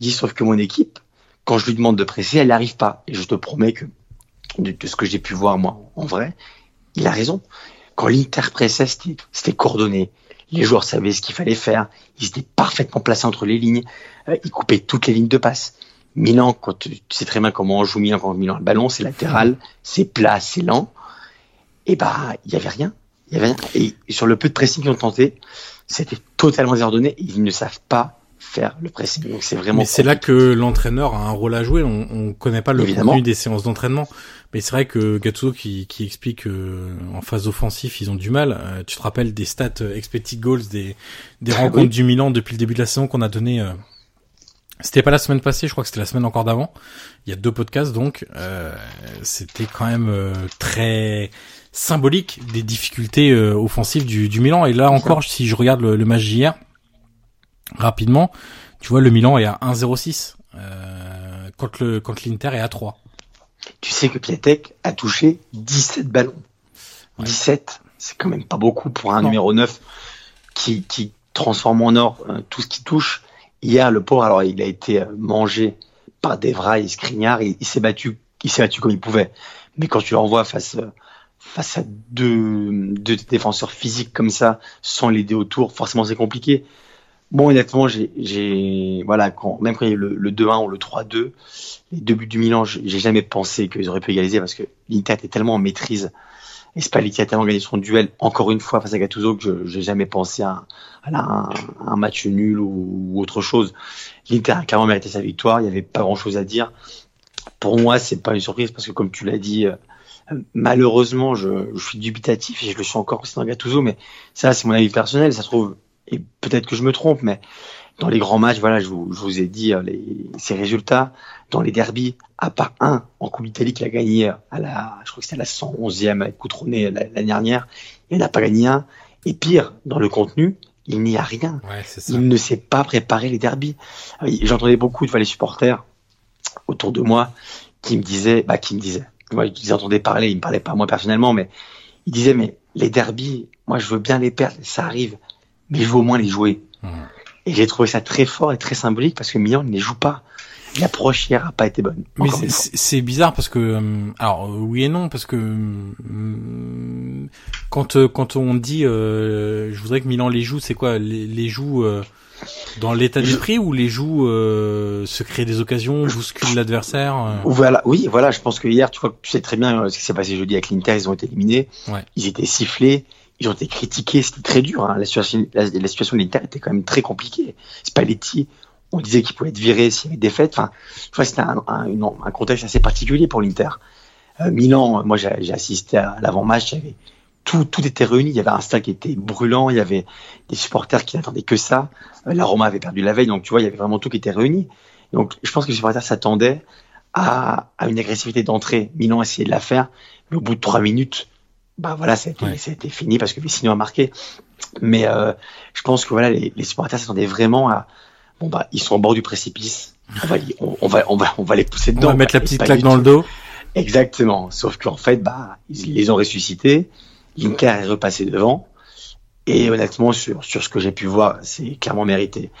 Il 0.00 0.08
dit 0.08 0.12
sauf 0.12 0.34
que 0.34 0.44
mon 0.44 0.58
équipe, 0.58 0.98
quand 1.44 1.58
je 1.58 1.66
lui 1.66 1.74
demande 1.74 1.96
de 1.96 2.04
presser, 2.04 2.38
elle 2.38 2.48
n'arrive 2.48 2.76
pas. 2.76 3.02
Et 3.06 3.14
je 3.14 3.22
te 3.24 3.34
promets 3.34 3.72
que 3.72 3.86
de, 4.58 4.72
de 4.72 4.86
ce 4.86 4.94
que 4.94 5.06
j'ai 5.06 5.18
pu 5.18 5.32
voir 5.32 5.56
moi 5.58 5.80
en 5.96 6.04
vrai, 6.04 6.36
il 6.96 7.06
a 7.06 7.10
raison. 7.10 7.40
Quand 7.94 8.08
l'Inter 8.08 8.42
pressait, 8.52 8.86
c'était 8.86 9.52
coordonné. 9.52 10.10
Les 10.50 10.64
joueurs 10.64 10.84
savaient 10.84 11.12
ce 11.12 11.22
qu'il 11.22 11.34
fallait 11.34 11.54
faire. 11.54 11.88
Ils 12.20 12.26
étaient 12.26 12.44
parfaitement 12.56 13.00
placés 13.00 13.26
entre 13.26 13.46
les 13.46 13.58
lignes. 13.58 13.82
Euh, 14.28 14.36
ils 14.44 14.50
coupaient 14.50 14.80
toutes 14.80 15.06
les 15.06 15.14
lignes 15.14 15.28
de 15.28 15.38
passe. 15.38 15.74
Milan, 16.14 16.52
quand 16.52 16.78
tu 16.78 17.00
sais 17.10 17.24
très 17.24 17.40
bien 17.40 17.50
comment 17.50 17.78
on 17.78 17.84
joue 17.84 17.98
Milan 17.98 18.18
quand 18.18 18.34
Milan 18.34 18.58
le 18.58 18.64
ballon, 18.64 18.90
c'est 18.90 19.02
latéral, 19.02 19.56
c'est 19.82 20.04
plat, 20.04 20.40
c'est 20.40 20.60
lent. 20.60 20.92
Et 21.86 21.96
bah, 21.96 22.34
il 22.44 22.52
y 22.52 22.56
avait 22.56 22.68
rien. 22.68 22.92
Il 23.28 23.34
y 23.34 23.36
avait 23.38 23.46
rien. 23.46 23.56
Et 23.74 23.94
sur 24.10 24.26
le 24.26 24.36
peu 24.36 24.48
de 24.48 24.52
pressing 24.52 24.82
qu'ils 24.82 24.92
ont 24.92 24.94
tenté, 24.94 25.36
c'était 25.86 26.18
totalement 26.36 26.74
désordonné. 26.74 27.14
Ils 27.16 27.42
ne 27.42 27.50
savent 27.50 27.80
pas 27.88 28.18
faire 28.38 28.76
le 28.82 28.90
pressing. 28.90 29.30
Donc 29.30 29.42
c'est 29.42 29.56
vraiment. 29.56 29.78
Mais 29.80 29.84
c'est 29.86 30.02
là 30.02 30.16
que 30.16 30.32
l'entraîneur 30.32 31.14
a 31.14 31.28
un 31.28 31.30
rôle 31.30 31.54
à 31.54 31.64
jouer. 31.64 31.82
On, 31.82 32.08
on 32.10 32.32
connaît 32.34 32.62
pas 32.62 32.74
le 32.74 32.84
contenu 32.84 33.22
des 33.22 33.34
séances 33.34 33.62
d'entraînement, 33.62 34.06
mais 34.52 34.60
c'est 34.60 34.72
vrai 34.72 34.86
que 34.86 35.18
Gattuso 35.18 35.52
qui, 35.52 35.86
qui 35.86 36.04
explique 36.04 36.46
euh, 36.46 36.96
en 37.14 37.22
phase 37.22 37.48
offensive 37.48 37.94
ils 38.00 38.10
ont 38.10 38.14
du 38.14 38.30
mal. 38.30 38.58
Euh, 38.58 38.82
tu 38.86 38.96
te 38.96 39.02
rappelles 39.02 39.34
des 39.34 39.44
stats 39.44 39.70
euh, 39.80 39.96
expected 39.96 40.40
goals 40.40 40.68
des 40.68 40.96
des 41.40 41.52
rencontres 41.52 41.90
du 41.90 42.04
Milan 42.04 42.30
depuis 42.30 42.54
le 42.54 42.58
début 42.58 42.74
de 42.74 42.80
la 42.80 42.86
saison 42.86 43.08
qu'on 43.08 43.22
a 43.22 43.28
donné 43.28 43.64
C'était 44.80 45.02
pas 45.02 45.10
la 45.10 45.18
semaine 45.18 45.40
passée, 45.40 45.68
je 45.68 45.72
crois 45.72 45.84
que 45.84 45.88
c'était 45.88 46.00
la 46.00 46.06
semaine 46.06 46.24
encore 46.24 46.44
d'avant. 46.44 46.72
Il 47.26 47.30
y 47.30 47.32
a 47.32 47.36
deux 47.36 47.52
podcasts, 47.52 47.92
donc 47.92 48.26
euh, 48.34 48.74
c'était 49.22 49.66
quand 49.66 49.86
même 49.86 50.08
euh, 50.08 50.34
très 50.58 51.30
symbolique 51.72 52.40
des 52.52 52.62
difficultés 52.62 53.30
euh, 53.30 53.54
offensives 53.54 54.04
du, 54.04 54.28
du, 54.28 54.40
Milan. 54.40 54.66
Et 54.66 54.72
là 54.72 54.90
encore, 54.90 55.24
si 55.24 55.46
je 55.46 55.56
regarde 55.56 55.80
le, 55.80 56.04
match 56.04 56.22
d'hier 56.22 56.54
rapidement, 57.76 58.30
tu 58.80 58.90
vois, 58.90 59.00
le 59.00 59.10
Milan 59.10 59.38
est 59.38 59.44
à 59.44 59.58
1-0-6 59.62 60.36
euh, 60.54 61.48
quand 61.56 61.80
le 61.80 62.00
quand 62.00 62.24
l'Inter 62.24 62.50
est 62.54 62.60
à 62.60 62.68
3. 62.68 63.01
Tu 63.82 63.90
sais 63.90 64.08
que 64.08 64.18
Piatek 64.18 64.74
a 64.84 64.92
touché 64.92 65.38
17 65.52 66.08
ballons. 66.08 66.40
17, 67.18 67.82
c'est 67.98 68.16
quand 68.16 68.28
même 68.28 68.44
pas 68.44 68.56
beaucoup 68.56 68.88
pour 68.88 69.12
un 69.12 69.22
numéro 69.22 69.52
9 69.52 69.80
qui, 70.54 70.82
qui 70.84 71.12
transforme 71.34 71.82
en 71.82 71.96
or 71.96 72.24
tout 72.48 72.62
ce 72.62 72.68
qui 72.68 72.82
touche. 72.82 73.22
Hier, 73.60 73.90
le 73.90 74.02
pauvre, 74.02 74.24
alors 74.24 74.42
il 74.42 74.60
a 74.62 74.64
été 74.64 75.02
euh, 75.02 75.06
mangé 75.16 75.76
par 76.20 76.38
Devra 76.38 76.78
et 76.78 76.88
Skriniar, 76.88 77.42
il, 77.42 77.56
il 77.60 77.66
s'est 77.66 77.80
battu, 77.80 78.18
il 78.42 78.50
s'est 78.50 78.62
battu 78.62 78.80
comme 78.80 78.90
il 78.90 78.98
pouvait. 78.98 79.32
Mais 79.76 79.86
quand 79.86 80.00
tu 80.00 80.14
l'envoies 80.14 80.44
face 80.44 80.76
euh, 80.76 80.90
face 81.38 81.78
à 81.78 81.82
deux, 81.86 82.70
deux 82.94 83.16
défenseurs 83.16 83.72
physiques 83.72 84.12
comme 84.12 84.30
ça, 84.30 84.60
sans 84.80 85.10
l'aider 85.10 85.34
autour, 85.34 85.72
forcément 85.72 86.04
c'est 86.04 86.16
compliqué. 86.16 86.64
Bon, 87.32 87.48
honnêtement, 87.48 87.88
j'ai, 87.88 89.02
voilà, 89.04 89.30
quand, 89.30 89.58
même 89.60 89.74
quand 89.74 89.86
il 89.86 89.90
y 89.90 89.94
a 89.94 89.96
le, 89.96 90.14
le 90.14 90.30
2-1 90.30 90.64
ou 90.64 90.68
le 90.68 90.78
3-2, 90.78 91.32
les 91.90 92.00
deux 92.00 92.14
buts 92.14 92.26
du 92.26 92.38
Milan, 92.38 92.64
j'ai 92.64 92.98
jamais 92.98 93.22
pensé 93.22 93.68
qu'ils 93.68 93.88
auraient 93.88 94.00
pu 94.00 94.12
égaliser 94.12 94.38
parce 94.38 94.54
que 94.54 94.62
l'Inter 94.88 95.14
était 95.14 95.28
tellement 95.28 95.54
en 95.54 95.58
maîtrise 95.58 96.12
et 96.74 96.80
Spalletti 96.80 97.20
a 97.20 97.26
tellement 97.26 97.44
gagné 97.44 97.60
son 97.60 97.76
duel 97.76 98.08
encore 98.18 98.50
une 98.50 98.60
fois 98.60 98.80
face 98.80 98.94
à 98.94 98.98
Gattuso 98.98 99.36
que 99.36 99.66
je 99.66 99.76
n'ai 99.76 99.82
jamais 99.82 100.06
pensé 100.06 100.42
à, 100.42 100.64
un, 101.04 101.96
match 101.96 102.26
nul 102.26 102.58
ou, 102.58 103.20
autre 103.20 103.42
chose. 103.42 103.74
L'Inter 104.30 104.52
a 104.52 104.64
carrément 104.64 104.86
mérité 104.86 105.08
sa 105.08 105.20
victoire. 105.20 105.60
Il 105.60 105.64
n'y 105.64 105.68
avait 105.68 105.82
pas 105.82 106.00
grand 106.00 106.14
chose 106.14 106.36
à 106.36 106.44
dire. 106.44 106.72
Pour 107.60 107.78
moi, 107.78 107.98
c'est 107.98 108.22
pas 108.22 108.34
une 108.34 108.40
surprise 108.40 108.70
parce 108.70 108.86
que 108.86 108.92
comme 108.92 109.10
tu 109.10 109.24
l'as 109.26 109.38
dit, 109.38 109.66
euh, 109.66 109.76
malheureusement, 110.54 111.34
je, 111.34 111.76
suis 111.76 111.98
dubitatif 111.98 112.62
et 112.62 112.70
je 112.72 112.78
le 112.78 112.84
suis 112.84 112.96
encore 112.96 113.22
dans 113.36 113.44
Gattuso, 113.44 113.82
mais 113.82 113.98
ça, 114.32 114.54
c'est 114.54 114.66
mon 114.66 114.74
avis 114.74 114.88
personnel. 114.88 115.34
Ça 115.34 115.42
trouve, 115.42 115.76
et 116.08 116.20
peut-être 116.40 116.66
que 116.66 116.76
je 116.76 116.82
me 116.82 116.92
trompe, 116.92 117.22
mais 117.22 117.40
dans 117.98 118.08
les 118.08 118.18
grands 118.18 118.38
matchs, 118.38 118.58
voilà, 118.58 118.80
je 118.80 118.86
vous, 118.86 119.12
je 119.12 119.20
vous 119.20 119.40
ai 119.40 119.46
dit 119.46 119.74
euh, 119.74 119.82
les, 119.82 120.30
ces 120.38 120.54
résultats. 120.54 121.12
Dans 121.50 121.60
les 121.60 121.70
derbies, 121.70 122.16
à 122.38 122.50
part 122.50 122.72
un 122.80 123.04
en 123.20 123.28
Coupe 123.28 123.44
d'Italie 123.44 123.74
qui 123.74 123.84
a 123.84 123.90
gagné 123.90 124.28
à 124.50 124.58
la, 124.58 124.98
je 125.04 125.10
crois 125.10 125.20
que 125.20 125.26
c'était 125.26 125.36
la 125.36 125.44
111e 125.44 126.22
avec 126.22 126.38
Coutronnet 126.38 126.90
l'année 126.90 127.24
dernière, 127.24 127.68
il 128.10 128.18
n'a 128.18 128.28
pas 128.28 128.40
gagné 128.40 128.66
un. 128.66 128.86
Et 129.26 129.34
pire, 129.34 129.74
dans 129.84 129.98
le 129.98 130.08
contenu, 130.08 130.56
il 130.86 131.02
n'y 131.02 131.16
a 131.16 131.22
rien. 131.22 131.60
Ouais, 131.64 131.82
il 132.08 132.26
ne 132.26 132.36
sait 132.36 132.56
pas 132.56 132.82
préparer 132.84 133.28
les 133.28 133.38
derbies. 133.38 133.76
Ah 134.18 134.26
j'entendais 134.42 134.76
beaucoup 134.76 135.06
de 135.06 135.16
les 135.16 135.24
supporters 135.24 135.84
autour 136.66 136.90
de 136.90 137.02
moi 137.02 137.32
qui 137.82 137.96
me 137.96 138.02
disaient, 138.02 138.42
bah, 138.42 138.58
qui 138.58 138.74
me 138.74 138.80
disaient, 138.80 139.06
moi, 139.32 139.46
je 139.46 139.62
les 139.62 139.72
entendais 139.72 140.00
parler, 140.00 140.30
ils 140.30 140.36
me 140.36 140.40
parlaient 140.40 140.60
pas 140.60 140.74
moi 140.74 140.86
personnellement, 140.86 141.32
mais 141.32 141.48
ils 142.06 142.12
disaient, 142.12 142.34
mais 142.34 142.56
les 142.74 142.90
derbies, 142.90 143.48
moi, 143.66 143.78
je 143.78 143.86
veux 143.88 143.98
bien 143.98 144.18
les 144.18 144.30
perdre, 144.30 144.56
ça 144.62 144.84
arrive, 144.84 145.16
mais 145.72 145.78
je 145.78 145.88
veux 145.88 145.96
au 145.96 146.02
moins 146.02 146.18
les 146.18 146.28
jouer. 146.28 146.60
Mmh. 146.82 146.88
Et 147.46 147.54
j'ai 147.54 147.66
trouvé 147.66 147.88
ça 147.88 148.00
très 148.00 148.26
fort 148.26 148.52
et 148.52 148.58
très 148.58 148.74
symbolique 148.74 149.16
parce 149.16 149.32
que 149.32 149.38
Milan 149.38 149.64
ne 149.64 149.70
les 149.70 149.78
joue 149.78 149.96
pas. 149.96 150.22
L'approche 150.80 151.28
hier 151.28 151.46
a 151.46 151.52
pas 151.52 151.66
été 151.66 151.82
bonne. 151.82 152.04
Mais 152.16 152.28
c'est 152.48 153.02
bizarre 153.02 153.34
parce 153.34 153.48
que, 153.48 153.58
euh, 153.58 153.80
alors 154.18 154.48
oui 154.48 154.84
et 154.84 154.88
non 154.88 155.10
parce 155.10 155.26
que 155.26 155.36
euh, 155.36 157.26
quand 157.68 157.96
euh, 157.96 158.08
quand 158.08 158.36
on 158.36 158.54
dit, 158.54 158.82
je 158.82 159.78
voudrais 159.82 160.00
que 160.00 160.08
Milan 160.08 160.28
les 160.28 160.42
joue, 160.42 160.60
c'est 160.60 160.74
quoi? 160.74 160.98
Les, 160.98 161.26
les 161.26 161.48
joue 161.48 161.84
dans 162.80 162.94
l'état 162.94 163.20
d'esprit 163.20 163.58
ou 163.58 163.72
les 163.72 163.88
joue 163.88 164.26
se 164.26 165.22
créent 165.22 165.44
des 165.44 165.60
occasions, 165.60 166.06
bousculent 166.06 166.54
l'adversaire. 166.54 167.40
Voilà, 167.44 167.82
oui, 167.84 168.08
voilà. 168.10 168.30
Je 168.30 168.40
pense 168.40 168.58
que 168.58 168.68
hier, 168.68 168.90
tu 168.90 169.00
vois, 169.00 169.14
tu 169.20 169.30
sais 169.30 169.42
très 169.42 169.58
bien 169.58 169.88
ce 169.90 169.98
qui 169.98 170.04
s'est 170.04 170.14
passé 170.14 170.36
jeudi 170.36 170.54
avec 170.54 170.70
l'Inter, 170.70 170.94
ils 170.96 171.08
ont 171.08 171.12
été 171.12 171.26
éliminés, 171.26 171.68
ouais. 171.88 172.04
ils 172.16 172.26
étaient 172.28 172.46
sifflés 172.46 173.04
ils 173.42 173.48
ont 173.48 173.52
été 173.52 173.66
critiqués, 173.66 174.22
c'était 174.22 174.42
très 174.42 174.62
dur. 174.62 174.84
Hein. 174.84 174.96
La, 174.98 175.04
situation, 175.04 175.46
la, 175.52 175.66
situation 175.88 176.16
de 176.16 176.22
l'Inter 176.22 176.40
était 176.44 176.60
quand 176.60 176.72
même 176.72 176.84
très 176.84 177.02
compliquée. 177.02 177.54
Spalletti, 177.82 178.46
on 178.92 179.00
disait 179.00 179.22
qu'il 179.22 179.34
pouvait 179.34 179.50
être 179.50 179.58
viré 179.58 179.90
s'il 179.90 180.12
y 180.12 180.16
avait 180.16 180.30
fêtes. 180.30 180.58
Enfin, 180.58 180.70
c'était 181.24 181.42
un, 181.42 182.30
contexte 182.32 182.64
assez 182.64 182.80
particulier 182.80 183.26
pour 183.26 183.42
l'Inter. 183.42 183.70
Euh, 184.40 184.50
Milan, 184.50 185.04
moi 185.04 185.16
j'ai 185.16 185.52
assisté 185.52 185.98
à 185.98 186.16
l'avant-match, 186.20 186.74
tout, 187.44 187.64
tout 187.64 187.84
était 187.86 188.04
réuni. 188.04 188.30
Il 188.30 188.36
y 188.36 188.40
avait 188.40 188.50
un 188.50 188.60
stade 188.60 188.82
qui 188.82 188.90
était 188.90 189.16
brûlant, 189.16 189.70
il 189.70 189.76
y 189.76 189.80
avait 189.80 190.06
des 190.48 190.56
supporters 190.56 191.04
qui 191.04 191.16
n'attendaient 191.16 191.42
que 191.42 191.56
ça. 191.56 191.90
Euh, 192.26 192.34
la 192.34 192.44
Roma 192.44 192.66
avait 192.66 192.80
perdu 192.80 193.02
la 193.02 193.12
veille, 193.12 193.26
donc 193.26 193.42
tu 193.42 193.50
vois, 193.50 193.60
il 193.60 193.64
y 193.64 193.66
avait 193.66 193.76
vraiment 193.76 193.98
tout 193.98 194.08
qui 194.08 194.18
était 194.18 194.30
réuni. 194.30 194.68
Donc 195.12 195.34
je 195.42 195.50
pense 195.50 195.64
que 195.64 195.70
les 195.70 195.76
supporters 195.76 196.02
s'attendaient 196.02 196.62
à, 197.12 197.70
à, 197.76 197.88
une 197.88 197.98
agressivité 197.98 198.42
d'entrée. 198.42 198.90
Milan 198.94 199.20
essayait 199.20 199.44
de 199.44 199.50
la 199.50 199.60
faire, 199.60 199.88
mais 200.30 200.36
au 200.36 200.40
bout 200.40 200.54
de 200.54 200.60
trois 200.60 200.80
minutes, 200.80 201.28
bah 201.82 201.96
voilà, 201.98 202.14
c'était 202.14 202.44
ouais. 202.44 202.56
fini 202.90 203.18
parce 203.18 203.32
que 203.32 203.40
Vecino 203.40 203.72
a 203.72 203.74
marqué. 203.74 204.12
Mais 204.80 205.06
euh, 205.06 205.32
je 205.74 205.82
pense 205.82 206.04
que 206.04 206.10
voilà, 206.10 206.30
les, 206.30 206.52
les 206.54 206.64
supporters 206.64 206.98
s'attendaient 206.98 207.26
vraiment 207.26 207.68
à 207.68 207.88
bon 208.40 208.48
bah 208.48 208.68
ils 208.72 208.80
sont 208.80 208.94
au 208.94 208.98
bord 208.98 209.14
du 209.14 209.22
précipice. 209.22 209.96
On 210.22 210.26
va, 210.28 210.36
on, 210.60 210.76
on 210.80 210.88
va, 210.88 211.04
on 211.08 211.16
va, 211.16 211.34
on 211.38 211.42
va 211.42 211.56
les 211.56 211.64
pousser 211.64 211.92
dedans. 211.92 212.08
On 212.08 212.10
va 212.12 212.16
mettre 212.16 212.36
la 212.36 212.40
petite 212.40 212.62
claque 212.62 212.82
dans 212.82 212.94
le 212.94 213.02
dos. 213.02 213.24
Exactement. 213.74 214.50
Sauf 214.50 214.76
qu'en 214.76 214.96
fait, 214.96 215.16
bah 215.16 215.58
ils 215.68 215.94
les 215.94 216.08
ont 216.10 216.14
ressuscités. 216.14 216.88
L'Inter 217.36 217.66
est 217.82 217.86
repassé 217.86 218.24
devant. 218.26 218.68
Et 219.46 219.70
honnêtement, 219.70 220.12
sur, 220.12 220.44
sur 220.44 220.62
ce 220.62 220.68
que 220.68 220.78
j'ai 220.78 220.92
pu 220.92 221.06
voir, 221.06 221.38
c'est 221.42 221.74
clairement 221.80 222.04
mérité. 222.04 222.52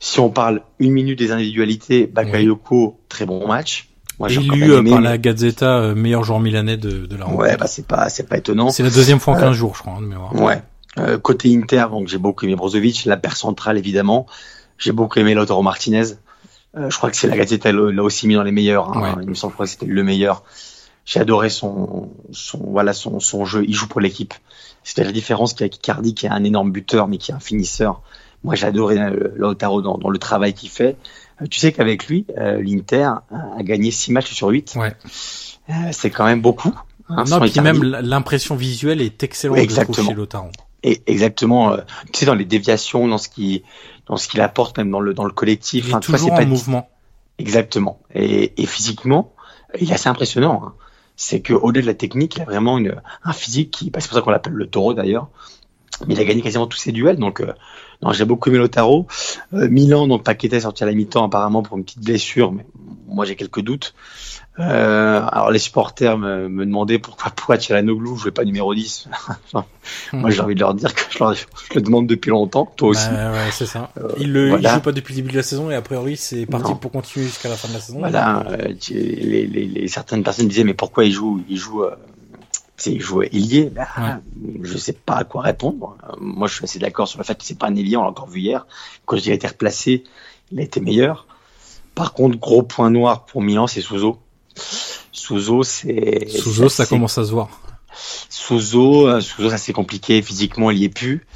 Si 0.00 0.20
on 0.20 0.28
parle 0.28 0.60
une 0.78 0.92
minute 0.92 1.18
des 1.18 1.30
individualités, 1.32 2.06
Bakayoko, 2.06 3.00
très 3.08 3.24
bon 3.24 3.48
match. 3.48 3.88
Moi, 4.18 4.30
Élu 4.30 4.72
euh, 4.72 4.82
par 4.82 5.00
la 5.00 5.18
Gazzetta 5.18 5.78
euh, 5.78 5.94
meilleur 5.94 6.24
joueur 6.24 6.40
milanais 6.40 6.76
de, 6.78 7.06
de 7.06 7.16
la 7.16 7.26
rencontre. 7.26 7.42
Ouais, 7.42 7.56
bah 7.56 7.66
c'est 7.66 7.86
pas 7.86 8.08
c'est 8.08 8.26
pas 8.28 8.38
étonnant. 8.38 8.70
C'est 8.70 8.82
la 8.82 8.90
deuxième 8.90 9.20
fois 9.20 9.34
en 9.34 9.38
15 9.38 9.50
euh, 9.50 9.52
jours, 9.52 9.74
je 9.76 9.82
crois, 9.82 9.94
hein, 9.94 10.00
de 10.00 10.06
mémoire. 10.06 10.34
Ouais. 10.34 10.62
Euh, 10.98 11.18
côté 11.18 11.54
Inter, 11.54 11.86
donc 11.90 12.08
j'ai 12.08 12.18
beaucoup 12.18 12.46
aimé 12.46 12.56
Brozovic, 12.56 13.04
la 13.04 13.18
paire 13.18 13.36
centrale 13.36 13.76
évidemment. 13.76 14.26
J'ai 14.78 14.92
beaucoup 14.92 15.18
aimé 15.18 15.34
Lautaro 15.34 15.62
Martinez. 15.62 16.14
Euh, 16.76 16.88
je 16.88 16.96
crois 16.96 17.10
que 17.10 17.16
c'est 17.16 17.28
la 17.28 17.36
Gazzetta 17.36 17.72
l'a 17.72 18.02
aussi 18.02 18.26
mis 18.26 18.34
dans 18.34 18.42
les 18.42 18.52
meilleurs. 18.52 18.96
Hein. 18.96 19.02
Ouais. 19.16 19.22
Il 19.22 19.28
me 19.28 19.34
semble 19.34 19.54
que 19.54 19.66
c'était 19.66 19.86
le 19.86 20.02
meilleur. 20.02 20.42
J'ai 21.04 21.20
adoré 21.20 21.50
son 21.50 22.10
son 22.32 22.58
voilà 22.70 22.94
son 22.94 23.20
son 23.20 23.44
jeu. 23.44 23.64
Il 23.66 23.74
joue 23.74 23.88
pour 23.88 24.00
l'équipe. 24.00 24.32
C'était 24.82 25.04
la 25.04 25.12
différence 25.12 25.52
qu'avec 25.52 25.76
Icardi 25.76 26.14
qui 26.14 26.26
est 26.26 26.30
un 26.30 26.44
énorme 26.44 26.72
buteur 26.72 27.08
mais 27.08 27.18
qui 27.18 27.30
est 27.30 27.34
un 27.34 27.40
finisseur. 27.40 28.00
Moi 28.42 28.54
j'ai 28.54 28.66
adoré 28.66 28.98
Lautaro 29.34 29.82
dans, 29.82 29.98
dans 29.98 30.10
le 30.10 30.18
travail 30.18 30.54
qu'il 30.54 30.70
fait. 30.70 30.96
Tu 31.50 31.58
sais 31.58 31.72
qu'avec 31.72 32.06
lui, 32.06 32.26
euh, 32.38 32.62
l'Inter 32.62 33.10
a 33.30 33.62
gagné 33.62 33.90
6 33.90 34.12
matchs 34.12 34.32
sur 34.32 34.48
8. 34.48 34.74
Ouais. 34.76 34.94
Euh, 35.68 35.72
c'est 35.92 36.10
quand 36.10 36.24
même 36.24 36.40
beaucoup. 36.40 36.74
Hein, 37.08 37.24
non, 37.28 37.40
puis 37.40 37.60
même 37.60 37.82
l'impression 37.82 38.56
visuelle 38.56 39.00
est 39.00 39.22
excellente 39.22 39.58
exactement. 39.58 40.08
chez. 40.08 40.50
Et 40.82 41.02
exactement, 41.06 41.72
euh, 41.72 41.78
tu 42.12 42.20
sais 42.20 42.26
dans 42.26 42.34
les 42.34 42.44
déviations, 42.44 43.08
dans 43.08 43.18
ce 43.18 43.28
qui 43.28 43.62
dans 44.06 44.16
ce 44.16 44.28
qu'il 44.28 44.40
apporte 44.40 44.76
même 44.78 44.90
dans 44.90 45.00
le 45.00 45.14
dans 45.14 45.24
le 45.24 45.32
collectif. 45.32 45.84
Il 45.86 45.90
est 45.90 45.94
enfin, 45.94 46.00
toujours 46.00 46.32
en 46.32 46.36
pas 46.36 46.44
mouvement. 46.44 46.88
Exactement. 47.38 48.00
Et, 48.14 48.60
et 48.60 48.66
physiquement, 48.66 49.34
il 49.80 49.90
est 49.90 49.94
assez 49.94 50.08
impressionnant. 50.08 50.62
Hein. 50.64 50.74
C'est 51.16 51.40
que 51.40 51.52
au-delà 51.52 51.82
de 51.82 51.86
la 51.86 51.94
technique, 51.94 52.36
il 52.36 52.42
a 52.42 52.44
vraiment 52.44 52.78
une, 52.78 53.00
un 53.24 53.32
physique 53.32 53.70
qui, 53.70 53.90
bah, 53.90 54.00
c'est 54.00 54.08
pour 54.08 54.16
ça 54.16 54.22
qu'on 54.22 54.30
l'appelle 54.30 54.52
le 54.52 54.66
taureau 54.66 54.94
d'ailleurs. 54.94 55.28
Mais 56.06 56.14
il 56.14 56.20
a 56.20 56.24
gagné 56.24 56.42
quasiment 56.42 56.66
tous 56.66 56.76
ses 56.76 56.92
duels, 56.92 57.16
donc 57.16 57.40
euh, 57.40 57.52
non, 58.02 58.12
j'ai 58.12 58.24
beaucoup 58.24 58.50
aimé 58.50 58.58
Lotaro. 58.58 59.06
Euh, 59.54 59.68
Milan, 59.68 60.06
donc 60.06 60.24
Paqueta 60.24 60.56
est 60.56 60.60
sorti 60.60 60.82
à 60.82 60.86
la 60.86 60.92
mi-temps 60.92 61.24
apparemment 61.24 61.62
pour 61.62 61.76
une 61.76 61.84
petite 61.84 62.04
blessure, 62.04 62.52
mais 62.52 62.66
moi 63.08 63.24
j'ai 63.24 63.36
quelques 63.36 63.60
doutes. 63.60 63.94
Euh, 64.58 65.20
alors 65.30 65.50
les 65.50 65.58
supporters 65.58 66.16
me, 66.16 66.48
me 66.48 66.64
demandaient 66.64 66.98
pourquoi 66.98 67.30
pourquoi 67.30 67.58
Tchalanoglu 67.58 68.16
jouait 68.16 68.30
pas 68.30 68.44
numéro 68.44 68.74
10. 68.74 69.08
moi 70.14 70.30
j'ai 70.30 70.40
envie 70.40 70.54
de 70.54 70.60
leur 70.60 70.72
dire 70.72 70.94
que 70.94 71.02
je, 71.10 71.18
leur, 71.18 71.34
je, 71.34 71.44
le 71.74 71.82
demande 71.82 72.06
depuis 72.06 72.30
longtemps, 72.30 72.72
toi 72.76 72.88
aussi. 72.88 73.08
Bah, 73.10 73.32
ouais, 73.32 73.50
c'est 73.52 73.66
ça. 73.66 73.90
Euh, 73.98 74.08
il, 74.18 74.32
le, 74.32 74.48
voilà. 74.48 74.70
il 74.70 74.74
joue 74.74 74.80
pas 74.80 74.92
depuis 74.92 75.12
le 75.12 75.16
début 75.16 75.32
de 75.32 75.36
la 75.36 75.42
saison 75.42 75.70
et 75.70 75.74
a 75.74 75.82
priori 75.82 76.16
c'est 76.16 76.46
parti 76.46 76.70
non. 76.70 76.76
pour 76.76 76.90
continuer 76.90 77.26
jusqu'à 77.26 77.50
la 77.50 77.56
fin 77.56 77.68
de 77.68 77.74
la 77.74 77.80
saison. 77.80 77.98
Voilà, 77.98 78.46
euh, 78.48 78.68
les, 78.88 79.46
les, 79.46 79.66
les, 79.66 79.88
certaines 79.88 80.22
personnes 80.22 80.48
disaient 80.48 80.64
mais 80.64 80.74
pourquoi 80.74 81.04
il 81.04 81.12
joue 81.12 81.42
Il 81.50 81.58
joue 81.58 81.84
euh, 81.84 81.94
c'est 82.76 82.98
jouer 82.98 83.28
ailier, 83.32 83.70
bah, 83.74 83.86
ouais. 83.98 84.60
je 84.62 84.76
sais 84.76 84.92
pas 84.92 85.16
à 85.16 85.24
quoi 85.24 85.42
répondre. 85.42 85.96
Moi, 86.20 86.46
je 86.46 86.54
suis 86.54 86.64
assez 86.64 86.78
d'accord 86.78 87.08
sur 87.08 87.18
le 87.18 87.24
fait 87.24 87.36
que 87.36 87.44
c'est 87.44 87.58
pas 87.58 87.68
un 87.68 87.76
ailier, 87.76 87.96
on 87.96 88.02
l'a 88.02 88.10
encore 88.10 88.28
vu 88.28 88.40
hier. 88.40 88.66
Quand 89.06 89.16
il 89.16 89.30
a 89.30 89.34
été 89.34 89.46
replacé, 89.46 90.04
il 90.52 90.60
a 90.60 90.62
été 90.62 90.80
meilleur. 90.80 91.26
Par 91.94 92.12
contre, 92.12 92.38
gros 92.38 92.62
point 92.62 92.90
noir 92.90 93.24
pour 93.24 93.40
Milan, 93.42 93.66
c'est 93.66 93.80
Souzo. 93.80 94.18
Souzo, 95.12 95.62
c'est. 95.62 96.28
Souzo, 96.28 96.68
ça 96.68 96.84
commence 96.86 97.16
à 97.16 97.24
se 97.24 97.30
voir. 97.30 97.48
Souzo, 98.28 99.20
Souzo, 99.20 99.50
ça 99.50 99.58
c'est 99.58 99.72
compliqué. 99.72 100.20
Physiquement, 100.20 100.70
il 100.70 100.78
y 100.78 100.84
est 100.84 100.90
plus. 100.90 101.26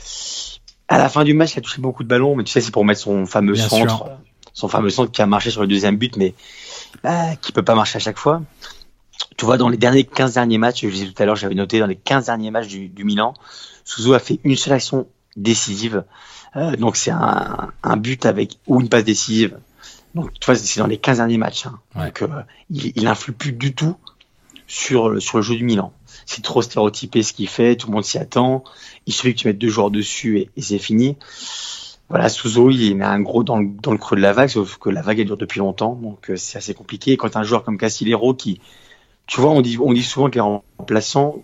À 0.89 0.99
la 0.99 1.09
fin 1.09 1.25
du 1.25 1.33
match, 1.33 1.55
il 1.55 1.61
a 1.61 1.63
touché 1.63 1.81
beaucoup 1.81 2.03
de 2.03 2.09
ballons, 2.09 2.37
mais 2.37 2.45
tu 2.45 2.53
sais, 2.53 2.61
c'est 2.61 2.73
pour 2.73 2.85
mettre 2.85 3.01
son 3.01 3.25
fameux 3.25 3.55
Bien 3.55 3.69
centre, 3.69 3.97
sûr. 3.97 4.11
son 4.53 4.69
fameux 4.69 4.91
centre 4.91 5.11
qui 5.13 5.23
a 5.23 5.27
marché 5.27 5.51
sur 5.51 5.63
le 5.63 5.69
deuxième 5.69 5.97
but, 5.97 6.17
mais 6.17 6.35
bah, 7.03 7.37
qui 7.37 7.53
peut 7.53 7.63
pas 7.63 7.75
marcher 7.75 7.97
à 7.97 8.01
chaque 8.01 8.19
fois 8.19 8.43
tu 9.41 9.47
vois, 9.47 9.57
dans 9.57 9.71
les 9.71 9.79
derniers 9.79 10.05
15 10.05 10.35
derniers 10.35 10.59
matchs, 10.59 10.83
je 10.83 10.89
disais 10.91 11.07
tout 11.07 11.23
à 11.23 11.25
l'heure, 11.25 11.35
j'avais 11.35 11.55
noté 11.55 11.79
dans 11.79 11.87
les 11.87 11.97
15 11.97 12.27
derniers 12.27 12.51
matchs 12.51 12.67
du, 12.69 12.91
du 12.91 13.05
Milan, 13.05 13.33
Suzo 13.85 14.13
a 14.13 14.19
fait 14.19 14.39
une 14.45 14.55
seule 14.55 14.75
action 14.75 15.07
décisive. 15.35 16.05
Euh, 16.57 16.77
donc 16.77 16.97
c'est 16.97 17.11
un, 17.11 17.71
un, 17.83 17.97
but 17.97 18.27
avec 18.27 18.59
ou 18.67 18.83
une 18.83 18.91
passe 18.91 19.05
décisive 19.05 19.59
Donc, 20.15 20.31
tu 20.39 20.45
vois, 20.45 20.57
c'est 20.57 20.79
dans 20.79 20.87
les 20.87 20.99
15 20.99 21.17
derniers 21.17 21.39
matchs. 21.39 21.65
Hein. 21.65 21.79
Ouais. 21.97 22.09
Donc, 22.09 22.21
euh, 22.21 22.43
il, 22.69 22.93
il 22.95 23.07
influe 23.07 23.33
plus 23.33 23.53
du 23.53 23.75
tout 23.75 23.97
sur, 24.67 25.09
le- 25.09 25.21
sur 25.21 25.39
le 25.39 25.43
jeu 25.43 25.57
du 25.57 25.65
Milan. 25.65 25.95
C'est 26.27 26.43
trop 26.43 26.61
stéréotypé 26.61 27.23
ce 27.23 27.33
qu'il 27.33 27.49
fait, 27.49 27.77
tout 27.77 27.87
le 27.87 27.95
monde 27.95 28.05
s'y 28.05 28.19
attend. 28.19 28.63
Il 29.07 29.15
suffit 29.15 29.35
que 29.35 29.39
tu 29.41 29.47
mettes 29.49 29.57
deux 29.57 29.71
joueurs 29.71 29.91
dessus 29.91 30.39
et, 30.39 30.51
et 30.55 30.61
c'est 30.61 30.79
fini. 30.79 31.17
Voilà, 32.11 32.29
Souzo, 32.29 32.69
il 32.69 32.95
met 32.95 33.07
un 33.07 33.21
gros 33.21 33.43
dans 33.43 33.57
le, 33.59 33.69
dans 33.83 33.93
le 33.93 33.99
creux 33.99 34.17
de 34.17 34.21
la 34.21 34.35
vague, 34.35 34.51
sauf 34.51 34.77
que 34.77 34.91
la 34.91 35.01
vague, 35.01 35.19
elle 35.19 35.27
dure 35.27 35.39
depuis 35.39 35.61
longtemps, 35.61 35.95
donc 35.95 36.29
euh, 36.29 36.37
c'est 36.37 36.59
assez 36.59 36.75
compliqué. 36.75 37.13
Et 37.13 37.17
quand 37.17 37.37
un 37.37 37.43
joueur 37.43 37.63
comme 37.65 37.79
Casillero 37.79 38.35
qui, 38.35 38.61
tu 39.31 39.41
vois, 39.41 39.51
on 39.51 39.63
dit, 39.63 40.03
souvent 40.03 40.29
que 40.29 40.41
les 40.41 41.01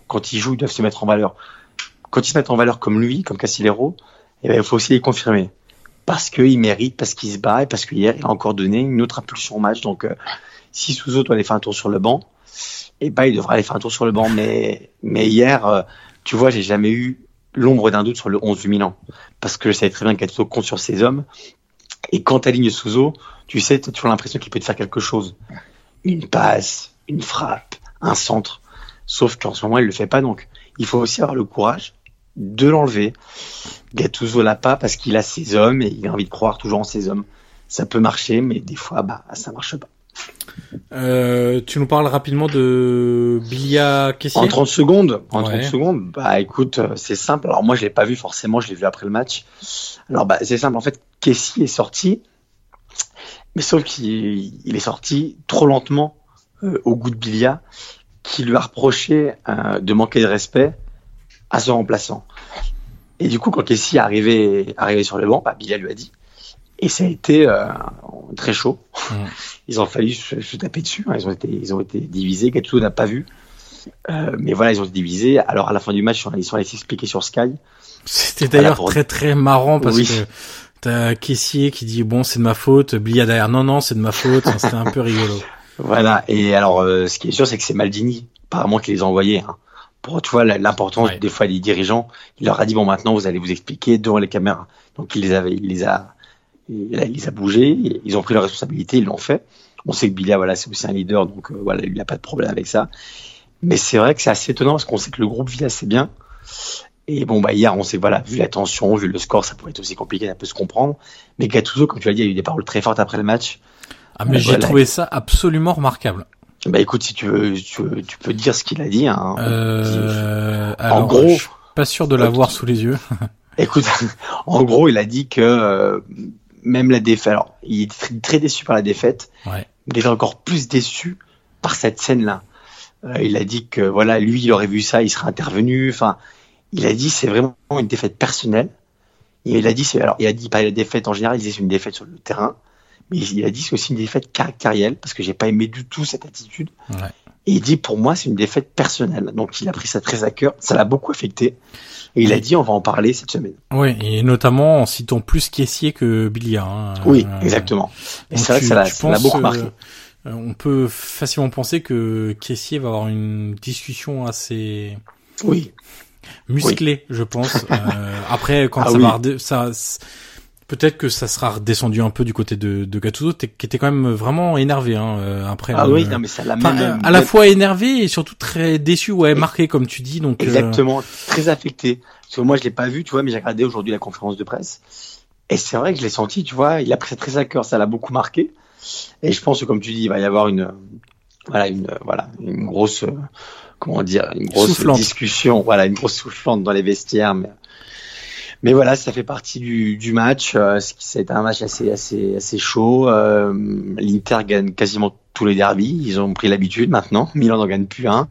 quand 0.07 0.33
ils 0.33 0.39
jouent, 0.39 0.55
ils 0.55 0.57
doivent 0.57 0.69
se 0.69 0.81
mettre 0.81 1.05
en 1.05 1.07
valeur. 1.07 1.35
Quand 2.09 2.19
ils 2.19 2.29
se 2.29 2.37
mettent 2.37 2.49
en 2.49 2.57
valeur 2.57 2.79
comme 2.79 2.99
lui, 2.99 3.23
comme 3.23 3.37
Casillero, 3.37 3.95
eh 4.43 4.49
ben, 4.49 4.57
il 4.57 4.63
faut 4.63 4.75
aussi 4.75 4.91
les 4.91 4.99
confirmer. 4.99 5.51
Parce 6.05 6.29
qu'il 6.29 6.59
mérite, 6.59 6.97
parce 6.97 7.13
qu'il 7.13 7.31
se 7.31 7.37
bat, 7.37 7.63
et 7.63 7.65
parce 7.65 7.85
qu'hier, 7.85 8.13
il 8.17 8.25
a 8.25 8.29
encore 8.29 8.55
donné 8.55 8.81
une 8.81 9.01
autre 9.01 9.19
impulsion 9.19 9.55
au 9.55 9.59
match. 9.59 9.79
Donc, 9.79 10.03
euh, 10.03 10.15
si 10.73 10.93
Souzo 10.93 11.23
doit 11.23 11.35
aller 11.35 11.45
faire 11.45 11.55
un 11.55 11.61
tour 11.61 11.73
sur 11.73 11.87
le 11.87 11.97
banc, 11.97 12.19
eh 12.99 13.09
ben, 13.09 13.23
il 13.23 13.37
devra 13.37 13.53
aller 13.53 13.63
faire 13.63 13.77
un 13.77 13.79
tour 13.79 13.93
sur 13.93 14.05
le 14.05 14.11
banc. 14.11 14.27
Mais, 14.27 14.91
hier, 15.01 15.65
euh, 15.65 15.81
tu 16.25 16.35
vois, 16.35 16.49
j'ai 16.49 16.63
jamais 16.63 16.91
eu 16.91 17.21
l'ombre 17.53 17.89
d'un 17.89 18.03
doute 18.03 18.17
sur 18.17 18.27
le 18.27 18.37
11 18.41 18.59
du 18.59 18.67
Milan. 18.67 18.97
Parce 19.39 19.55
que 19.55 19.71
je 19.71 19.77
savais 19.77 19.91
très 19.93 20.03
bien 20.03 20.15
qu'Atso 20.15 20.45
compte 20.45 20.65
sur 20.65 20.79
ses 20.79 21.03
hommes. 21.03 21.23
Et 22.11 22.21
quand 22.21 22.41
tu 22.41 22.49
alignes 22.49 22.69
Souzo, 22.69 23.13
tu 23.47 23.61
sais, 23.61 23.79
tu 23.79 23.89
as 23.89 23.93
toujours 23.93 24.09
l'impression 24.09 24.39
qu'il 24.39 24.49
peut 24.49 24.59
te 24.59 24.65
faire 24.65 24.75
quelque 24.75 24.99
chose. 24.99 25.37
Une 26.03 26.27
passe, 26.27 26.93
une 27.07 27.21
frappe, 27.21 27.76
un 28.01 28.15
centre. 28.15 28.61
Sauf 29.05 29.37
qu'en 29.37 29.53
ce 29.53 29.65
moment, 29.65 29.77
il 29.77 29.85
le 29.85 29.91
fait 29.91 30.07
pas. 30.07 30.21
Donc, 30.21 30.47
il 30.79 30.85
faut 30.85 30.99
aussi 30.99 31.21
avoir 31.21 31.35
le 31.35 31.43
courage 31.43 31.93
de 32.35 32.67
l'enlever. 32.67 33.13
Gattuso 33.95 34.41
l'a 34.43 34.55
pas 34.55 34.75
parce 34.75 34.95
qu'il 34.95 35.15
a 35.17 35.21
ses 35.21 35.55
hommes 35.55 35.81
et 35.81 35.87
il 35.87 36.07
a 36.07 36.13
envie 36.13 36.25
de 36.25 36.29
croire 36.29 36.57
toujours 36.57 36.79
en 36.79 36.83
ses 36.83 37.09
hommes. 37.09 37.23
Ça 37.67 37.85
peut 37.85 37.99
marcher, 37.99 38.41
mais 38.41 38.59
des 38.59 38.75
fois, 38.75 39.01
bah, 39.01 39.23
ça 39.33 39.51
marche 39.51 39.75
pas. 39.77 39.87
Euh, 40.93 41.61
tu 41.65 41.79
nous 41.79 41.85
parles 41.87 42.07
rapidement 42.07 42.47
de 42.47 43.39
Bilia 43.49 44.13
Kessier 44.17 44.41
En 44.41 44.47
30 44.47 44.67
secondes, 44.67 45.21
en 45.31 45.43
Ouais. 45.43 45.59
30 45.59 45.63
secondes, 45.63 46.11
bah 46.11 46.39
écoute, 46.39 46.79
euh, 46.79 46.95
c'est 46.95 47.15
simple. 47.15 47.47
Alors 47.47 47.63
moi, 47.63 47.75
je 47.75 47.81
l'ai 47.81 47.89
pas 47.89 48.05
vu 48.05 48.15
forcément, 48.15 48.59
je 48.59 48.69
l'ai 48.69 48.75
vu 48.75 48.85
après 48.85 49.05
le 49.05 49.11
match. 49.11 49.45
Alors 50.09 50.25
bah 50.25 50.39
c'est 50.41 50.57
simple. 50.57 50.77
En 50.77 50.81
fait, 50.81 50.99
Kessie 51.19 51.63
est 51.63 51.67
sorti, 51.67 52.23
mais 53.55 53.61
sauf 53.61 53.83
qu'il 53.83 54.67
il 54.67 54.75
est 54.75 54.79
sorti 54.79 55.37
trop 55.45 55.67
lentement 55.67 56.17
au 56.85 56.95
goût 56.95 57.09
de 57.09 57.15
Bilia, 57.15 57.61
qui 58.23 58.43
lui 58.43 58.55
a 58.55 58.59
reproché 58.59 59.33
euh, 59.47 59.79
de 59.79 59.93
manquer 59.93 60.21
de 60.21 60.25
respect 60.27 60.73
à 61.49 61.59
son 61.59 61.75
remplaçant. 61.77 62.25
Et 63.19 63.27
du 63.29 63.39
coup, 63.39 63.51
quand 63.51 63.63
Kessie 63.63 63.97
est 63.97 63.99
arrivé, 63.99 64.73
arrivé 64.77 65.03
sur 65.03 65.17
le 65.17 65.27
banc, 65.27 65.41
bah, 65.43 65.55
Bilia 65.57 65.77
lui 65.77 65.89
a 65.89 65.93
dit. 65.93 66.11
Et 66.79 66.89
ça 66.89 67.03
a 67.05 67.07
été 67.07 67.47
euh, 67.47 67.67
très 68.35 68.53
chaud. 68.53 68.77
Mhm. 69.11 69.27
Ils 69.67 69.81
ont 69.81 69.85
fallu 69.87 70.13
se, 70.13 70.39
se 70.41 70.57
taper 70.57 70.81
dessus. 70.81 71.05
hein. 71.09 71.13
Ils 71.17 71.27
ont 71.27 71.31
été, 71.31 71.47
ils 71.49 71.73
ont 71.73 71.79
été 71.81 71.99
divisés. 71.99 72.51
Gattuso 72.51 72.79
n'a 72.79 72.91
pas 72.91 73.05
vu. 73.05 73.25
Euh, 74.11 74.35
mais 74.37 74.53
voilà, 74.53 74.73
ils 74.73 74.79
ont 74.81 74.83
été 74.83 74.91
divisés. 74.93 75.39
Alors 75.39 75.69
à 75.69 75.73
la 75.73 75.79
fin 75.79 75.93
du 75.93 76.01
match, 76.03 76.27
ils 76.35 76.43
sont 76.43 76.55
allés 76.55 76.63
s'expliquer 76.65 77.07
sur 77.07 77.23
Sky. 77.23 77.53
C'était 78.05 78.47
d'ailleurs 78.47 78.83
très 78.85 79.03
très 79.03 79.33
marrant 79.33 79.79
parce 79.79 79.95
Oui. 79.97 80.05
que 80.05 80.25
t'as 80.81 81.15
Kessier 81.15 81.71
qui 81.71 81.85
dit 81.85 82.03
bon 82.03 82.23
c'est 82.23 82.37
de 82.39 82.43
ma 82.43 82.53
faute, 82.53 82.95
Bilia 82.95 83.25
derrière 83.25 83.49
non 83.49 83.63
non 83.63 83.81
c'est 83.81 83.95
de 83.95 83.99
ma 83.99 84.11
faute, 84.11 84.45
c'était 84.59 84.75
un 84.75 84.85
peu 84.91 85.01
rigolo. 85.01 85.41
Voilà. 85.77 86.23
Et 86.27 86.55
alors, 86.55 86.81
euh, 86.81 87.07
ce 87.07 87.19
qui 87.19 87.29
est 87.29 87.31
sûr, 87.31 87.47
c'est 87.47 87.57
que 87.57 87.63
c'est 87.63 87.73
Maldini, 87.73 88.27
apparemment, 88.45 88.79
qui 88.79 88.91
les 88.91 89.01
a 89.01 89.05
envoyés. 89.05 89.41
Hein. 89.41 89.55
Pour, 90.01 90.21
tu 90.21 90.29
vois, 90.31 90.45
l'importance 90.45 91.09
Ouais. 91.09 91.19
des 91.19 91.29
fois 91.29 91.47
des 91.47 91.59
dirigeants. 91.59 92.07
Il 92.39 92.45
leur 92.45 92.59
a 92.59 92.65
dit 92.65 92.73
bon, 92.73 92.85
maintenant, 92.85 93.13
vous 93.13 93.27
allez 93.27 93.39
vous 93.39 93.51
expliquer 93.51 93.97
devant 93.97 94.19
les 94.19 94.27
caméras. 94.29 94.67
Donc 94.95 95.15
il 95.15 95.21
les 95.21 95.33
avait, 95.33 95.51
il 95.51 95.67
les 95.67 95.83
a, 95.83 96.13
il, 96.69 96.89
il 96.93 97.13
les 97.13 97.27
a 97.27 97.31
bougés. 97.31 97.77
Ils 98.05 98.17
ont 98.17 98.21
pris 98.23 98.33
leur 98.33 98.43
responsabilité, 98.43 98.97
ils 98.97 99.05
l'ont 99.05 99.17
fait. 99.17 99.43
On 99.85 99.93
sait 99.93 100.09
que 100.09 100.13
Bilia, 100.13 100.37
voilà, 100.37 100.55
c'est 100.55 100.69
aussi 100.69 100.85
un 100.87 100.91
leader, 100.93 101.25
donc 101.27 101.51
euh, 101.51 101.59
voilà, 101.61 101.83
il 101.83 101.93
n'a 101.93 102.05
pas 102.05 102.15
de 102.15 102.21
problème 102.21 102.49
avec 102.49 102.67
ça. 102.67 102.89
Mais 103.61 103.77
c'est 103.77 103.97
vrai 103.97 104.15
que 104.15 104.21
c'est 104.21 104.29
assez 104.29 104.51
étonnant 104.51 104.71
parce 104.71 104.85
qu'on 104.85 104.97
sait 104.97 105.11
que 105.11 105.21
le 105.21 105.27
groupe 105.27 105.49
vit 105.49 105.63
assez 105.65 105.85
bien. 105.85 106.09
Et 107.07 107.25
bon, 107.25 107.39
bah, 107.39 107.53
hier, 107.53 107.75
on 107.77 107.83
sait 107.83 107.97
voilà, 107.97 108.21
vu 108.25 108.37
la 108.37 108.47
tension, 108.47 108.95
vu 108.95 109.07
le 109.07 109.17
score, 109.17 109.45
ça 109.45 109.55
pourrait 109.55 109.71
être 109.71 109.79
aussi 109.79 109.95
compliqué, 109.95 110.27
ça 110.27 110.35
peut 110.35 110.45
se 110.45 110.53
comprendre. 110.53 110.97
Mais 111.39 111.47
Gattuso, 111.47 111.87
comme 111.87 111.99
tu 111.99 112.07
l'as 112.07 112.13
dit, 112.13 112.21
il 112.21 112.25
y 112.25 112.27
a 112.27 112.31
eu 112.31 112.35
des 112.35 112.43
paroles 112.43 112.65
très 112.65 112.81
fortes 112.81 112.99
après 112.99 113.17
le 113.17 113.23
match. 113.23 113.59
Ah 114.19 114.25
mais 114.25 114.39
j'ai 114.39 114.51
voilà. 114.51 114.59
trouvé 114.65 114.85
ça 114.85 115.07
absolument 115.09 115.73
remarquable. 115.73 116.25
Bah 116.65 116.79
écoute, 116.79 117.03
si 117.03 117.13
tu 117.13 117.27
veux, 117.27 117.53
tu, 117.53 117.83
veux- 117.83 118.01
tu 118.01 118.17
peux 118.17 118.33
dire 118.33 118.53
ce 118.55 118.63
qu'il 118.63 118.81
a 118.81 118.87
dit. 118.89 119.07
Hein. 119.07 119.35
Euh, 119.39 120.73
alors, 120.79 121.07
gros- 121.07 121.27
je 121.27 121.33
suis 121.35 121.47
pas 121.75 121.85
sûr 121.85 122.07
de 122.07 122.15
l'avoir 122.15 122.51
sous 122.51 122.65
les 122.65 122.83
yeux. 122.83 122.97
Écoute, 123.59 123.85
en 124.45 124.63
gros, 124.63 124.87
il 124.89 124.97
a 124.97 125.05
dit 125.05 125.27
que 125.27 125.41
euh, 125.41 125.99
même 126.63 126.91
la 126.91 126.99
défaite, 126.99 127.27
alors 127.33 127.55
il 127.63 127.83
était 127.83 127.95
très, 127.95 128.15
très 128.19 128.39
déçu 128.39 128.65
par 128.65 128.75
la 128.75 128.81
défaite, 128.81 129.29
Ouais. 129.45 129.65
mais 129.87 129.93
il 129.93 129.97
était 129.99 130.07
encore 130.07 130.37
plus 130.41 130.67
déçu 130.67 131.17
par 131.61 131.75
cette 131.75 131.99
scène-là. 131.99 132.43
Euh, 133.05 133.21
il 133.21 133.37
a 133.37 133.43
dit 133.43 133.67
que 133.67 133.81
voilà, 133.81 134.19
lui, 134.19 134.41
il 134.43 134.51
aurait 134.51 134.67
vu 134.67 134.81
ça, 134.81 135.01
il 135.03 135.09
serait 135.09 135.27
intervenu. 135.27 135.89
Enfin, 135.91 136.17
il 136.73 136.85
a 136.85 136.93
dit 136.93 137.09
c'est 137.09 137.27
vraiment 137.27 137.55
une 137.71 137.87
défaite 137.87 138.17
personnelle. 138.17 138.69
Et 139.45 139.59
il 139.59 139.67
a 139.67 139.73
dit 139.73 139.83
c'est 139.85 140.01
alors 140.01 140.15
il 140.19 140.27
a 140.27 140.33
dit 140.33 140.49
pas 140.49 140.61
la 140.63 140.71
défaite 140.71 141.07
en 141.07 141.13
général, 141.13 141.37
il 141.37 141.39
disait 141.39 141.51
c'est 141.53 141.61
une 141.61 141.67
défaite 141.67 141.95
sur 141.95 142.05
le 142.05 142.17
terrain, 142.17 142.55
mais 143.11 143.17
il 143.17 143.45
a 143.45 143.49
dit 143.49 143.61
c'est 143.61 143.73
aussi 143.73 143.93
une 143.93 143.99
défaite 143.99 144.31
caractérielle 144.31 144.95
parce 144.95 145.13
que 145.13 145.23
j'ai 145.23 145.33
pas 145.33 145.47
aimé 145.47 145.67
du 145.67 145.85
tout 145.85 146.05
cette 146.05 146.25
attitude. 146.25 146.69
Ouais. 146.89 147.09
Et 147.45 147.53
il 147.53 147.61
dit 147.61 147.77
pour 147.77 147.97
moi 147.97 148.15
c'est 148.15 148.29
une 148.29 148.35
défaite 148.35 148.71
personnelle. 148.75 149.31
Donc 149.33 149.61
il 149.61 149.69
a 149.69 149.71
pris 149.71 149.87
ça 149.87 150.01
très 150.01 150.23
à 150.23 150.31
cœur, 150.31 150.53
ça 150.59 150.75
l'a 150.75 150.83
beaucoup 150.85 151.11
affecté. 151.11 151.55
Et 152.15 152.23
il 152.23 152.33
a 152.33 152.39
dit 152.39 152.55
on 152.55 152.63
va 152.63 152.73
en 152.73 152.81
parler 152.81 153.13
cette 153.13 153.31
semaine. 153.31 153.53
Ouais, 153.71 153.95
et 154.01 154.23
notamment 154.23 154.81
en 154.81 154.85
citant 154.85 155.21
plus 155.21 155.49
Kessier 155.49 155.93
que 155.93 156.27
Bilia. 156.29 156.63
Hein. 156.65 156.93
Oui, 157.05 157.25
Euh, 157.29 157.39
exactement. 157.41 157.91
Et 158.31 158.37
c'est 158.37 158.51
vrai 158.53 158.59
que 158.61 158.65
ça 158.67 158.75
l'a 159.09 159.19
beaucoup 159.19 159.37
euh, 159.37 159.41
marqué. 159.41 159.59
euh, 159.61 160.31
on 160.33 160.53
peut 160.53 160.87
facilement 160.89 161.49
penser 161.49 161.81
que 161.81 162.35
Kessier 162.41 162.79
va 162.79 162.89
avoir 162.89 163.07
une 163.07 163.55
discussion 163.55 164.25
assez 164.25 164.97
Oui, 165.43 165.71
musclée, 166.49 167.05
je 167.09 167.23
pense. 167.23 167.65
Euh, 167.71 168.19
après, 168.29 168.67
quand 168.69 168.81
Ah 168.81 168.91
ça 168.91 168.97
oui. 168.97 169.03
va, 169.03 169.39
ça, 169.39 169.69
peut-être 170.67 170.97
que 170.97 171.09
ça 171.09 171.27
sera 171.27 171.51
redescendu 171.51 172.01
un 172.01 172.09
peu 172.09 172.25
du 172.25 172.33
côté 172.33 172.55
de, 172.55 172.85
de 172.85 172.99
Gattuso, 172.99 173.33
qui 173.33 173.65
était 173.65 173.77
quand 173.77 173.91
même 173.91 174.11
vraiment 174.11 174.57
énervé. 174.57 174.95
Hein, 174.95 175.17
euh, 175.19 175.47
après, 175.47 175.73
ah 175.75 175.89
oui, 175.89 176.05
non 176.05 176.19
mais 176.19 176.27
ça 176.27 176.43
l'a 176.43 176.55
même. 176.55 176.99
à 177.03 177.11
la 177.11 177.21
fois 177.21 177.47
énervé 177.47 178.03
et 178.03 178.07
surtout 178.07 178.35
très 178.35 178.79
déçu, 178.79 179.11
ouais, 179.11 179.35
marqué 179.35 179.67
comme 179.67 179.87
tu 179.87 180.01
dis. 180.01 180.19
Donc, 180.19 180.41
euh, 180.41 180.45
Exactement, 180.45 181.01
très 181.27 181.49
affecté. 181.49 182.01
Parce 182.21 182.35
que 182.35 182.41
moi, 182.41 182.57
je 182.57 182.63
l'ai 182.63 182.71
pas 182.71 182.89
vu, 182.89 183.03
tu 183.03 183.11
vois, 183.11 183.23
mais 183.23 183.31
j'ai 183.31 183.37
regardé 183.37 183.63
aujourd'hui 183.63 183.91
la 183.91 183.99
conférence 183.99 184.35
de 184.37 184.43
presse. 184.43 184.81
Et 185.49 185.57
c'est 185.57 185.77
vrai 185.77 185.93
que 185.93 185.99
je 185.99 186.03
l'ai 186.03 186.09
senti, 186.09 186.43
tu 186.43 186.55
vois, 186.55 186.81
il 186.81 186.91
a 186.91 186.97
pris 186.97 187.09
ça 187.09 187.15
très 187.15 187.37
à 187.37 187.45
cœur, 187.45 187.63
ça 187.63 187.77
l'a 187.77 187.85
beaucoup 187.85 188.11
marqué. 188.11 188.51
Et 189.23 189.31
je 189.31 189.41
pense 189.41 189.61
que, 189.61 189.65
comme 189.65 189.79
tu 189.79 189.91
dis, 189.91 190.03
il 190.03 190.09
va 190.09 190.19
y 190.19 190.25
avoir 190.25 190.49
une, 190.49 190.61
euh, 190.61 190.71
voilà, 191.47 191.67
une, 191.67 191.89
euh, 191.89 191.97
voilà, 192.03 192.29
une 192.39 192.65
grosse, 192.65 193.03
euh, 193.03 193.11
comment 193.79 194.03
dire, 194.03 194.29
une 194.35 194.47
grosse 194.47 194.73
Soufflante. 194.73 194.97
discussion, 194.97 195.61
voilà, 195.61 195.85
une 195.85 195.93
grosse 195.93 196.15
soufflante 196.15 196.63
dans 196.63 196.71
les 196.71 196.81
vestiaires. 196.81 197.33
Mais, 197.33 197.49
mais 198.63 198.73
voilà, 198.73 198.95
ça 198.95 199.11
fait 199.11 199.23
partie 199.23 199.59
du, 199.59 199.97
du 199.97 200.13
match. 200.13 200.53
Euh, 200.55 200.79
ce 200.79 200.93
qui- 200.93 201.05
ça 201.05 201.19
a 201.19 201.21
été 201.21 201.33
un 201.33 201.41
match 201.41 201.61
assez, 201.61 201.91
assez, 201.91 202.35
assez 202.37 202.57
chaud. 202.57 203.07
Euh, 203.09 203.53
L'Inter 203.97 204.39
gagne 204.45 204.71
quasiment 204.71 205.15
tous 205.33 205.45
les 205.45 205.55
derbies. 205.55 205.99
Ils 206.05 206.19
ont 206.19 206.33
pris 206.33 206.47
l'habitude 206.47 206.89
maintenant. 206.89 207.29
Milan 207.35 207.57
n'en 207.57 207.67
gagne 207.67 207.85
plus 207.85 208.07
un. 208.07 208.27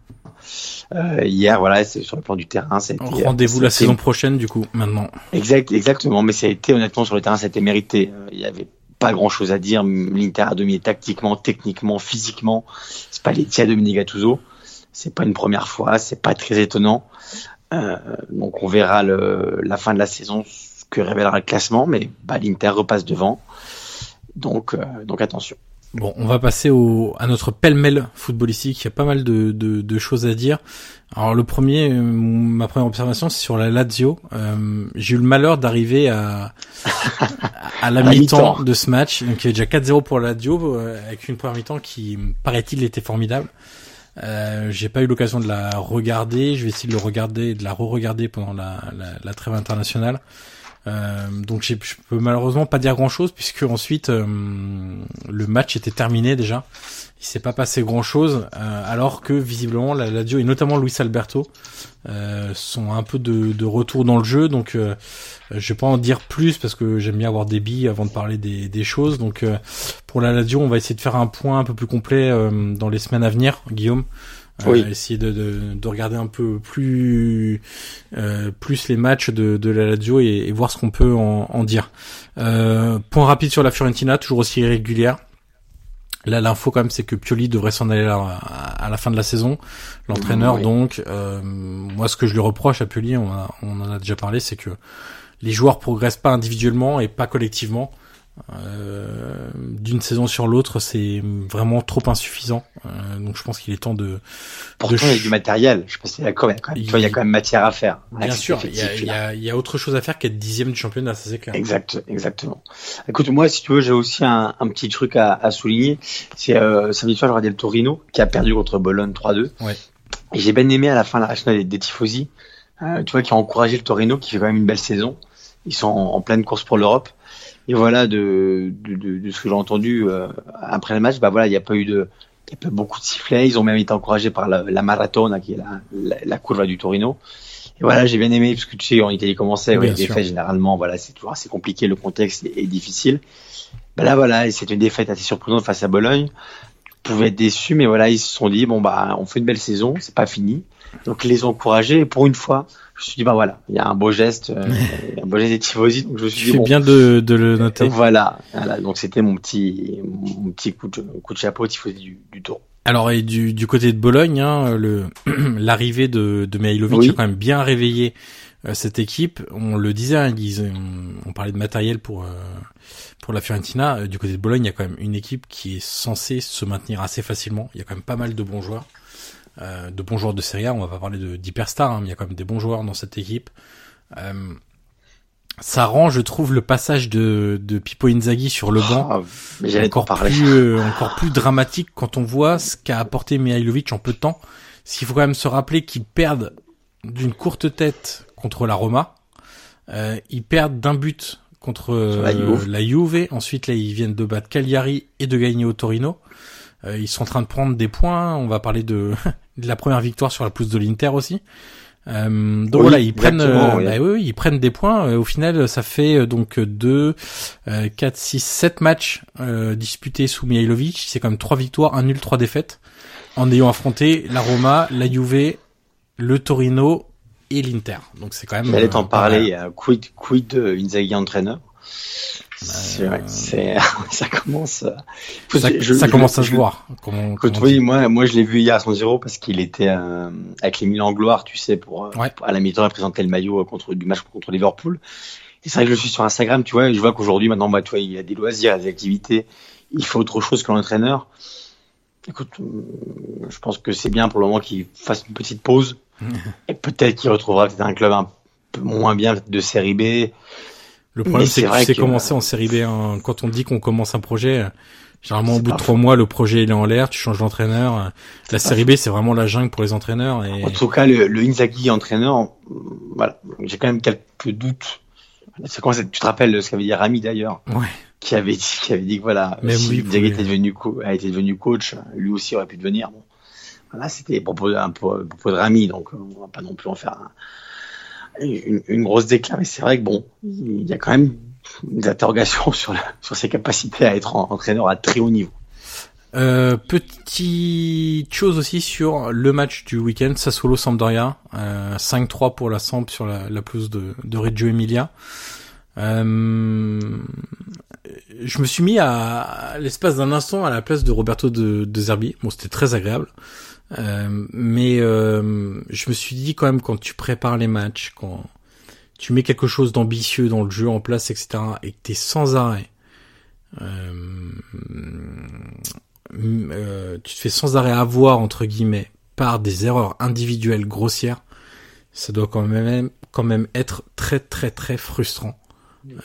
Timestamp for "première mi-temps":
41.37-41.79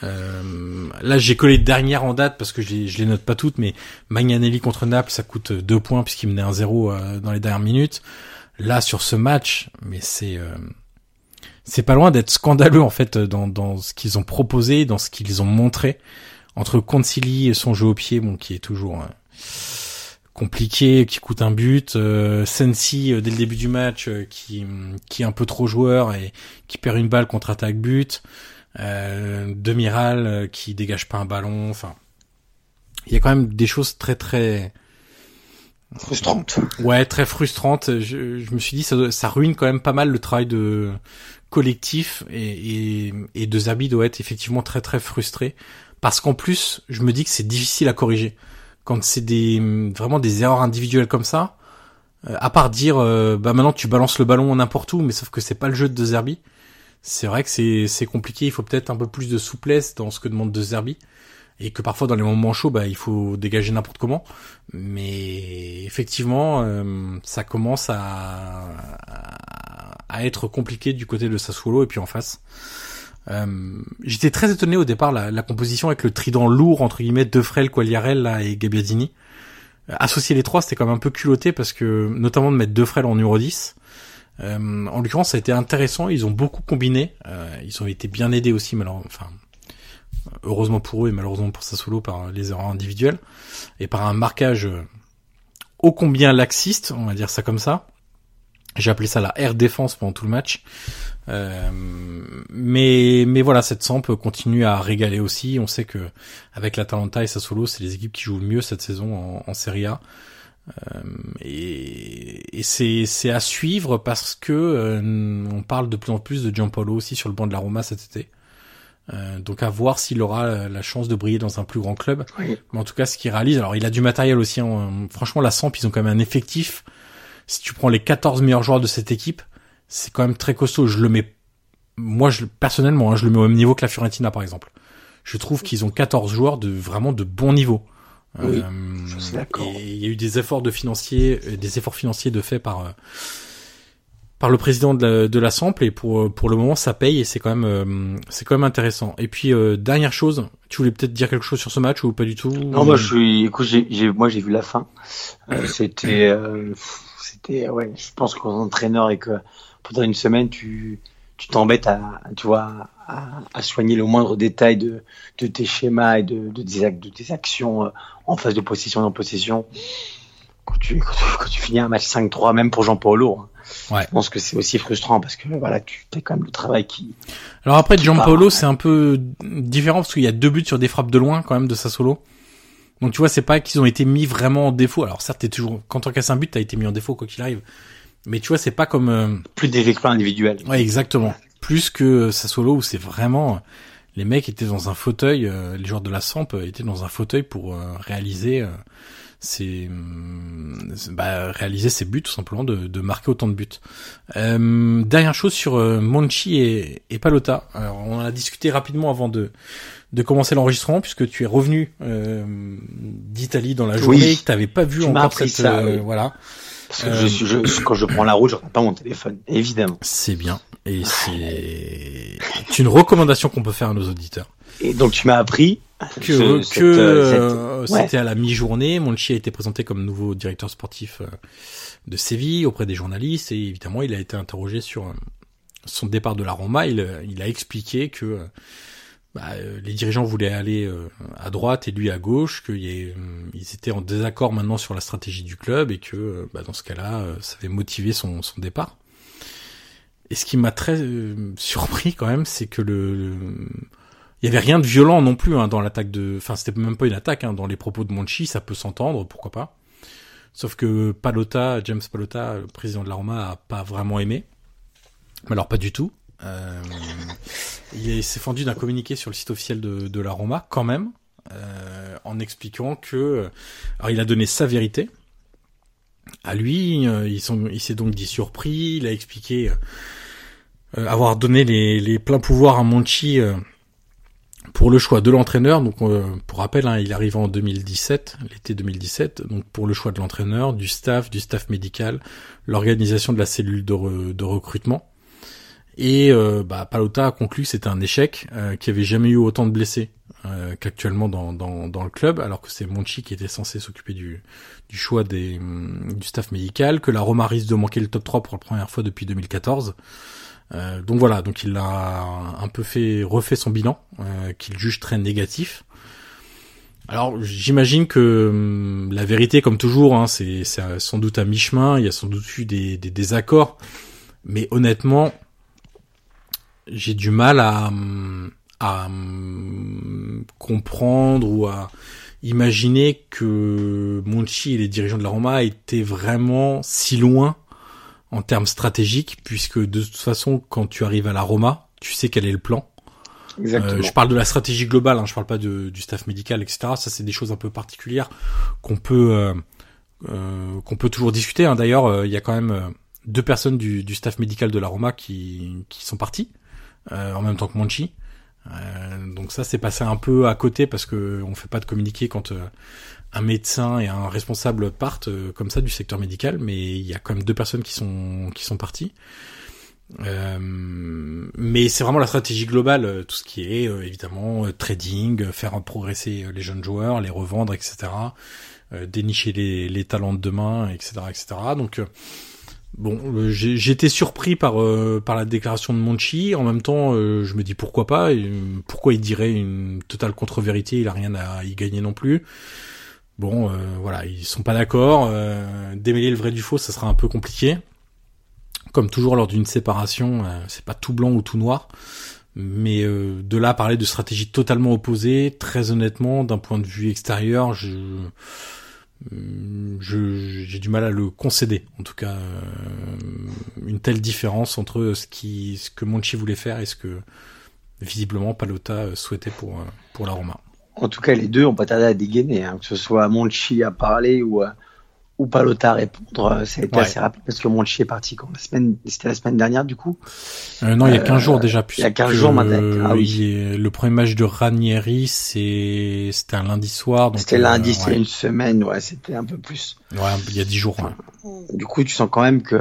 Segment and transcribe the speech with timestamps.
[0.04, 3.36] Euh, là, j'ai collé dernière en date parce que je les, je les note pas
[3.36, 3.74] toutes, mais
[4.10, 7.60] Magnanelli contre Naples, ça coûte deux points puisqu'il menait un zéro euh, dans les dernières
[7.60, 8.02] minutes.
[8.60, 10.56] Là, sur ce match, mais c'est euh,
[11.64, 15.10] c'est pas loin d'être scandaleux en fait dans, dans ce qu'ils ont proposé, dans ce
[15.10, 16.00] qu'ils ont montré.
[16.56, 19.04] entre Concili et son jeu au pied, bon, qui est toujours
[20.34, 21.98] compliqué, qui coûte un but,
[22.46, 24.66] Sensi dès le début du match qui
[25.10, 26.34] qui est un peu trop joueur et
[26.68, 28.22] qui perd une balle contre attaque but,
[28.78, 31.96] Demiral qui dégage pas un ballon, enfin
[33.08, 34.74] il y a quand même des choses très très
[35.98, 36.60] frustrantes.
[36.80, 38.00] Ouais, très frustrantes.
[38.00, 40.92] Je, je me suis dit ça, ça ruine quand même pas mal le travail de
[41.50, 45.56] collectif et, et, et de Zabi doit être effectivement très très frustré
[46.00, 48.36] parce qu'en plus je me dis que c'est difficile à corriger
[48.86, 49.60] quand c'est des
[49.96, 51.58] vraiment des erreurs individuelles comme ça.
[52.30, 55.30] Euh, à part dire euh, bah maintenant tu balances le ballon n'importe où, mais sauf
[55.30, 56.40] que c'est pas le jeu de Zerbi.
[57.02, 57.50] C'est vrai que
[57.88, 58.46] c'est compliqué.
[58.46, 60.98] Il faut peut-être un peu plus de souplesse dans ce que demande de Zerbi
[61.60, 64.24] et que parfois dans les moments chauds, bah, il faut dégager n'importe comment.
[64.74, 68.70] Mais effectivement, euh, ça commence à,
[70.10, 72.42] à, être compliqué du côté de Sassuolo et puis en face.
[73.30, 77.26] Euh, J'étais très étonné au départ la, la, composition avec le trident lourd entre guillemets
[77.26, 79.12] de Frel, Quagliarella et Gabbiadini.
[79.90, 82.74] Euh, associer les trois, c'était quand même un peu culotté parce que notamment de mettre
[82.74, 83.76] De en numéro 10.
[84.40, 86.10] Euh, en l'occurrence, ça a été intéressant.
[86.10, 87.14] Ils ont beaucoup combiné.
[87.28, 89.28] Euh, ils ont été bien aidés aussi, alors, enfin,
[90.44, 93.18] heureusement pour eux et malheureusement pour solo par les erreurs individuelles
[93.80, 94.84] et par un marquage euh,
[95.80, 97.88] ô combien laxiste, on va dire ça comme ça.
[98.78, 100.64] J'ai appelé ça la air défense pendant tout le match.
[101.28, 101.70] Euh,
[102.50, 105.60] mais mais voilà, cette Samp continue à régaler aussi.
[105.60, 106.10] On sait que
[106.54, 110.00] avec l'Atalanta et Sassuolo, c'est les équipes qui jouent mieux cette saison en Serie A.
[110.96, 111.02] Euh,
[111.42, 116.44] et, et c'est c'est à suivre parce que euh, on parle de plus en plus
[116.44, 118.30] de Gianpaolo aussi sur le banc de la Roma cet été.
[119.14, 122.26] Euh, donc à voir s'il aura la chance de briller dans un plus grand club.
[122.40, 124.62] Mais en tout cas, ce qu'il réalise, alors il a du matériel aussi.
[124.62, 125.08] Hein.
[125.10, 126.86] Franchement, la Samp, ils ont quand même un effectif.
[127.48, 129.42] Si tu prends les 14 meilleurs joueurs de cette équipe,
[129.88, 130.88] c'est quand même très costaud.
[130.88, 131.36] Je le mets,
[131.98, 134.72] moi, je, personnellement, hein, je le mets au même niveau que la Fiorentina, par exemple.
[135.24, 137.84] Je trouve qu'ils ont 14 joueurs de vraiment de bon niveau.
[138.40, 138.64] Oui,
[139.06, 139.66] je suis d'accord.
[139.66, 142.60] Et il y a eu des efforts de financiers, euh, des efforts financiers de fait
[142.60, 142.90] par euh,
[144.42, 147.20] par le président de la, de la Sample et pour pour le moment ça paye
[147.20, 149.16] et c'est quand même euh, c'est quand même intéressant.
[149.20, 152.12] Et puis euh, dernière chose, tu voulais peut-être dire quelque chose sur ce match ou
[152.12, 152.50] pas du tout?
[152.50, 154.88] Non, moi je suis écoute, j'ai moi j'ai vu la fin.
[155.52, 156.36] Euh, c'était
[157.20, 159.32] c'était ouais, je pense qu'en entraîneur et que
[159.84, 161.00] pendant une semaine tu
[161.38, 165.04] tu t'embêtes à tu vois à, à, soigner le moindre détail de
[165.38, 167.92] de tes schémas et de de tes, de tes actions
[168.26, 169.66] en phase de possession et en possession.
[170.64, 173.50] Quand tu, quand tu, quand tu finis un match 5-3 même pour Jean Paulo, hein,
[173.90, 174.04] Ouais.
[174.04, 176.86] Je pense que c'est aussi frustrant parce que voilà, tu as quand même le travail
[176.86, 177.14] qui.
[177.66, 180.88] Alors après, Gianpaolo, c'est un peu différent parce qu'il y a deux buts sur des
[180.88, 182.20] frappes de loin quand même de Sassolo.
[183.02, 185.04] Donc tu vois, c'est pas qu'ils ont été mis vraiment en défaut.
[185.04, 187.28] Alors certes, t'es toujours quand on casse un but, t'as été mis en défaut quoi
[187.28, 187.62] qu'il arrive.
[188.26, 189.36] Mais tu vois, c'est pas comme euh...
[189.56, 190.60] plus des exploits individuels.
[190.68, 191.34] Ouais, exactement.
[191.62, 193.62] Plus que Sassolo où c'est vraiment
[194.18, 197.08] les mecs étaient dans un fauteuil, euh, les joueurs de la Samp étaient dans un
[197.08, 198.66] fauteuil pour euh, réaliser
[199.42, 199.90] c'est
[201.10, 203.68] bah, réaliser ses buts tout simplement de, de marquer autant de buts.
[204.38, 207.68] Euh, dernière chose sur euh, Monchi et, et Palota.
[207.74, 209.52] Alors, on en a discuté rapidement avant de
[210.14, 212.46] de commencer l'enregistrement puisque tu es revenu euh,
[212.92, 214.38] d'Italie dans la journée oui.
[214.38, 216.02] que t'avais pas vu encore cette ça, euh, oui.
[216.04, 216.34] voilà.
[216.92, 219.38] Parce que je suis, je, quand je prends la route, je regarde pas mon téléphone,
[219.48, 219.98] évidemment.
[220.02, 224.50] C'est bien et c'est une recommandation qu'on peut faire à nos auditeurs.
[224.82, 225.80] Et donc tu m'as appris
[226.20, 228.18] que, ce, que euh, c'était ouais.
[228.18, 229.00] à la mi-journée.
[229.00, 231.28] Monchi a été présenté comme nouveau directeur sportif euh,
[232.08, 235.14] de Séville auprès des journalistes et évidemment il a été interrogé sur euh,
[235.86, 236.88] son départ de la Roma.
[236.88, 238.40] Il, il a expliqué que
[239.34, 240.92] bah, les dirigeants voulaient aller
[241.38, 243.14] à droite et lui à gauche, qu'ils
[243.74, 247.26] étaient en désaccord maintenant sur la stratégie du club et que bah, dans ce cas-là,
[247.40, 248.98] ça avait motivé son, départ.
[250.30, 250.98] Et ce qui m'a très
[251.58, 253.36] surpris quand même, c'est que le, le
[254.42, 256.98] il y avait rien de violent non plus hein, dans l'attaque de, enfin c'était même
[256.98, 259.78] pas une attaque hein, dans les propos de Monchi, ça peut s'entendre, pourquoi pas.
[260.54, 264.46] Sauf que Palota, James Palota, le président de la Roma, a pas vraiment aimé.
[265.46, 266.12] Mais alors pas du tout.
[266.44, 266.82] Euh,
[267.94, 271.12] il s'est fendu d'un communiqué sur le site officiel de, de la Roma, quand même,
[271.52, 273.50] euh, en expliquant que,
[274.00, 275.10] alors il a donné sa vérité.
[276.44, 278.98] À lui, euh, il s'est donc dit surpris.
[278.98, 279.72] Il a expliqué
[280.98, 283.40] euh, avoir donné les, les pleins pouvoirs à Monchi
[284.74, 288.76] pour le choix de l'entraîneur, donc euh, pour rappel, hein, il arrive en 2017, l'été
[288.76, 292.20] 2017, donc pour le choix de l'entraîneur, du staff, du staff médical,
[292.68, 295.11] l'organisation de la cellule de recrutement.
[295.98, 299.30] Et euh, bah, Palota a conclu que c'était un échec, euh, qu'il n'y avait jamais
[299.30, 300.12] eu autant de blessés
[300.46, 304.14] euh, qu'actuellement dans, dans, dans, le club, alors que c'est Monchi qui était censé s'occuper
[304.14, 304.42] du,
[304.90, 308.42] du choix des, du staff médical, que la Roma risque de manquer le top 3
[308.42, 309.94] pour la première fois depuis 2014.
[310.74, 312.24] Euh, donc voilà, donc il a
[312.60, 315.84] un peu fait refait son bilan euh, qu'il juge très négatif.
[317.08, 322.00] Alors j'imagine que hum, la vérité, comme toujours, hein, c'est c'est sans doute à mi-chemin.
[322.00, 323.78] Il y a sans doute eu des, des désaccords,
[324.44, 325.34] mais honnêtement,
[326.88, 327.92] j'ai du mal à
[328.80, 329.08] à
[330.58, 331.92] comprendre ou à
[332.42, 337.56] imaginer que Monchi et les dirigeants de la Roma étaient vraiment si loin
[338.32, 342.30] en termes stratégiques, puisque de toute façon, quand tu arrives à la Roma, tu sais
[342.30, 342.90] quel est le plan.
[343.60, 346.64] Euh, je parle de la stratégie globale, hein, je parle pas de, du staff médical,
[346.64, 346.94] etc.
[346.96, 348.30] Ça, c'est des choses un peu particulières
[348.82, 349.54] qu'on peut euh,
[350.30, 351.66] euh, qu'on peut toujours discuter.
[351.66, 351.76] Hein.
[351.76, 352.90] D'ailleurs, euh, il y a quand même euh,
[353.26, 356.50] deux personnes du, du, staff médical de la Roma qui, qui sont parties
[357.10, 358.14] en même temps que Monchi.
[359.36, 362.28] donc ça, c'est passé un peu à côté parce que on fait pas de communiquer
[362.28, 362.54] quand
[363.34, 367.20] un médecin et un responsable partent comme ça du secteur médical, mais il y a
[367.20, 369.14] quand même deux personnes qui sont qui sont parties.
[370.20, 375.52] Euh, mais c'est vraiment la stratégie globale, euh, tout ce qui est euh, évidemment trading,
[375.52, 378.12] faire progresser les jeunes joueurs, les revendre, etc.
[379.08, 381.56] dénicher les, les, talents de demain, etc., etc.
[381.78, 382.02] Donc
[382.98, 384.76] bon, j'ai été surpris par
[385.24, 386.56] par la déclaration de Monchi.
[386.56, 388.30] En même temps, je me dis pourquoi pas.
[388.88, 391.02] pourquoi il dirait une totale contre-vérité?
[391.02, 392.44] Il a rien à y gagner non plus.
[393.40, 395.32] Bon, voilà, ils sont pas d'accord.
[395.96, 397.78] démêler le vrai du faux, ça sera un peu compliqué
[398.92, 401.88] comme toujours lors d'une séparation, euh, c'est pas tout blanc ou tout noir.
[402.56, 407.10] Mais euh, de là parler de stratégie totalement opposée, très honnêtement, d'un point de vue
[407.10, 407.98] extérieur, je
[409.30, 411.86] j'ai du mal à le concéder.
[412.00, 412.62] En tout cas, euh,
[413.86, 417.20] une telle différence entre ce que Monchi voulait faire et ce que
[418.02, 420.60] visiblement Palota souhaitait pour pour la Roma.
[420.96, 423.84] En tout cas, les deux ont pas tardé à dégainer, hein, que ce soit Monchi
[423.84, 424.76] à parler ou à
[425.42, 426.52] ou Palota à répondre.
[426.52, 429.28] Euh, ça a été assez rapide parce que Monchi est parti quand la semaine, c'était
[429.28, 430.20] la semaine dernière du coup.
[430.84, 431.86] Euh, non, il y a 15 euh, jours déjà.
[431.98, 433.08] Il y a 15 jours maintenant.
[433.10, 433.76] Ah, oui.
[433.76, 437.32] Le premier match de Ranieri, c'est c'était un lundi soir.
[437.36, 439.98] C'était lundi, c'était une semaine, ouais, c'était un peu plus.
[440.14, 440.20] Ouais,
[440.50, 440.98] il y a 10 jours.
[441.74, 442.80] Du coup, tu sens quand même que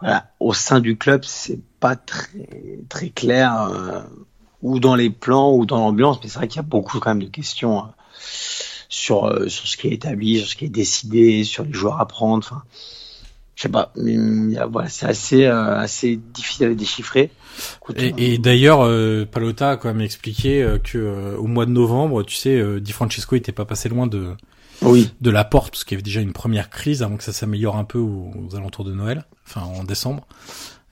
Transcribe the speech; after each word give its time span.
voilà, 0.00 0.30
au 0.40 0.54
sein 0.54 0.80
du 0.80 0.96
club, 0.96 1.24
c'est 1.24 1.60
pas 1.80 1.96
très 1.96 2.78
très 2.88 3.10
clair 3.10 3.68
ou 4.62 4.80
dans 4.80 4.94
les 4.94 5.10
plans 5.10 5.52
ou 5.52 5.66
dans 5.66 5.78
l'ambiance, 5.78 6.18
mais 6.22 6.28
c'est 6.28 6.38
vrai 6.38 6.48
qu'il 6.48 6.56
y 6.56 6.64
a 6.64 6.68
beaucoup 6.68 6.98
quand 6.98 7.10
même 7.10 7.22
de 7.22 7.28
questions 7.28 7.78
euh, 7.78 7.88
sur 8.88 9.32
ce 9.48 9.76
qui 9.76 9.88
est 9.88 9.92
établi, 9.92 10.38
sur 10.38 10.48
ce 10.48 10.56
qui 10.56 10.64
est 10.64 10.70
décidé, 10.70 11.44
sur 11.44 11.64
les 11.64 11.72
joueurs 11.72 12.00
à 12.00 12.06
prendre. 12.06 12.44
Enfin, 12.44 12.62
je 13.58 13.64
sais 13.64 13.68
pas, 13.70 13.92
voilà, 14.70 14.88
c'est 14.88 15.06
assez, 15.06 15.44
euh, 15.44 15.76
assez 15.80 16.14
difficile 16.32 16.66
à 16.66 16.74
déchiffrer. 16.74 17.32
et, 17.96 18.34
et 18.34 18.38
d'ailleurs, 18.38 18.82
euh, 18.82 19.24
Palota 19.24 19.72
a 19.72 19.76
quand 19.76 19.88
même 19.88 20.00
expliqué 20.00 20.62
euh, 20.62 20.78
que 20.78 21.34
au 21.36 21.48
mois 21.48 21.66
de 21.66 21.72
novembre, 21.72 22.22
tu 22.22 22.36
sais, 22.36 22.80
Di 22.80 22.92
Francesco 22.92 23.34
était 23.34 23.50
pas 23.50 23.64
passé 23.64 23.88
loin 23.88 24.06
de 24.06 24.28
oui. 24.82 25.10
de 25.20 25.30
la 25.30 25.42
porte, 25.42 25.72
parce 25.72 25.82
qu'il 25.82 25.96
y 25.96 25.98
avait 25.98 26.04
déjà 26.04 26.20
une 26.20 26.32
première 26.32 26.70
crise 26.70 27.02
avant 27.02 27.16
que 27.16 27.24
ça 27.24 27.32
s'améliore 27.32 27.76
un 27.76 27.82
peu 27.82 27.98
aux, 27.98 28.54
alentours 28.54 28.84
de 28.84 28.92
Noël, 28.92 29.24
enfin 29.44 29.62
en 29.62 29.82
décembre. 29.82 30.28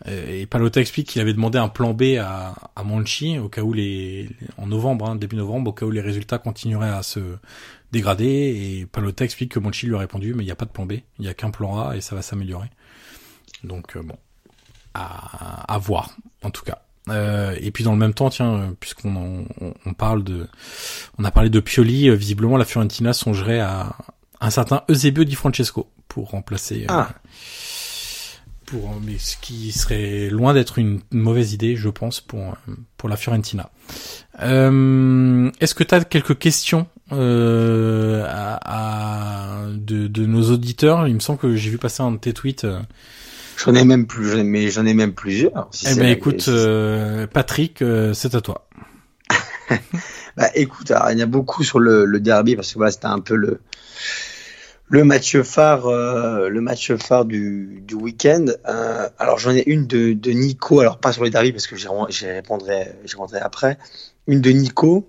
Et 0.05 0.47
Palota 0.47 0.81
explique 0.81 1.09
qu'il 1.09 1.23
avait 1.23 1.33
demandé 1.33 1.59
un 1.59 1.69
plan 1.69 1.95
B 1.95 2.17
à, 2.19 2.55
à 2.75 2.83
Monchi 2.83 3.39
au 3.39 3.49
cas 3.49 3.63
où 3.63 3.73
les, 3.73 4.29
en 4.59 4.67
novembre, 4.67 5.09
hein, 5.09 5.15
début 5.15 5.37
novembre, 5.37 5.71
au 5.71 5.73
cas 5.73 5.87
où 5.87 5.91
les 5.93 6.01
résultats 6.01 6.39
continueraient 6.39 6.91
à 6.91 7.03
se 7.05 7.21
dégradé 7.93 8.27
et 8.27 8.87
Palota 8.87 9.25
explique 9.25 9.53
que 9.53 9.59
Monchi 9.59 9.87
lui 9.87 9.95
a 9.95 9.99
répondu 9.99 10.35
mais 10.35 10.43
il 10.43 10.47
n'y 10.47 10.53
a 10.53 10.57
pas 10.57 10.65
de 10.65 10.71
plan 10.71 10.87
B, 10.87 10.93
il 10.93 11.23
n'y 11.23 11.29
a 11.29 11.35
qu'un 11.35 11.51
plan 11.51 11.81
A 11.81 11.97
et 11.97 12.01
ça 12.01 12.15
va 12.15 12.23
s'améliorer. 12.23 12.71
Donc 13.65 13.97
euh, 13.97 14.03
bon, 14.03 14.17
à, 14.95 15.73
à, 15.73 15.79
voir 15.79 16.17
en 16.43 16.51
tout 16.51 16.65
cas. 16.65 16.83
Euh, 17.09 17.55
et 17.61 17.71
puis 17.71 17.85
dans 17.85 17.93
le 17.93 17.99
même 17.99 18.15
temps, 18.15 18.31
tiens, 18.31 18.75
puisqu'on 18.81 19.47
on, 19.85 19.95
parle 19.95 20.25
de, 20.25 20.49
on 21.19 21.25
a 21.25 21.31
parlé 21.31 21.51
de 21.51 21.61
Pioli, 21.61 22.09
euh, 22.09 22.15
visiblement 22.15 22.57
la 22.57 22.65
Fiorentina 22.65 23.13
songerait 23.13 23.61
à 23.61 23.97
un 24.41 24.51
certain 24.51 24.83
Eusebio 24.91 25.25
Di 25.25 25.35
Francesco 25.35 25.89
pour 26.09 26.31
remplacer. 26.31 26.83
Euh, 26.83 26.87
ah. 26.89 27.11
pour 28.67 29.01
mais 29.01 29.19
ce 29.19 29.37
qui 29.37 29.71
serait 29.71 30.31
loin 30.31 30.53
d'être 30.53 30.79
une 30.79 31.01
mauvaise 31.13 31.53
idée, 31.53 31.77
je 31.77 31.89
pense, 31.89 32.21
pour 32.21 32.57
pour 32.97 33.09
la 33.09 33.17
Fiorentina. 33.17 33.71
Est-ce 34.41 35.75
que 35.75 35.85
tu 35.85 35.95
as 35.95 36.05
quelques 36.05 36.39
questions 36.39 36.89
euh, 37.13 38.25
à, 38.29 39.67
de, 39.73 40.07
de, 40.07 40.27
nos 40.27 40.51
auditeurs. 40.51 41.07
Il 41.09 41.15
me 41.15 41.21
semble 41.21 41.39
que 41.39 41.55
j'ai 41.57 41.71
vu 41.71 41.79
passer 41.79 42.03
un 42.03 42.13
de 42.13 42.19
tes 42.19 42.33
tweets. 42.33 42.65
Euh. 42.65 42.81
J'en 43.57 43.75
ai 43.75 43.85
même 43.85 44.07
plus, 44.07 44.43
mais 44.43 44.69
j'en 44.69 44.85
ai 44.85 44.95
même 44.95 45.15
plusieurs. 45.15 45.69
Si 45.71 45.87
eh 45.91 45.95
ben 45.95 46.09
écoute, 46.09 46.47
euh, 46.49 47.27
Patrick, 47.27 47.81
euh, 47.81 48.13
c'est 48.13 48.35
à 48.35 48.41
toi. 48.41 48.69
bah 50.37 50.51
écoute, 50.55 50.91
alors, 50.91 51.11
il 51.11 51.19
y 51.19 51.23
a 51.23 51.27
beaucoup 51.27 51.65
sur 51.65 51.79
le, 51.79 52.05
le 52.05 52.21
derby 52.21 52.55
parce 52.55 52.73
que 52.73 52.79
voilà, 52.79 52.91
c'était 52.91 53.07
un 53.07 53.21
peu 53.21 53.35
le 53.35 53.61
le 54.89 55.05
match 55.05 55.37
phare, 55.41 55.87
euh, 55.87 56.49
le 56.49 56.61
match 56.61 56.95
phare 56.95 57.25
du, 57.25 57.83
du 57.83 57.95
week-end. 57.95 58.47
Euh, 58.69 59.09
alors 59.19 59.39
j'en 59.39 59.51
ai 59.51 59.65
une 59.67 59.87
de, 59.87 60.13
de 60.13 60.31
Nico, 60.31 60.81
alors 60.81 60.99
pas 60.99 61.13
sur 61.13 61.25
le 61.25 61.31
derby 61.31 61.53
parce 61.53 61.67
que 61.67 61.77
j'y 61.77 61.89
répondrai, 62.27 62.93
j'y 63.05 63.15
répondrai 63.15 63.41
après. 63.41 63.79
Une 64.29 64.41
de 64.41 64.51
Nico 64.51 65.09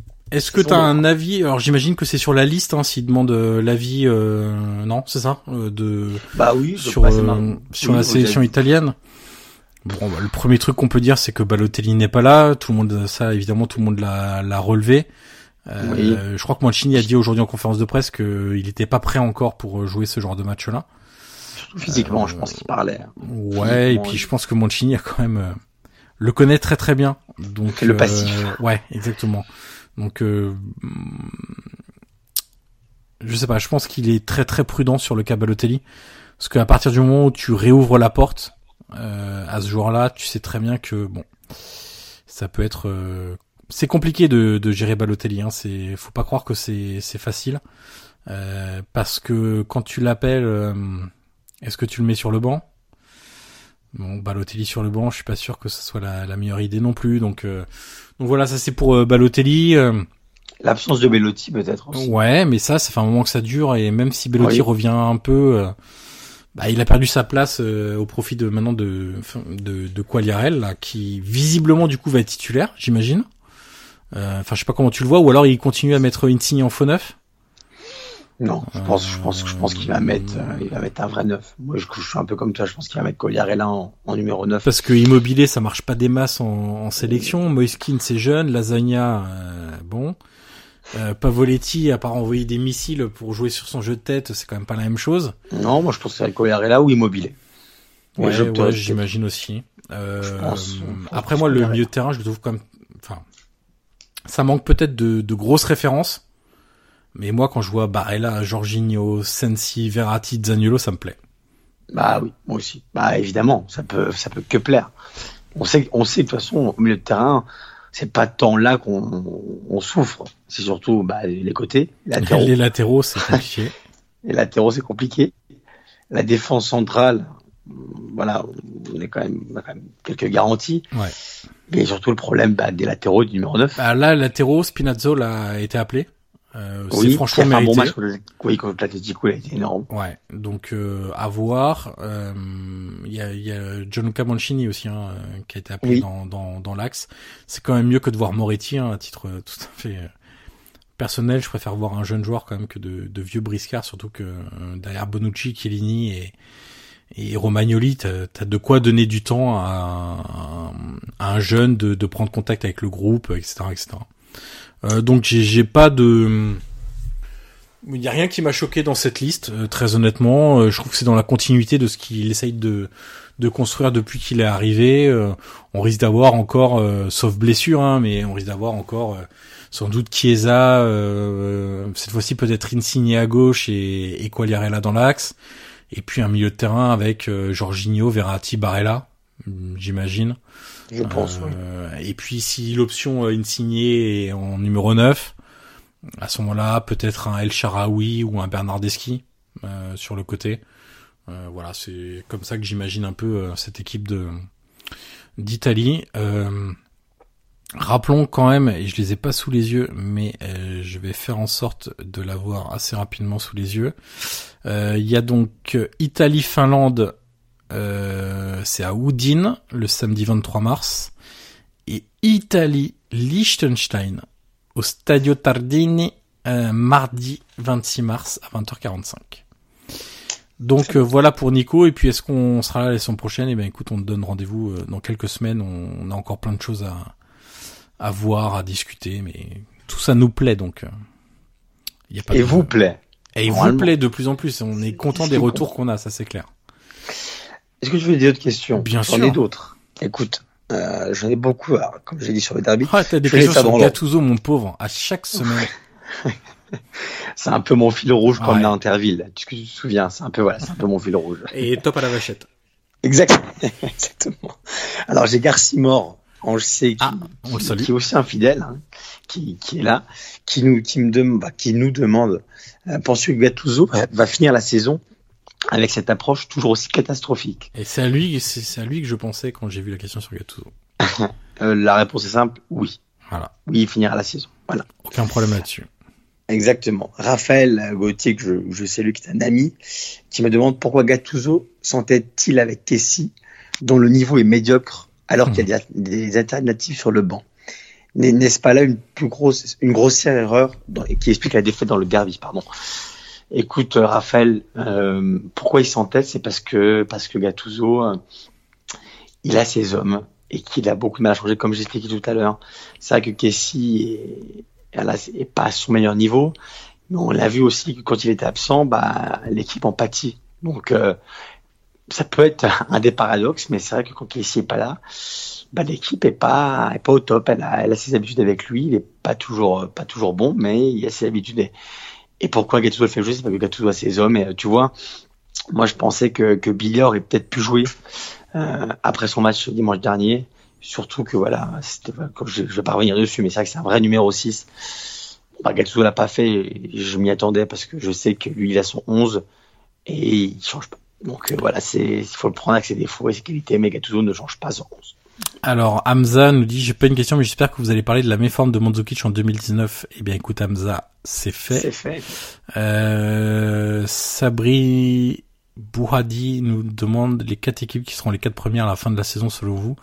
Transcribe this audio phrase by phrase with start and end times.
[0.31, 1.43] est-ce que tu as un avis?
[1.43, 4.53] Alors j'imagine que c'est sur la liste hein, s'il demande euh, l'avis euh,
[4.85, 8.93] non, c'est ça euh, de Bah oui, sur euh, sur la sélection italienne?
[9.85, 12.71] Bon, bah, le premier truc qu'on peut dire c'est que Balotelli n'est pas là, tout
[12.71, 15.07] le monde ça évidemment tout le monde l'a relevé.
[15.67, 18.99] Euh, Je crois que Mancini a dit aujourd'hui en conférence de presse qu'il n'était pas
[18.99, 20.85] prêt encore pour jouer ce genre de match-là.
[21.55, 22.99] Surtout physiquement, je pense qu'il parlait.
[23.01, 23.11] Hein.
[23.29, 25.55] Ouais, et puis je pense que Mancini a quand même
[26.17, 27.17] le connaît très très bien.
[27.39, 28.31] Donc le passif.
[28.59, 29.43] ouais, exactement.
[29.97, 30.53] Donc, euh,
[33.23, 35.81] je sais pas, je pense qu'il est très très prudent sur le cas Balotelli.
[36.37, 38.53] Parce qu'à partir du moment où tu réouvres la porte
[38.95, 41.23] euh, à ce joueur-là, tu sais très bien que bon,
[42.25, 43.35] ça peut être, euh,
[43.69, 45.41] c'est compliqué de, gérer Balotelli.
[45.41, 45.51] Hein.
[45.51, 47.59] C'est, faut pas croire que c'est facile.
[48.27, 50.73] Euh, parce que quand tu l'appelles,
[51.61, 52.67] est-ce que tu le mets sur le banc?
[53.93, 56.79] Bon, Balotelli sur le banc, je suis pas sûr que ce soit la, meilleure idée
[56.79, 57.19] non plus.
[57.19, 57.45] Donc,
[58.21, 59.75] donc voilà, ça c'est pour Balotelli.
[60.63, 62.07] L'absence de Bellotti peut-être aussi.
[62.07, 64.61] Ouais, mais ça, ça fait un moment que ça dure et même si Bellotti Oui.
[64.61, 65.65] revient un peu,
[66.53, 69.15] bah, il a perdu sa place au profit de maintenant de
[69.49, 73.23] de, de là, qui visiblement du coup va être titulaire, j'imagine.
[74.15, 76.61] Enfin, je sais pas comment tu le vois, ou alors il continue à mettre Insigne
[76.63, 77.17] en faux neuf.
[78.41, 81.07] Non, je pense, je pense, je pense qu'il va mettre, euh, il va mettre un
[81.07, 81.53] vrai neuf.
[81.59, 82.65] Moi, je, je suis un peu comme toi.
[82.65, 84.63] Je pense qu'il va mettre Colliarella en, en numéro 9.
[84.63, 87.49] Parce que Immobilier, ça marche pas des masses en, en sélection.
[87.49, 88.51] Moiskin, c'est jeune.
[88.51, 90.15] Lasagna, euh, bon.
[90.97, 94.47] Euh, Pavoletti, à part envoyer des missiles pour jouer sur son jeu de tête, c'est
[94.47, 95.33] quand même pas la même chose.
[95.51, 97.35] Non, moi, je pense que c'est Colliarella ou Immobilier.
[98.17, 98.31] Ouais,
[98.71, 99.63] j'imagine aussi.
[99.91, 100.77] Euh, Je pense.
[101.11, 102.61] après, moi, le milieu de terrain, je le trouve quand même,
[103.03, 103.21] enfin,
[104.25, 106.27] ça manque peut-être de, de grosses références.
[107.13, 111.17] Mais moi, quand je vois Barella, Jorginho, Sensi, Verratti, Zaniolo, ça me plaît.
[111.93, 112.83] Bah oui, moi aussi.
[112.93, 114.91] Bah évidemment, ça peut, ça peut que plaire.
[115.55, 117.45] On sait, on sait de toute façon au milieu de terrain,
[117.91, 120.23] c'est pas tant là qu'on on souffre.
[120.47, 122.45] C'est surtout bah, les côtés, les latéraux.
[122.45, 123.71] Les latéraux, c'est compliqué.
[124.23, 125.33] les latéraux, c'est compliqué.
[126.09, 127.25] La défense centrale,
[128.13, 128.45] voilà,
[128.93, 130.83] on est quand même, on a quand même quelques garanties.
[130.93, 131.09] Ouais.
[131.71, 133.75] Mais surtout le problème bah, des latéraux du numéro 9.
[133.77, 136.07] Bah là, latéraux, Spinazzo a été appelé.
[136.55, 137.71] Euh, oui, c'est franchement fait un mérité.
[137.71, 137.93] bon match
[138.43, 139.85] oui, contre l'Atletico, il a été énorme.
[139.89, 141.95] Ouais, donc euh, à voir.
[141.99, 142.33] Euh,
[143.05, 146.01] Il y, a, y a Gianluca Mancini aussi hein, euh, qui a été appelé Oui.
[146.01, 147.07] dans, dans, dans l'axe.
[147.47, 149.97] C'est quand même mieux que de voir Moretti hein, à titre euh, tout à fait
[150.97, 151.41] personnel.
[151.41, 154.35] Je préfère voir un jeune joueur quand même que de, de vieux briscards, surtout que
[154.75, 156.33] derrière Bonucci, Chiellini et,
[157.15, 161.95] et Romagnoli, t'as as de quoi donner du temps à, un- à un jeune de,
[161.95, 163.87] de prendre contact avec le groupe, etc., etc.
[164.83, 166.55] Euh, donc j'ai pas de
[167.87, 170.59] il n'y a rien qui m'a choqué dans cette liste, euh, très honnêtement.
[170.59, 172.89] Euh, je trouve que c'est dans la continuité de ce qu'il essaye de,
[173.39, 175.11] de construire depuis qu'il est arrivé.
[175.73, 179.17] On risque d'avoir encore, sauf blessure, hein, mais on risque d'avoir encore
[179.71, 185.33] sans doute Chiesa, euh, cette fois-ci peut-être Insigne à gauche et, et Quagliarella dans l'axe.
[185.91, 189.07] Et puis un milieu de terrain avec euh, Jorginho, Verratti, Barella,
[189.77, 190.35] j'imagine.
[190.91, 191.39] Je pense.
[191.41, 195.35] Euh, Et puis si l'option euh, Insigne est en numéro 9,
[196.19, 199.23] à ce moment-là, peut-être un El Sharaoui ou un Bernardeschi
[199.63, 200.61] euh, sur le côté.
[201.53, 204.27] Voilà, c'est comme ça que j'imagine un peu cette équipe de
[205.37, 206.03] d'Italie.
[206.17, 206.73] Euh,
[207.73, 210.33] rappelons quand même, et je les ai pas sous les yeux, mais
[210.81, 213.93] je vais faire en sorte de l'avoir assez rapidement sous les yeux.
[214.65, 217.15] Il y a donc Italie-Finlande,
[218.63, 221.11] c'est à Udine le samedi 23 mars,
[221.87, 224.21] et Italie-Liechtenstein
[224.75, 226.13] au Stadio Tardini
[226.47, 229.15] euh, mardi 26 mars à 20h45.
[230.59, 233.49] Donc euh, voilà pour Nico et puis est-ce qu'on sera là la semaine prochaine?
[233.49, 235.61] Eh ben écoute, on te donne rendez-vous euh, dans quelques semaines.
[235.61, 237.15] On, on a encore plein de choses à
[237.99, 239.47] à voir, à discuter, mais
[239.87, 240.83] tout ça nous plaît donc.
[240.83, 240.87] euh,
[242.09, 242.99] y a pas Et de- vous plaît.
[243.35, 244.61] et il vous plaît de plus en plus.
[244.61, 246.45] On est content des retours qu'on a, ça c'est clair.
[247.81, 249.23] Est-ce que tu veux des autres questions Bien J'en sûr.
[249.25, 249.77] ai d'autres.
[250.01, 251.75] Écoute, euh, j'en ai beaucoup.
[251.75, 253.77] alors, comme j'ai dit sur le derby, Ah, t'as des questions sur.
[253.77, 255.67] Gattuso, mon pauvre, à chaque semaine.
[257.35, 258.61] c'est un peu mon fil rouge comme Ouais.
[258.63, 259.21] la Interville.
[259.35, 261.39] Est-ce que tu te souviens C'est un peu voilà, c'est un peu mon fil rouge.
[261.53, 262.47] Et top à la vachette.
[263.03, 263.41] Exact.
[263.83, 264.55] Exactement.
[265.07, 267.13] Alors j'ai Garcimore, on le sait, qui, Ah,
[267.45, 268.77] on le qui- qui est aussi un fidèle, hein,
[269.27, 270.03] qui, qui est là,
[270.45, 272.43] qui nous, qui me dem- bah, qui nous demande,
[272.87, 274.99] euh, penses-tu que Gattuso va, va finir la saison
[275.69, 279.15] avec cette approche toujours aussi catastrophique Et c'est à lui, c'est à lui que je
[279.15, 280.65] pensais quand j'ai vu la question sur Gattuso.
[281.61, 282.99] Euh, La réponse est simple, oui.
[283.29, 283.53] Voilà.
[283.67, 284.49] Oui, il finira la saison.
[284.67, 284.83] Voilà.
[285.03, 285.85] Aucun problème là-dessus.
[286.47, 287.11] Exactement.
[287.15, 289.73] Raphaël Gauthier, que je, je salue, qui est un ami,
[290.31, 293.31] qui me demande pourquoi Gattuso s'entête-t-il avec Kessie,
[293.81, 297.43] dont le niveau est médiocre, alors qu'il y a des, des alternatives sur le banc.
[298.15, 301.87] N'est- N'est-ce pas là une plus grosse, une grossière erreur dans- qui explique la défaite
[301.87, 302.63] dans le derby, pardon.
[303.51, 308.15] Écoute, euh, Raphaël, euh, pourquoi il s'entête, c'est parce que parce que Gattuso, euh,
[309.43, 312.29] il a ses hommes et qu'il a beaucoup de mal à changer, comme j'expliquais tout
[312.29, 312.59] à l'heure.
[312.99, 316.53] C'est vrai que Kessie est, elle a- est pas à son meilleur niveau,
[317.09, 320.39] mais on l'a vu aussi que quand il était absent, bah, l'équipe en pâtit.
[320.63, 321.15] Donc, euh,
[322.09, 325.01] ça peut être un des paradoxes, mais c'est vrai que quand Kessie est pas là,
[325.73, 327.49] bah, l'équipe est pas, est pas au top.
[327.49, 330.53] Elle a, elle a ses habitudes avec lui, il est pas toujours, pas toujours bon,
[330.57, 331.69] mais il a ses habitudes.
[332.41, 334.35] Et pourquoi Gattuso le fait jouer, c'est parce que Gattuso a ses hommes.
[334.35, 334.93] Et euh, tu vois,
[335.71, 337.83] moi je pensais que, que Billy aurait peut-être pu jouer
[338.55, 340.45] euh, après son match dimanche dernier.
[340.81, 341.79] Surtout que voilà,
[342.45, 344.65] je, je vais pas revenir dessus, mais c'est vrai que c'est un vrai numéro 6.
[345.63, 348.77] bah, Gattuso l'a pas fait, je m'y attendais parce que je sais que lui il
[348.79, 349.43] a son 11
[350.07, 350.97] et il change pas.
[351.23, 354.23] Donc euh, voilà, il faut le prendre avec ses défauts et ses qualités, mais Gattuso
[354.23, 355.15] ne change pas son 11.
[355.63, 358.29] Alors Hamza nous dit j'ai pas une question mais j'espère que vous allez parler de
[358.29, 360.07] la méforme de Mandzukic en 2019.
[360.17, 361.79] Eh bien écoute Hamza, c'est fait.
[361.79, 362.23] C'est fait.
[362.77, 365.43] Euh, Sabri
[365.77, 369.17] Bouhadi nous demande les quatre équipes qui seront les quatre premières à la fin de
[369.17, 369.95] la saison selon vous.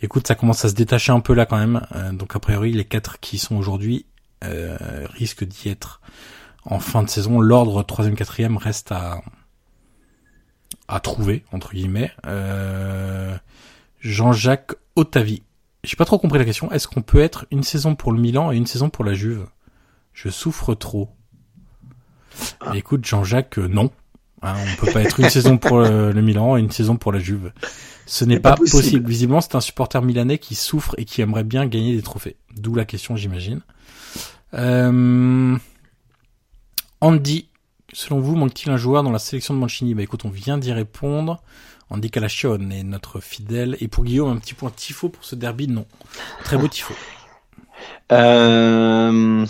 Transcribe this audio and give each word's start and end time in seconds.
Écoute, 0.00 0.26
ça 0.26 0.34
commence 0.34 0.64
à 0.64 0.68
se 0.68 0.74
détacher 0.74 1.12
un 1.12 1.20
peu 1.20 1.34
là 1.34 1.44
quand 1.44 1.58
même. 1.58 1.86
Euh, 1.94 2.12
donc 2.12 2.36
a 2.36 2.38
priori 2.38 2.72
les 2.72 2.84
quatre 2.84 3.18
qui 3.20 3.38
sont 3.38 3.56
aujourd'hui 3.56 4.06
euh, 4.44 4.76
risquent 5.14 5.44
d'y 5.44 5.68
être 5.68 6.00
en 6.64 6.78
fin 6.78 7.02
de 7.02 7.08
saison. 7.08 7.40
L'ordre 7.40 7.82
troisième 7.82 8.14
quatrième 8.14 8.56
reste 8.56 8.92
à 8.92 9.20
à 10.88 11.00
trouver 11.00 11.44
entre 11.52 11.72
guillemets. 11.72 12.12
Euh, 12.26 13.36
Jean-Jacques 14.00 14.74
Otavi. 14.96 15.42
J'ai 15.84 15.96
pas 15.96 16.04
trop 16.04 16.18
compris 16.18 16.38
la 16.38 16.44
question. 16.44 16.70
Est-ce 16.72 16.88
qu'on 16.88 17.02
peut 17.02 17.20
être 17.20 17.46
une 17.50 17.62
saison 17.62 17.94
pour 17.94 18.12
le 18.12 18.20
Milan 18.20 18.52
et 18.52 18.56
une 18.56 18.66
saison 18.66 18.90
pour 18.90 19.04
la 19.04 19.14
Juve? 19.14 19.46
Je 20.12 20.28
souffre 20.28 20.74
trop. 20.74 21.08
Ah. 22.60 22.72
Écoute, 22.74 23.04
Jean-Jacques, 23.06 23.58
euh, 23.58 23.68
non. 23.68 23.90
Hein, 24.42 24.54
on 24.56 24.84
peut 24.84 24.92
pas 24.92 25.02
être 25.02 25.20
une 25.20 25.28
saison 25.28 25.58
pour 25.58 25.78
le, 25.78 26.12
le 26.12 26.22
Milan 26.22 26.56
et 26.56 26.60
une 26.60 26.70
saison 26.70 26.96
pour 26.96 27.12
la 27.12 27.18
Juve. 27.18 27.52
Ce 28.06 28.24
n'est 28.24 28.40
pas, 28.40 28.50
pas 28.50 28.56
possible. 28.56 28.82
possible. 28.82 29.08
Visiblement, 29.08 29.40
c'est 29.40 29.54
un 29.54 29.60
supporter 29.60 30.02
milanais 30.02 30.38
qui 30.38 30.54
souffre 30.54 30.94
et 30.98 31.04
qui 31.04 31.22
aimerait 31.22 31.44
bien 31.44 31.66
gagner 31.66 31.94
des 31.94 32.02
trophées. 32.02 32.36
D'où 32.56 32.74
la 32.74 32.84
question, 32.84 33.16
j'imagine. 33.16 33.60
Euh... 34.54 35.56
Andy, 37.00 37.48
selon 37.92 38.20
vous, 38.20 38.36
manque-t-il 38.36 38.70
un 38.70 38.76
joueur 38.76 39.02
dans 39.02 39.10
la 39.10 39.18
sélection 39.18 39.54
de 39.54 39.58
Mancini 39.58 39.94
Bah 39.94 40.02
écoute, 40.02 40.24
on 40.24 40.30
vient 40.30 40.58
d'y 40.58 40.72
répondre. 40.72 41.42
Andy 41.90 42.10
Calachione 42.10 42.70
est 42.72 42.84
notre 42.84 43.20
fidèle. 43.20 43.76
Et 43.80 43.88
pour 43.88 44.04
Guillaume, 44.04 44.30
un 44.30 44.36
petit 44.36 44.54
point 44.54 44.70
tifo 44.70 45.08
pour 45.08 45.24
ce 45.24 45.34
derby, 45.34 45.68
non. 45.68 45.86
Très 46.44 46.56
beau 46.56 46.68
tifo. 46.68 46.94
Euh, 48.12 49.46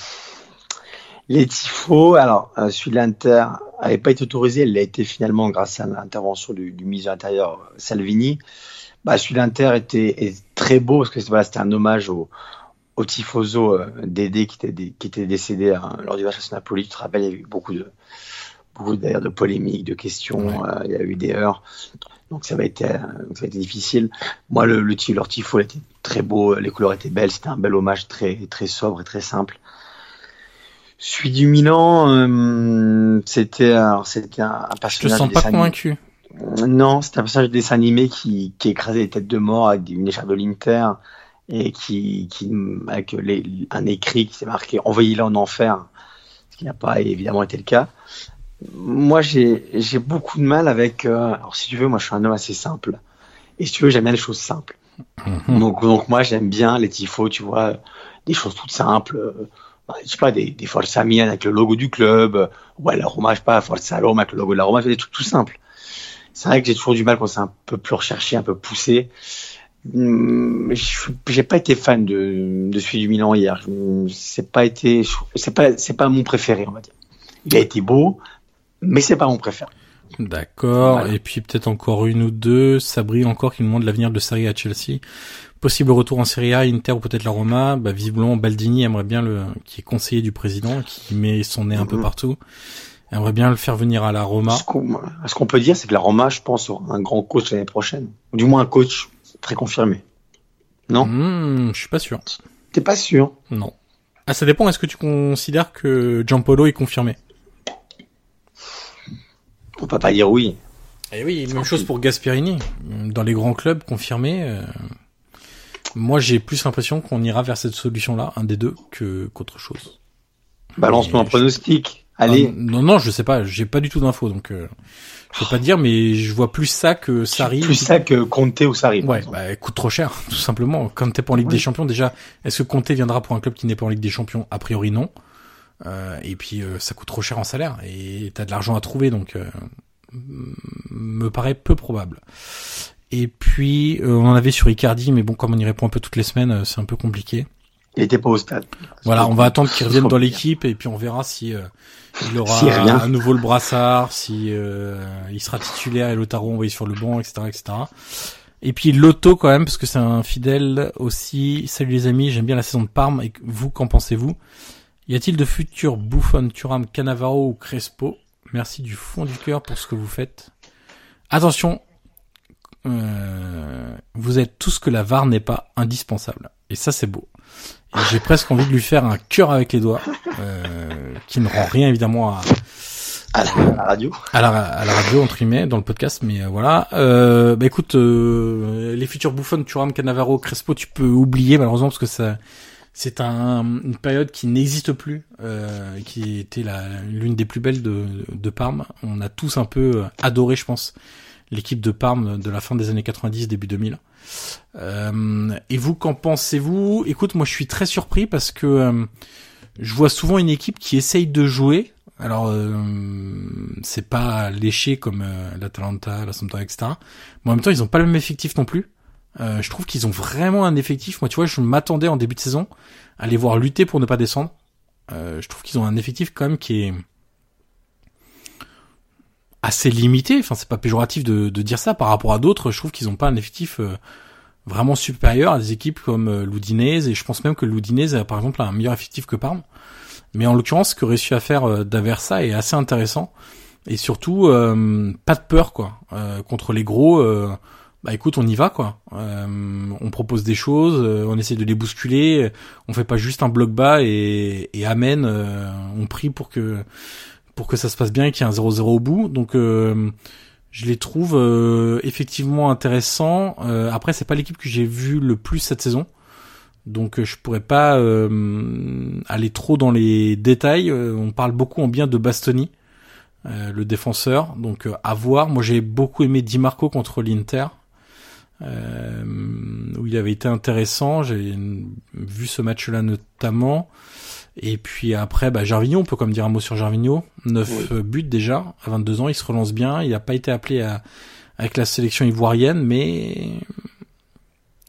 les 1.29 1.47
tifos, 1.47 2.15
alors 2.15 2.53
euh, 2.59 2.71
celui 2.71 2.93
de 2.93 2.97
l'Inter 2.97 3.47
avait 3.81 3.99
pas 3.99 4.13
été 4.13 4.23
autorisé, 4.23 4.63
il 4.63 4.75
l'a 4.75 4.83
été 4.83 5.03
finalement 5.03 5.49
grâce 5.49 5.81
à 5.81 5.87
l'intervention 5.87 6.53
du, 6.53 6.73
ministre 6.85 7.07
de 7.07 7.11
l'Intérieur 7.11 7.59
Salvini. 7.77 8.39
Bah, 9.05 9.19
celui 9.19 9.35
de 9.35 9.41
l'Inter 9.41 9.73
était 9.75 10.27
est 10.27 10.45
très 10.55 10.79
beau 10.79 10.99
parce 10.99 11.11
que 11.11 11.21
voilà, 11.21 11.43
c'était 11.43 11.59
un 11.59 11.73
hommage 11.73 12.09
au, 12.09 12.29
au 13.01 13.05
tifoso 13.05 13.75
euh, 13.75 13.87
Dédé 14.05 14.47
qui 14.47 14.57
était, 14.57 14.73
dé- 14.73 14.95
qui 14.99 15.07
était 15.09 15.27
décédé 15.27 15.71
hein, 15.73 15.97
lors 16.05 16.17
du 16.17 16.25
match 16.25 16.37
à 16.53 16.57
Napoli. 16.57 16.85
Tu 16.85 16.91
te 16.91 16.99
rappelles, 16.99 17.23
il 17.23 17.29
y 17.31 17.33
a 17.33 17.35
eu 17.35 17.47
beaucoup 17.49 17.75
de 17.75 17.87
beaucoup 18.75 18.97
d'ailleurs 18.97 19.21
de 19.21 19.29
polémiques, 19.29 19.85
de 19.85 19.95
questions, 19.95 20.65
euh, 20.65 20.83
il 20.85 20.93
y 20.93 20.97
a 20.97 21.03
eu 21.03 21.17
des 21.17 21.33
heures. 21.33 21.63
Donc 22.31 22.45
ça 22.45 22.55
va 22.57 22.65
été, 22.65 22.85
euh, 22.85 22.99
ça 23.35 23.43
va 23.43 23.47
difficile. 23.49 24.11
Moi, 24.51 24.65
le, 24.67 24.81
le 24.81 24.95
leur 25.15 25.29
tifo 25.29 25.59
était 25.59 25.81
très 26.03 26.23
beau, 26.23 26.55
les 26.55 26.71
couleurs 26.71 26.93
étaient 26.93 27.11
belles, 27.11 27.31
c'était 27.31 27.49
un 27.49 27.57
bel 27.57 27.75
hommage 27.75 28.07
très 28.07 28.37
très 28.49 28.67
sobre 28.67 29.01
et 29.01 29.05
très 29.05 29.21
simple. 29.21 29.59
Celui 30.99 31.31
du 31.31 31.47
Milan, 31.47 32.11
euh, 32.11 33.21
c'était 33.25 33.73
un, 33.73 34.01
un 34.01 34.05
Je 34.05 34.19
te 34.21 34.81
personnage 34.81 35.19
sens 35.19 35.33
pas 35.33 35.51
convaincu. 35.51 35.97
Non, 36.67 37.03
c'était 37.03 37.19
un 37.19 37.23
personnage 37.23 37.49
de 37.49 37.53
dessin 37.55 37.75
animé 37.75 38.09
qui, 38.09 38.53
qui 38.59 38.69
écrasait 38.69 39.01
les 39.01 39.11
têtes 39.11 39.27
de 39.27 39.39
mort 39.39 39.71
avec 39.71 39.89
une 39.91 40.07
écharpe 40.07 40.29
de 40.29 40.35
l'Inter 40.35 40.91
et 41.51 41.73
qui, 41.73 42.29
qui 42.31 42.51
avec 42.89 43.13
les, 43.13 43.43
un 43.71 43.87
écrit 43.87 44.27
qui 44.27 44.35
s'est 44.35 44.47
marqué 44.47 44.79
Envoyez-le 44.85 45.23
en 45.25 45.35
enfer, 45.35 45.85
ce 46.51 46.57
qui 46.57 46.65
n'a 46.65 46.75
pas 46.75 47.01
évidemment 47.01 47.43
été 47.43 47.57
le 47.57 47.63
cas. 47.63 47.89
Moi, 48.75 49.21
j'ai 49.23 49.99
beaucoup 49.99 50.39
de 50.39 50.45
mal 50.45 50.69
avec. 50.69 51.05
euh, 51.05 51.35
alors, 51.35 51.57
si 51.57 51.69
tu 51.69 51.77
veux, 51.77 51.89
moi, 51.89 51.99
je 51.99 52.07
suis 52.07 52.15
un 52.15 52.25
homme 52.25 52.33
assez 52.33 52.55
simple. 52.55 52.99
Et 53.59 53.67
si 53.67 53.73
tu 53.73 53.85
veux, 53.85 53.91
j'aime 53.91 54.05
bien 54.05 54.13
les 54.13 54.19
choses 54.19 54.39
simples. 54.39 54.77
Mhm. 55.27 55.59
Donc, 55.59 55.81
donc 55.83 56.09
moi, 56.09 56.23
j'aime 56.23 56.49
bien 56.51 56.79
les 56.79 56.89
tifos, 56.89 57.29
tu 57.29 57.43
vois, 57.43 57.79
des 58.27 58.35
choses 58.35 58.55
toutes 58.55 58.71
simples. 58.71 59.17
euh, 59.17 59.49
je 60.05 60.11
sais 60.11 60.19
pas, 60.19 60.31
des, 60.31 60.51
des 60.51 60.67
Forza 60.67 61.05
Milan 61.05 61.29
avec 61.29 61.45
le 61.45 61.51
logo 61.51 61.75
du 61.75 61.91
club, 61.91 62.51
ouais, 62.79 62.97
la 62.97 63.07
Roma, 63.07 63.35
je 63.35 63.39
sais 63.39 63.45
pas, 63.45 63.61
Forza 63.61 63.99
Roma 63.99 64.23
avec 64.23 64.33
le 64.33 64.39
logo 64.39 64.53
de 64.53 64.59
la 64.59 64.65
Roma, 64.65 64.83
des 64.83 64.97
trucs 64.97 65.13
tout 65.13 65.25
simples. 65.25 65.59
C'est 66.33 66.49
vrai 66.49 66.63
que 66.63 66.69
j'ai 66.69 66.75
toujours 66.75 66.95
du 66.95 67.03
mal 67.03 67.19
quand 67.19 67.27
c'est 67.27 67.41
un 67.41 67.53
peu 67.67 67.77
plus 67.77 67.95
recherché, 67.95 68.37
un 68.37 68.43
peu 68.43 68.55
poussé. 68.55 69.09
Suis- 70.75 71.15
J'ai 71.29 71.43
pas 71.43 71.57
été 71.57 71.75
fan 71.75 72.05
de, 72.05 72.69
de 72.71 72.79
celui 72.79 73.01
du 73.01 73.09
Milan 73.09 73.35
hier. 73.35 73.67
C'est 74.11 74.51
pas 74.51 74.65
été, 74.65 75.03
c'est 75.35 75.55
pas, 75.55 75.77
c'est 75.77 75.95
pas 75.97 76.09
mon 76.09 76.23
préféré, 76.23 76.65
on 76.69 76.73
va 76.73 76.81
dire. 76.81 76.93
Il 77.47 77.57
a 77.57 77.61
été 77.61 77.81
beau, 77.81 78.19
mais 78.83 79.01
c'est 79.01 79.17
pas 79.17 79.27
mon 79.27 79.39
préféré. 79.39 79.71
D'accord. 80.19 80.99
Voilà. 81.01 81.15
Et 81.15 81.19
puis 81.19 81.41
peut-être 81.41 81.69
encore 81.69 82.07
une 82.07 82.23
ou 82.23 82.31
deux. 82.31 82.79
Sabri 82.81 83.25
encore 83.25 83.55
qui 83.55 83.63
nous 83.63 83.69
demande 83.69 83.85
l'avenir 83.85 84.11
de 84.11 84.19
Sarri 84.19 84.49
à 84.49 84.55
Chelsea. 84.55 84.99
Possible 85.61 85.93
retour 85.93 86.19
en 86.19 86.25
Serie 86.25 86.53
A, 86.55 86.61
Inter 86.61 86.93
ou 86.93 87.01
peut-être 87.01 87.25
la 87.25 87.31
Roma. 87.31 87.77
Bah, 87.77 87.93
visiblement, 87.93 88.37
Baldini 88.37 88.83
aimerait 88.83 89.05
bien 89.05 89.23
le, 89.23 89.43
qui 89.65 89.81
est 89.81 89.85
conseiller 89.85 90.21
du 90.23 90.33
président, 90.33 90.83
qui 90.85 91.15
met 91.15 91.43
son 91.43 91.67
nez 91.67 91.77
un 91.77 91.87
peu 91.87 91.97
Mhm. 91.97 92.03
partout. 92.03 92.37
Aimerait 93.13 93.33
bien 93.33 93.51
le 93.51 93.57
faire 93.57 93.77
venir 93.77 94.03
à 94.05 94.13
la 94.13 94.23
Roma. 94.23 94.53
Ce 94.57 94.65
qu'on 94.65 95.01
ce 95.27 95.35
qu'on 95.35 95.47
peut 95.47 95.61
dire, 95.61 95.77
c'est 95.77 95.89
que 95.89 95.95
la 95.95 96.01
Roma, 96.01 96.29
je 96.29 96.41
pense, 96.43 96.71
aura 96.71 96.95
un 96.95 97.01
grand 97.03 97.23
coach 97.23 97.51
l'année 97.51 97.65
prochaine. 97.65 98.09
Ou 98.33 98.37
du 98.37 98.45
moins 98.45 98.63
un 98.63 98.67
coach 98.67 99.09
très 99.41 99.55
confirmé. 99.55 100.05
Non 100.89 101.07
Hmm, 101.07 101.73
je 101.73 101.79
suis 101.79 101.89
pas 101.89 101.99
sûr. 101.99 102.21
T'es 102.73 102.81
pas 102.81 102.97
sûr 102.97 103.33
Non. 103.51 103.73
Ah, 104.27 104.35
ça 104.35 104.47
dépend. 104.47 104.69
Est-ce 104.69 104.79
que 104.79 104.87
tu 104.87 104.97
considères 104.97 105.73
que 105.73 106.25
Giampolo 106.27 106.67
est 106.67 106.73
confirmé? 106.73 107.17
On 109.81 109.87
peut 109.87 109.99
pas 109.99 110.13
dire 110.13 110.31
oui. 110.31 110.57
Eh 111.13 111.25
oui, 111.25 111.47
même 111.53 111.65
chose 111.65 111.85
pour 111.85 111.99
Gasperini. 111.99 112.59
Dans 112.85 113.23
les 113.23 113.33
grands 113.33 113.55
clubs 113.55 113.83
confirmés, 113.83 114.43
euh, 114.45 114.63
moi 115.97 116.21
j'ai 116.21 116.39
plus 116.39 116.65
l'impression 116.65 117.01
qu'on 117.01 117.23
ira 117.25 117.43
vers 117.43 117.57
cette 117.57 117.75
solution-là, 117.75 118.33
un 118.37 118.45
des 118.45 118.57
deux, 118.57 118.75
que 118.91 119.29
qu'autre 119.33 119.59
chose. 119.59 120.01
Balance-nous 120.79 121.19
un 121.19 121.25
pronostic. 121.25 122.07
Allez. 122.21 122.49
Ah, 122.51 122.55
non, 122.57 122.83
non, 122.83 122.99
je 122.99 123.11
sais 123.11 123.25
pas, 123.25 123.43
j'ai 123.45 123.67
pas 123.67 123.81
du 123.81 123.89
tout 123.89 124.01
d'infos, 124.01 124.29
donc 124.29 124.53
euh, 124.53 124.69
je 125.33 125.41
peux 125.41 125.47
pas 125.47 125.59
dire, 125.59 125.79
mais 125.79 126.15
je 126.15 126.33
vois 126.33 126.53
plus 126.53 126.67
ça 126.67 126.95
que 126.95 127.25
Sarri. 127.25 127.61
Plus 127.61 127.75
ça 127.75 127.99
que 127.99 128.23
Conte 128.23 128.61
ou 128.61 128.75
Sarri. 128.75 129.03
Ouais, 129.03 129.23
bah 129.33 129.57
coûte 129.57 129.75
trop 129.75 129.91
cher, 129.91 130.13
tout 130.29 130.35
simplement. 130.35 130.91
Quand 130.95 131.11
t'es 131.11 131.23
pas 131.23 131.33
en 131.33 131.37
Ligue 131.37 131.49
des 131.49 131.59
Champions, 131.59 131.85
déjà, 131.85 132.15
est-ce 132.45 132.63
que 132.63 132.69
Conte 132.69 132.91
viendra 132.91 133.23
pour 133.23 133.35
un 133.35 133.41
club 133.41 133.55
qui 133.55 133.67
n'est 133.67 133.77
pas 133.77 133.87
en 133.87 133.89
Ligue 133.89 134.01
des 134.01 134.11
Champions? 134.11 134.47
A 134.51 134.59
priori 134.59 134.91
non. 134.91 135.11
Euh, 135.87 136.19
et 136.23 136.37
puis 136.37 136.63
euh, 136.63 136.79
ça 136.79 136.95
coûte 136.95 137.09
trop 137.09 137.23
cher 137.23 137.39
en 137.39 137.45
salaire 137.45 137.79
et 137.83 138.31
t'as 138.35 138.45
de 138.45 138.51
l'argent 138.51 138.77
à 138.77 138.83
trouver, 138.83 139.09
donc 139.09 139.35
euh, 139.35 139.47
me 140.13 141.31
paraît 141.31 141.55
peu 141.55 141.75
probable. 141.75 142.21
Et 143.13 143.27
puis 143.27 144.01
euh, 144.03 144.15
on 144.15 144.27
en 144.27 144.35
avait 144.35 144.51
sur 144.51 144.69
Icardi, 144.71 145.13
mais 145.13 145.23
bon, 145.23 145.35
comme 145.35 145.55
on 145.55 145.59
y 145.59 145.65
répond 145.65 145.87
un 145.87 145.91
peu 145.91 146.01
toutes 146.01 146.17
les 146.17 146.23
semaines, 146.23 146.51
euh, 146.51 146.65
c'est 146.65 146.81
un 146.81 146.85
peu 146.85 146.97
compliqué. 146.97 147.47
Il 147.97 148.05
était 148.05 148.19
pas 148.19 148.31
au 148.31 148.37
stade. 148.37 148.65
Voilà, 149.05 149.27
on 149.27 149.35
va 149.35 149.45
attendre 149.45 149.71
qu'il 149.71 149.87
revienne 149.87 150.09
dans 150.09 150.19
l'équipe 150.19 150.65
et 150.65 150.75
puis 150.75 150.89
on 150.89 150.97
verra 150.97 151.25
si 151.25 151.55
euh, 151.55 151.63
il 152.31 152.39
aura 152.39 152.57
revient. 152.59 152.91
à 152.91 153.09
nouveau 153.09 153.33
le 153.33 153.41
brassard, 153.41 154.13
si 154.13 154.49
euh, 154.51 155.03
il 155.33 155.41
sera 155.41 155.59
titulaire 155.59 156.11
et 156.11 156.15
Lotaro 156.15 156.53
envoyé 156.53 156.71
sur 156.71 156.87
le 156.87 156.95
banc, 156.95 157.19
etc., 157.19 157.43
etc. 157.49 157.65
Et 158.63 158.73
puis 158.73 158.93
Lotto 158.93 159.37
quand 159.37 159.49
même 159.49 159.65
parce 159.65 159.77
que 159.77 159.87
c'est 159.87 159.99
un 159.99 160.23
fidèle 160.23 160.93
aussi. 160.97 161.67
Salut 161.67 161.93
les 161.93 162.07
amis, 162.07 162.31
j'aime 162.31 162.47
bien 162.47 162.57
la 162.57 162.63
saison 162.63 162.83
de 162.83 162.89
Parme. 162.89 163.23
Et 163.23 163.33
vous, 163.43 163.71
qu'en 163.71 163.87
pensez-vous? 163.87 164.37
Y 165.09 165.17
a-t-il 165.17 165.37
de 165.37 165.45
futurs 165.45 165.97
Buffon, 165.97 166.49
Thuram, 166.49 166.87
Cannavaro 166.87 167.49
ou 167.49 167.55
Crespo? 167.55 168.19
Merci 168.53 168.83
du 168.83 168.95
fond 168.95 169.25
du 169.25 169.37
cœur 169.37 169.63
pour 169.63 169.79
ce 169.79 169.87
que 169.87 169.95
vous 169.95 170.07
faites. 170.07 170.51
Attention, 171.31 171.81
euh, 172.87 173.97
vous 174.15 174.39
êtes 174.39 174.59
tout 174.59 174.71
ce 174.71 174.81
que 174.81 174.91
la 174.91 175.03
VAR 175.03 175.27
n'est 175.27 175.41
pas 175.41 175.73
indispensable. 175.77 176.51
Et 176.69 176.75
ça, 176.75 176.93
c'est 176.93 177.07
beau. 177.07 177.29
Et 177.97 178.01
j'ai 178.11 178.21
presque 178.21 178.51
envie 178.51 178.65
de 178.67 178.71
lui 178.71 178.81
faire 178.83 179.05
un 179.05 179.19
cœur 179.19 179.51
avec 179.51 179.73
les 179.73 179.81
doigts, 179.81 180.01
euh, 180.39 180.63
qui 181.27 181.41
ne 181.41 181.49
rend 181.49 181.65
rien 181.71 181.89
évidemment 181.89 182.31
à, 182.31 182.41
À 183.35 183.45
la, 183.45 183.51
à 183.51 183.65
la 183.77 183.83
radio. 183.85 184.11
à, 184.33 184.41
la, 184.43 184.49
à 184.49 184.85
la 184.85 184.93
radio 184.93 185.23
entre 185.23 185.37
guillemets 185.37 185.67
dans 185.67 185.77
le 185.77 185.83
podcast, 185.83 186.23
mais 186.23 186.43
euh, 186.43 186.49
voilà. 186.49 186.87
Euh, 186.93 187.57
bah 187.57 187.67
écoute, 187.67 187.95
euh, 187.97 188.95
les 188.95 189.07
futurs 189.07 189.33
bouffons, 189.33 189.65
Thuram, 189.65 189.93
Cannavaro, 189.93 190.39
Crespo, 190.39 190.75
tu 190.75 190.87
peux 190.87 191.07
oublier 191.09 191.59
malheureusement 191.59 191.89
parce 191.89 191.99
que 191.99 192.07
ça, 192.07 192.39
c'est 192.93 193.21
un, 193.21 193.65
une 193.85 193.97
période 193.97 194.31
qui 194.31 194.47
n'existe 194.47 194.93
plus, 194.93 195.25
euh, 195.43 195.99
qui 196.05 196.39
était 196.39 196.63
la 196.63 196.83
l'une 197.09 197.35
des 197.35 197.45
plus 197.45 197.61
belles 197.61 197.83
de, 197.83 198.05
de 198.33 198.51
Parme. 198.51 198.85
On 199.03 199.21
a 199.21 199.29
tous 199.29 199.57
un 199.57 199.65
peu 199.65 200.05
adoré, 200.23 200.55
je 200.55 200.65
pense, 200.65 200.95
l'équipe 201.51 201.81
de 201.81 201.91
Parme 201.91 202.39
de 202.39 202.51
la 202.51 202.61
fin 202.61 202.77
des 202.77 202.89
années 202.91 203.03
90, 203.03 203.49
début 203.49 203.67
2000. 203.67 203.99
Euh, 204.77 205.59
et 205.69 205.77
vous, 205.77 205.95
qu'en 205.95 206.15
pensez-vous? 206.15 207.05
Écoute, 207.07 207.35
moi 207.35 207.45
je 207.45 207.53
suis 207.53 207.67
très 207.67 207.87
surpris 207.87 208.27
parce 208.27 208.53
que 208.53 208.67
euh, 208.67 209.05
je 209.79 209.95
vois 209.95 210.09
souvent 210.09 210.39
une 210.39 210.49
équipe 210.49 210.79
qui 210.79 210.97
essaye 210.97 211.27
de 211.27 211.47
jouer. 211.47 211.93
Alors, 212.19 212.49
euh, 212.49 212.77
c'est 213.83 214.09
pas 214.09 214.51
léché 214.51 214.99
comme 214.99 215.25
l'Atalanta, 215.59 216.27
la 216.27 216.33
Sampdoria, 216.33 216.65
etc. 216.65 216.93
Mais 217.45 217.53
en 217.53 217.55
même 217.55 217.65
temps, 217.65 217.71
ils 217.71 217.83
ont 217.83 217.87
pas 217.87 217.99
le 217.99 218.07
même 218.07 218.17
effectif 218.17 218.57
non 218.57 218.65
plus. 218.65 218.91
Je 219.39 219.71
trouve 219.71 219.87
qu'ils 219.87 220.07
ont 220.07 220.11
vraiment 220.11 220.67
un 220.67 220.77
effectif. 220.77 221.23
Moi, 221.23 221.31
tu 221.31 221.37
vois, 221.37 221.47
je 221.47 221.63
m'attendais 221.63 222.09
en 222.09 222.19
début 222.19 222.35
de 222.35 222.41
saison 222.41 222.67
à 223.19 223.27
les 223.27 223.39
voir 223.39 223.57
lutter 223.57 223.87
pour 223.87 224.01
ne 224.01 224.05
pas 224.05 224.19
descendre. 224.19 224.53
je 225.11 225.49
trouve 225.49 225.63
qu'ils 225.63 225.79
ont 225.79 225.87
un 225.87 225.97
effectif 225.97 226.33
quand 226.35 226.47
même 226.47 226.59
qui 226.59 226.83
est 226.83 226.95
assez 229.63 229.91
limité. 229.91 230.39
Enfin, 230.39 230.55
c'est 230.55 230.69
pas 230.69 230.79
péjoratif 230.79 231.25
de, 231.25 231.49
de, 231.49 231.63
dire 231.63 231.79
ça 231.79 231.95
par 231.95 232.09
rapport 232.09 232.33
à 232.33 232.39
d'autres. 232.39 232.71
Je 232.71 232.79
trouve 232.79 232.91
qu'ils 232.91 233.09
ont 233.09 233.17
pas 233.17 233.29
un 233.29 233.37
effectif 233.37 233.81
vraiment 234.67 234.95
supérieur 234.95 235.53
à 235.53 235.59
des 235.59 235.73
équipes 235.73 236.01
comme 236.01 236.29
euh, 236.29 236.45
l'Udinese 236.45 237.09
et 237.09 237.15
je 237.15 237.25
pense 237.25 237.45
même 237.45 237.55
que 237.55 237.67
l'Udinese 237.67 238.17
par 238.27 238.39
exemple 238.39 238.63
un 238.63 238.73
meilleur 238.73 238.93
effectif 238.93 239.27
que 239.27 239.37
Parme. 239.37 239.63
Mais 240.33 240.47
en 240.47 240.55
l'occurrence, 240.55 240.91
ce 240.91 240.95
que 240.95 241.05
réussit 241.05 241.33
à 241.33 241.41
faire 241.41 241.65
euh, 241.65 241.85
D'Aversa 241.85 242.45
est 242.45 242.53
assez 242.53 242.77
intéressant 242.77 243.33
et 243.87 243.97
surtout 243.97 244.47
euh, 244.47 245.13
pas 245.25 245.35
de 245.35 245.41
peur 245.41 245.73
quoi 245.73 246.01
contre 246.47 246.75
les 246.75 246.85
gros. 246.85 247.25
bah 248.05 248.13
écoute, 248.13 248.37
on 248.37 248.47
y 248.47 248.55
va 248.55 248.69
quoi. 248.69 248.99
on 249.11 250.11
propose 250.11 250.45
des 250.45 250.55
choses, 250.55 251.01
on 251.27 251.39
essaie 251.39 251.55
de 251.55 251.65
les 251.65 251.75
bousculer. 251.75 252.53
On 252.89 252.93
fait 252.93 253.05
pas 253.05 253.17
juste 253.17 253.43
un 253.43 253.49
bloc 253.49 253.71
bas 253.71 254.03
et, 254.03 254.69
et 254.75 254.85
amen. 254.85 255.25
on 255.99 256.07
prie 256.07 256.29
pour 256.29 256.51
que 256.51 256.85
pour 257.61 257.67
que 257.67 257.77
ça 257.77 257.91
se 257.91 257.97
passe 257.99 258.11
bien 258.11 258.25
et 258.25 258.33
qu'il 258.33 258.47
y 258.47 258.49
ait 258.49 258.53
un 258.53 258.57
0-0 258.57 258.81
au 258.81 259.01
bout. 259.01 259.29
Donc 259.29 259.55
je 260.71 260.87
les 260.87 260.97
trouve 260.97 261.35
euh, 261.35 262.01
effectivement 262.05 262.71
intéressants. 262.71 263.57
Euh, 263.61 263.91
après, 263.93 264.13
c'est 264.13 264.25
pas 264.25 264.35
l'équipe 264.35 264.57
que 264.57 264.69
j'ai 264.69 264.85
vue 264.85 265.21
le 265.21 265.37
plus 265.37 265.59
cette 265.59 265.83
saison, 265.83 266.07
donc 266.87 267.19
euh, 267.19 267.25
je 267.25 267.37
pourrais 267.37 267.61
pas 267.61 267.95
aller 269.27 269.51
trop 269.51 269.77
dans 269.77 269.91
les 269.91 270.37
détails. 270.37 270.93
on 270.93 271.33
parle 271.33 271.53
beaucoup 271.53 271.83
en 271.83 271.89
bien 271.89 272.07
de 272.07 272.19
Bastoni, 272.19 272.71
le 273.45 273.85
défenseur, 273.85 274.55
donc 274.57 274.89
à 275.03 275.15
voir. 275.15 275.49
Moi, 275.49 275.63
j'ai 275.63 275.81
beaucoup 275.81 276.23
aimé 276.23 276.43
Di 276.43 276.59
Marco 276.59 276.89
contre 276.89 277.23
l'Inter. 277.23 277.67
où 278.61 280.07
il 280.07 280.17
avait 280.17 280.33
été 280.33 280.47
intéressant, 280.47 281.23
j'ai 281.23 281.59
vu 282.15 282.47
ce 282.47 282.63
match-là 282.63 283.03
notamment. 283.03 283.89
Et 284.57 284.77
puis 284.77 285.15
après, 285.15 285.51
bah, 285.51 285.65
Jarvigno, 285.65 286.01
on 286.01 286.05
peut 286.05 286.17
comme 286.17 286.33
dire 286.33 286.45
un 286.45 286.49
mot 286.49 286.61
sur 286.61 286.77
Jarvigno. 286.77 287.25
9 287.47 287.93
buts 288.03 288.23
déjà, 288.23 288.75
à 288.85 288.91
22 288.91 289.21
ans, 289.21 289.29
il 289.29 289.35
se 289.35 289.45
relance 289.45 289.73
bien. 289.73 290.03
Il 290.03 290.11
n'a 290.11 290.21
pas 290.21 290.35
été 290.35 290.51
appelé 290.51 290.83
à, 290.83 291.03
avec 291.57 291.77
la 291.77 291.85
sélection 291.85 292.25
ivoirienne, 292.25 292.83
mais 292.83 293.51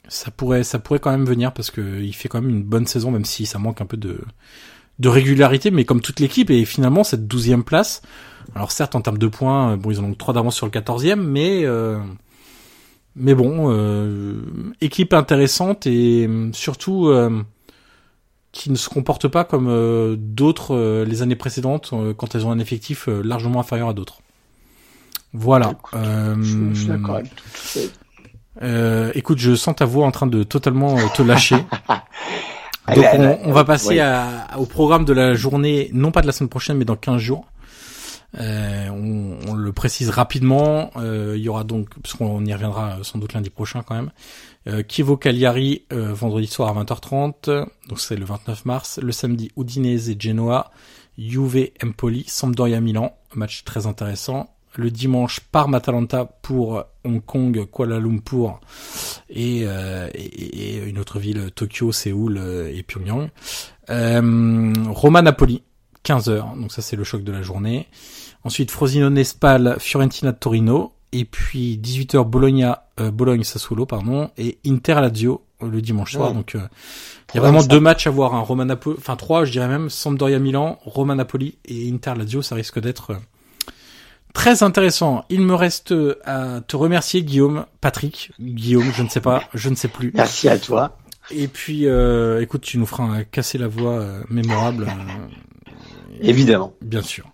ça 0.07 0.31
pourrait, 0.31 0.63
ça 0.63 0.79
pourrait 0.79 0.99
quand 0.99 1.11
même 1.11 1.25
venir 1.25 1.53
parce 1.53 1.71
que 1.71 2.01
il 2.01 2.13
fait 2.13 2.27
quand 2.27 2.41
même 2.41 2.49
une 2.49 2.63
bonne 2.63 2.87
saison, 2.87 3.11
même 3.11 3.25
si 3.25 3.45
ça 3.45 3.59
manque 3.59 3.81
un 3.81 3.85
peu 3.85 3.97
de, 3.97 4.19
de 4.99 5.09
régularité, 5.09 5.71
mais 5.71 5.85
comme 5.85 6.01
toute 6.01 6.19
l'équipe. 6.19 6.49
Et 6.49 6.65
finalement, 6.65 7.03
cette 7.03 7.27
douzième 7.27 7.63
place, 7.63 8.01
alors 8.55 8.71
certes 8.71 8.95
en 8.95 9.01
termes 9.01 9.17
de 9.17 9.27
points, 9.27 9.77
bon, 9.77 9.91
ils 9.91 9.99
en 9.99 10.05
ont 10.05 10.13
trois 10.13 10.33
d'avance 10.33 10.55
sur 10.55 10.65
le 10.65 10.71
quatorzième, 10.71 11.23
mais 11.23 11.65
euh, 11.65 11.99
mais 13.15 13.35
bon, 13.35 13.71
euh, 13.71 14.41
équipe 14.79 15.13
intéressante 15.13 15.87
et 15.87 16.29
surtout 16.53 17.07
euh, 17.07 17.43
qui 18.51 18.69
ne 18.69 18.75
se 18.75 18.89
comportent 18.89 19.27
pas 19.27 19.43
comme 19.43 19.67
euh, 19.69 20.15
d'autres 20.17 20.75
euh, 20.75 21.05
les 21.05 21.21
années 21.21 21.35
précédentes 21.35 21.91
euh, 21.93 22.13
quand 22.13 22.35
elles 22.35 22.45
ont 22.45 22.51
un 22.51 22.59
effectif 22.59 23.07
largement 23.07 23.59
inférieur 23.59 23.89
à 23.89 23.93
d'autres. 23.93 24.19
Voilà. 25.33 25.75
je, 25.93 26.71
suis 26.73 26.87
d'accord 26.87 27.15
avec 27.15 27.31
écoute, 29.15 29.37
je 29.37 29.55
sens 29.55 29.75
ta 29.77 29.85
voix 29.85 30.05
en 30.05 30.11
train 30.11 30.27
de 30.27 30.43
totalement 30.43 30.97
te 31.09 31.21
lâcher. 31.21 31.55
Donc 32.93 33.05
on, 33.45 33.53
va 33.53 33.63
passer 33.63 33.99
à, 33.99 34.49
au 34.57 34.65
programme 34.65 35.05
de 35.05 35.13
la 35.13 35.33
journée, 35.33 35.89
non 35.93 36.11
pas 36.11 36.21
de 36.21 36.27
la 36.27 36.33
semaine 36.33 36.49
prochaine, 36.49 36.77
mais 36.77 36.83
dans 36.83 36.97
15 36.97 37.21
jours. 37.21 37.45
Euh, 38.39 38.87
on, 38.89 39.37
on, 39.49 39.53
le 39.55 39.73
précise 39.73 40.09
rapidement. 40.09 40.91
Euh, 40.95 41.33
il 41.35 41.43
y 41.43 41.49
aura 41.49 41.63
donc, 41.63 41.89
parce 42.01 42.15
qu'on 42.15 42.45
y 42.45 42.53
reviendra 42.53 42.99
sans 43.03 43.19
doute 43.19 43.33
lundi 43.33 43.49
prochain 43.49 43.83
quand 43.83 43.95
même, 43.95 44.11
euh, 44.67 44.83
Kivo 44.83 45.17
Cagliari 45.17 45.85
euh, 45.91 46.13
vendredi 46.13 46.47
soir 46.47 46.69
à 46.75 46.83
20h30, 46.83 47.65
donc 47.89 47.99
c'est 47.99 48.15
le 48.15 48.25
29 48.25 48.65
mars. 48.65 48.99
Le 49.01 49.11
samedi, 49.11 49.51
Udinese 49.57 50.09
et 50.09 50.15
Genoa, 50.19 50.71
Juve 51.17 51.69
Empoli, 51.83 52.23
Sampdoria 52.27 52.79
Milan, 52.79 53.15
match 53.33 53.63
très 53.63 53.87
intéressant. 53.87 54.55
Le 54.77 54.89
dimanche, 54.89 55.41
Parme-Atalanta 55.41 56.23
pour 56.25 56.85
Hong 57.03 57.19
Kong, 57.25 57.65
Kuala 57.69 57.99
Lumpur 57.99 58.61
et, 59.29 59.63
euh, 59.65 60.09
et, 60.13 60.77
et 60.77 60.83
une 60.85 60.97
autre 60.97 61.19
ville, 61.19 61.51
Tokyo, 61.53 61.91
Séoul 61.91 62.39
et 62.71 62.81
Pyongyang. 62.83 63.29
Roma-Napoli, 63.89 65.63
15h, 66.05 66.59
donc 66.59 66.71
ça 66.71 66.81
c'est 66.81 66.95
le 66.95 67.03
choc 67.03 67.23
de 67.23 67.31
la 67.31 67.41
journée. 67.41 67.87
Ensuite, 68.43 68.71
Frosinone 68.71 69.23
Spal, 69.23 69.77
Fiorentina 69.79 70.33
Torino. 70.33 70.93
Et 71.13 71.25
puis 71.25 71.77
18h 71.83 72.23
Bologna, 72.23 72.85
euh, 72.99 73.11
Bologne 73.11 73.43
Sassuolo 73.43 73.85
pardon 73.85 74.31
et 74.37 74.59
Inter 74.65 74.95
Lazio 75.01 75.43
euh, 75.61 75.69
le 75.69 75.81
dimanche 75.81 76.13
soir. 76.13 76.33
Donc 76.33 76.55
euh, 76.55 76.61
il 77.33 77.35
y 77.35 77.39
a 77.39 77.41
vraiment 77.41 77.63
deux 77.63 77.81
matchs 77.81 78.07
à 78.07 78.09
voir. 78.09 78.33
Hein. 78.33 78.39
Roma 78.39 78.63
Napoli, 78.63 78.95
enfin 78.97 79.17
trois, 79.17 79.43
je 79.43 79.51
dirais 79.51 79.67
même. 79.67 79.89
Sampdoria 79.89 80.39
Milan, 80.39 80.79
Roma 80.83 81.13
Napoli 81.13 81.57
et 81.65 81.91
Inter 81.91 82.13
Lazio. 82.17 82.41
Ça 82.41 82.55
risque 82.55 82.79
d'être 82.79 83.17
très 84.33 84.63
intéressant. 84.63 85.25
Il 85.29 85.41
me 85.41 85.53
reste 85.53 85.93
à 86.23 86.61
te 86.61 86.77
remercier 86.77 87.23
Guillaume, 87.23 87.65
Patrick, 87.81 88.31
Guillaume, 88.39 88.89
je 88.95 89.03
ne 89.03 89.09
sais 89.09 89.19
pas, 89.19 89.43
je 89.53 89.67
ne 89.67 89.75
sais 89.75 89.89
plus. 89.89 90.13
Merci 90.15 90.47
à 90.47 90.57
toi. 90.57 90.97
Et 91.29 91.49
puis, 91.49 91.87
écoute, 92.39 92.61
tu 92.61 92.77
nous 92.77 92.85
feras 92.85 93.25
casser 93.25 93.57
la 93.57 93.67
voix 93.67 94.05
mémorable. 94.29 94.87
Évidemment. 96.21 96.73
Bien 96.81 97.01
sûr. 97.01 97.31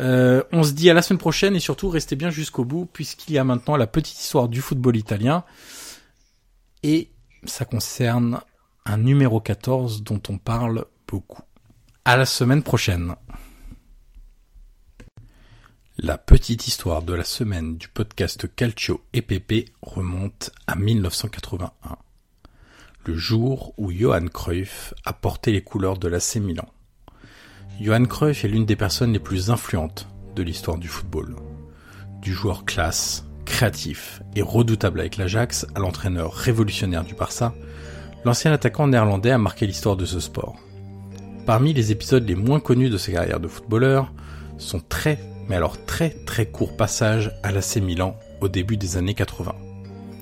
Euh, 0.00 0.42
on 0.52 0.62
se 0.62 0.72
dit 0.72 0.90
à 0.90 0.94
la 0.94 1.02
semaine 1.02 1.18
prochaine 1.18 1.54
et 1.56 1.60
surtout 1.60 1.88
restez 1.88 2.16
bien 2.16 2.30
jusqu'au 2.30 2.64
bout 2.64 2.86
puisqu'il 2.86 3.34
y 3.34 3.38
a 3.38 3.44
maintenant 3.44 3.76
la 3.76 3.86
petite 3.86 4.18
histoire 4.18 4.48
du 4.48 4.60
football 4.60 4.96
italien 4.96 5.44
et 6.82 7.10
ça 7.44 7.64
concerne 7.64 8.40
un 8.86 8.96
numéro 8.96 9.40
14 9.40 10.02
dont 10.02 10.22
on 10.28 10.38
parle 10.38 10.86
beaucoup. 11.06 11.42
À 12.04 12.16
la 12.16 12.24
semaine 12.24 12.62
prochaine. 12.62 13.14
La 15.98 16.16
petite 16.16 16.66
histoire 16.66 17.02
de 17.02 17.12
la 17.12 17.24
semaine 17.24 17.76
du 17.76 17.88
podcast 17.88 18.48
Calcio 18.56 19.02
et 19.12 19.20
Pepe 19.20 19.68
remonte 19.82 20.50
à 20.66 20.74
1981, 20.74 21.98
le 23.04 23.16
jour 23.16 23.74
où 23.76 23.92
Johan 23.92 24.26
Cruyff 24.28 24.94
a 25.04 25.12
porté 25.12 25.52
les 25.52 25.62
couleurs 25.62 25.98
de 25.98 26.08
l'AC 26.08 26.36
Milan. 26.36 26.70
Johan 27.78 28.04
Cruyff 28.04 28.44
est 28.44 28.48
l'une 28.48 28.64
des 28.64 28.76
personnes 28.76 29.12
les 29.12 29.18
plus 29.18 29.50
influentes 29.50 30.08
de 30.34 30.42
l'histoire 30.42 30.78
du 30.78 30.88
football. 30.88 31.36
Du 32.22 32.32
joueur 32.32 32.64
classe, 32.64 33.24
créatif 33.44 34.22
et 34.36 34.42
redoutable 34.42 35.00
avec 35.00 35.16
l'Ajax 35.16 35.66
à 35.74 35.80
l'entraîneur 35.80 36.32
révolutionnaire 36.32 37.04
du 37.04 37.14
Barça, 37.14 37.54
l'ancien 38.24 38.52
attaquant 38.52 38.86
néerlandais 38.86 39.30
a 39.30 39.38
marqué 39.38 39.66
l'histoire 39.66 39.96
de 39.96 40.04
ce 40.04 40.20
sport. 40.20 40.56
Parmi 41.46 41.72
les 41.72 41.90
épisodes 41.92 42.26
les 42.26 42.34
moins 42.34 42.60
connus 42.60 42.90
de 42.90 42.98
sa 42.98 43.12
carrière 43.12 43.40
de 43.40 43.48
footballeur, 43.48 44.12
son 44.58 44.80
très, 44.80 45.18
mais 45.48 45.56
alors 45.56 45.84
très 45.84 46.10
très 46.10 46.46
court 46.46 46.76
passage 46.76 47.32
à 47.42 47.50
l'AC 47.50 47.76
Milan 47.76 48.16
au 48.40 48.48
début 48.48 48.76
des 48.76 48.96
années 48.96 49.14
80. 49.14 49.54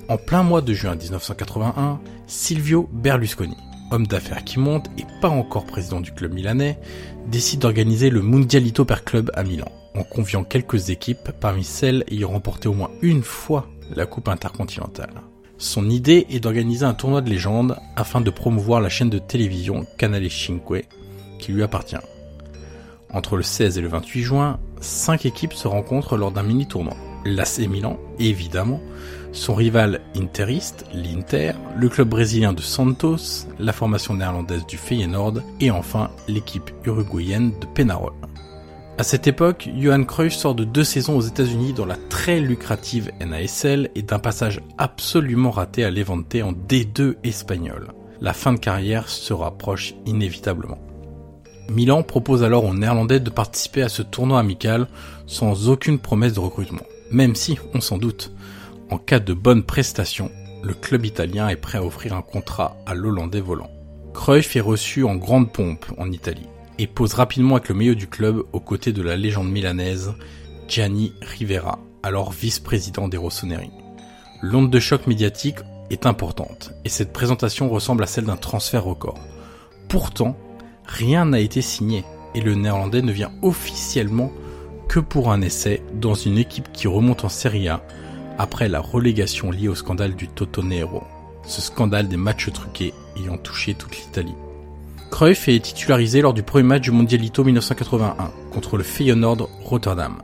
En 0.07 0.17
plein 0.17 0.43
mois 0.43 0.61
de 0.61 0.73
juin 0.73 0.95
1981, 0.95 1.99
Silvio 2.25 2.89
Berlusconi, 2.91 3.57
homme 3.91 4.07
d'affaires 4.07 4.43
qui 4.43 4.59
monte 4.59 4.87
et 4.97 5.05
pas 5.21 5.29
encore 5.29 5.65
président 5.65 6.01
du 6.01 6.11
club 6.11 6.33
milanais, 6.33 6.79
décide 7.27 7.59
d'organiser 7.59 8.09
le 8.09 8.21
Mundialito 8.21 8.85
per 8.85 9.03
Club 9.05 9.31
à 9.33 9.43
Milan, 9.43 9.71
en 9.95 10.03
conviant 10.03 10.43
quelques 10.43 10.89
équipes 10.89 11.31
parmi 11.39 11.63
celles 11.63 12.03
ayant 12.09 12.29
remporté 12.29 12.67
au 12.67 12.73
moins 12.73 12.91
une 13.01 13.23
fois 13.23 13.67
la 13.95 14.05
Coupe 14.05 14.27
intercontinentale. 14.27 15.21
Son 15.57 15.89
idée 15.89 16.25
est 16.29 16.39
d'organiser 16.39 16.85
un 16.85 16.93
tournoi 16.93 17.21
de 17.21 17.29
légende 17.29 17.77
afin 17.97 18.21
de 18.21 18.29
promouvoir 18.29 18.79
la 18.79 18.89
chaîne 18.89 19.09
de 19.09 19.19
télévision 19.19 19.85
Canale 19.97 20.29
5 20.29 20.61
qui 21.37 21.51
lui 21.51 21.63
appartient. 21.63 21.97
Entre 23.11 23.35
le 23.35 23.43
16 23.43 23.77
et 23.77 23.81
le 23.81 23.87
28 23.87 24.21
juin, 24.21 24.59
cinq 24.79 25.25
équipes 25.25 25.53
se 25.53 25.67
rencontrent 25.67 26.15
lors 26.15 26.31
d'un 26.31 26.43
mini-tournoi. 26.43 26.95
L'AC 27.25 27.67
Milan, 27.67 27.97
évidemment, 28.19 28.79
son 29.31 29.53
rival 29.53 30.01
interiste, 30.15 30.85
l'Inter, 30.93 31.53
le 31.77 31.89
club 31.89 32.09
brésilien 32.09 32.53
de 32.53 32.61
Santos, 32.61 33.47
la 33.59 33.73
formation 33.73 34.15
néerlandaise 34.15 34.65
du 34.65 34.77
Feyenoord 34.77 35.41
et 35.59 35.71
enfin 35.71 36.09
l'équipe 36.27 36.71
uruguayenne 36.85 37.51
de 37.59 37.65
Penarol. 37.67 38.13
À 38.97 39.03
cette 39.03 39.27
époque, 39.27 39.69
Johan 39.77 40.03
Cruyff 40.03 40.33
sort 40.33 40.55
de 40.55 40.65
deux 40.65 40.83
saisons 40.83 41.15
aux 41.15 41.21
États-Unis 41.21 41.71
dans 41.71 41.85
la 41.85 41.95
très 42.09 42.41
lucrative 42.41 43.11
NASL 43.25 43.91
et 43.95 44.01
d'un 44.01 44.19
passage 44.19 44.59
absolument 44.77 45.51
raté 45.51 45.85
à 45.85 45.91
Levante 45.91 46.35
en 46.35 46.51
D2 46.51 47.15
espagnol. 47.23 47.93
La 48.19 48.33
fin 48.33 48.51
de 48.51 48.59
carrière 48.59 49.07
se 49.07 49.31
rapproche 49.31 49.93
inévitablement. 50.05 50.79
Milan 51.69 52.03
propose 52.03 52.43
alors 52.43 52.65
aux 52.65 52.73
Néerlandais 52.73 53.21
de 53.21 53.29
participer 53.29 53.83
à 53.83 53.89
ce 53.89 54.01
tournoi 54.01 54.39
amical 54.39 54.87
sans 55.27 55.69
aucune 55.69 55.99
promesse 55.99 56.33
de 56.33 56.39
recrutement. 56.41 56.81
Même 57.11 57.35
si, 57.35 57.57
on 57.73 57.79
s'en 57.79 57.97
doute, 57.97 58.31
en 58.89 58.97
cas 58.97 59.19
de 59.19 59.33
bonne 59.33 59.63
prestation, 59.63 60.31
le 60.63 60.73
club 60.73 61.05
italien 61.05 61.47
est 61.47 61.55
prêt 61.55 61.77
à 61.77 61.83
offrir 61.83 62.15
un 62.15 62.21
contrat 62.21 62.77
à 62.85 62.95
l'Hollandais 62.95 63.39
volant. 63.39 63.69
Cruyff 64.13 64.55
est 64.55 64.61
reçu 64.61 65.03
en 65.03 65.15
grande 65.15 65.51
pompe 65.51 65.85
en 65.97 66.11
Italie 66.11 66.47
et 66.79 66.87
pose 66.87 67.13
rapidement 67.13 67.55
avec 67.55 67.69
le 67.69 67.75
milieu 67.75 67.95
du 67.95 68.07
club 68.07 68.43
aux 68.51 68.59
côtés 68.59 68.91
de 68.91 69.01
la 69.01 69.15
légende 69.15 69.51
milanaise 69.51 70.13
Gianni 70.67 71.13
Rivera, 71.21 71.79
alors 72.03 72.31
vice-président 72.31 73.07
des 73.07 73.17
Rossoneri. 73.17 73.69
L'onde 74.41 74.71
de 74.71 74.79
choc 74.79 75.05
médiatique 75.07 75.59
est 75.89 76.05
importante 76.05 76.73
et 76.83 76.89
cette 76.89 77.13
présentation 77.13 77.69
ressemble 77.69 78.03
à 78.03 78.07
celle 78.07 78.25
d'un 78.25 78.37
transfert 78.37 78.83
record. 78.83 79.19
Pourtant, 79.87 80.35
rien 80.85 81.25
n'a 81.25 81.39
été 81.39 81.61
signé 81.61 82.03
et 82.33 82.41
le 82.41 82.55
néerlandais 82.55 83.01
ne 83.01 83.11
vient 83.11 83.31
officiellement 83.41 84.31
que 84.87 84.99
pour 84.99 85.31
un 85.31 85.41
essai 85.41 85.83
dans 85.93 86.15
une 86.15 86.37
équipe 86.37 86.71
qui 86.71 86.87
remonte 86.87 87.23
en 87.23 87.29
Serie 87.29 87.67
A 87.67 87.83
après 88.39 88.69
la 88.69 88.79
relégation 88.79 89.51
liée 89.51 89.67
au 89.67 89.75
scandale 89.75 90.15
du 90.15 90.29
Toto 90.29 90.63
Nero, 90.63 91.03
ce 91.45 91.61
scandale 91.61 92.07
des 92.07 92.15
matchs 92.15 92.49
truqués 92.53 92.93
ayant 93.17 93.37
touché 93.37 93.73
toute 93.73 93.97
l'Italie. 93.97 94.33
Cruyff 95.11 95.49
est 95.49 95.59
titularisé 95.59 96.21
lors 96.21 96.33
du 96.33 96.41
premier 96.41 96.63
match 96.63 96.83
du 96.83 96.91
Mondialito 96.91 97.43
1981 97.43 98.31
contre 98.51 98.77
le 98.77 98.83
Feyenoord 98.83 99.49
Rotterdam. 99.61 100.21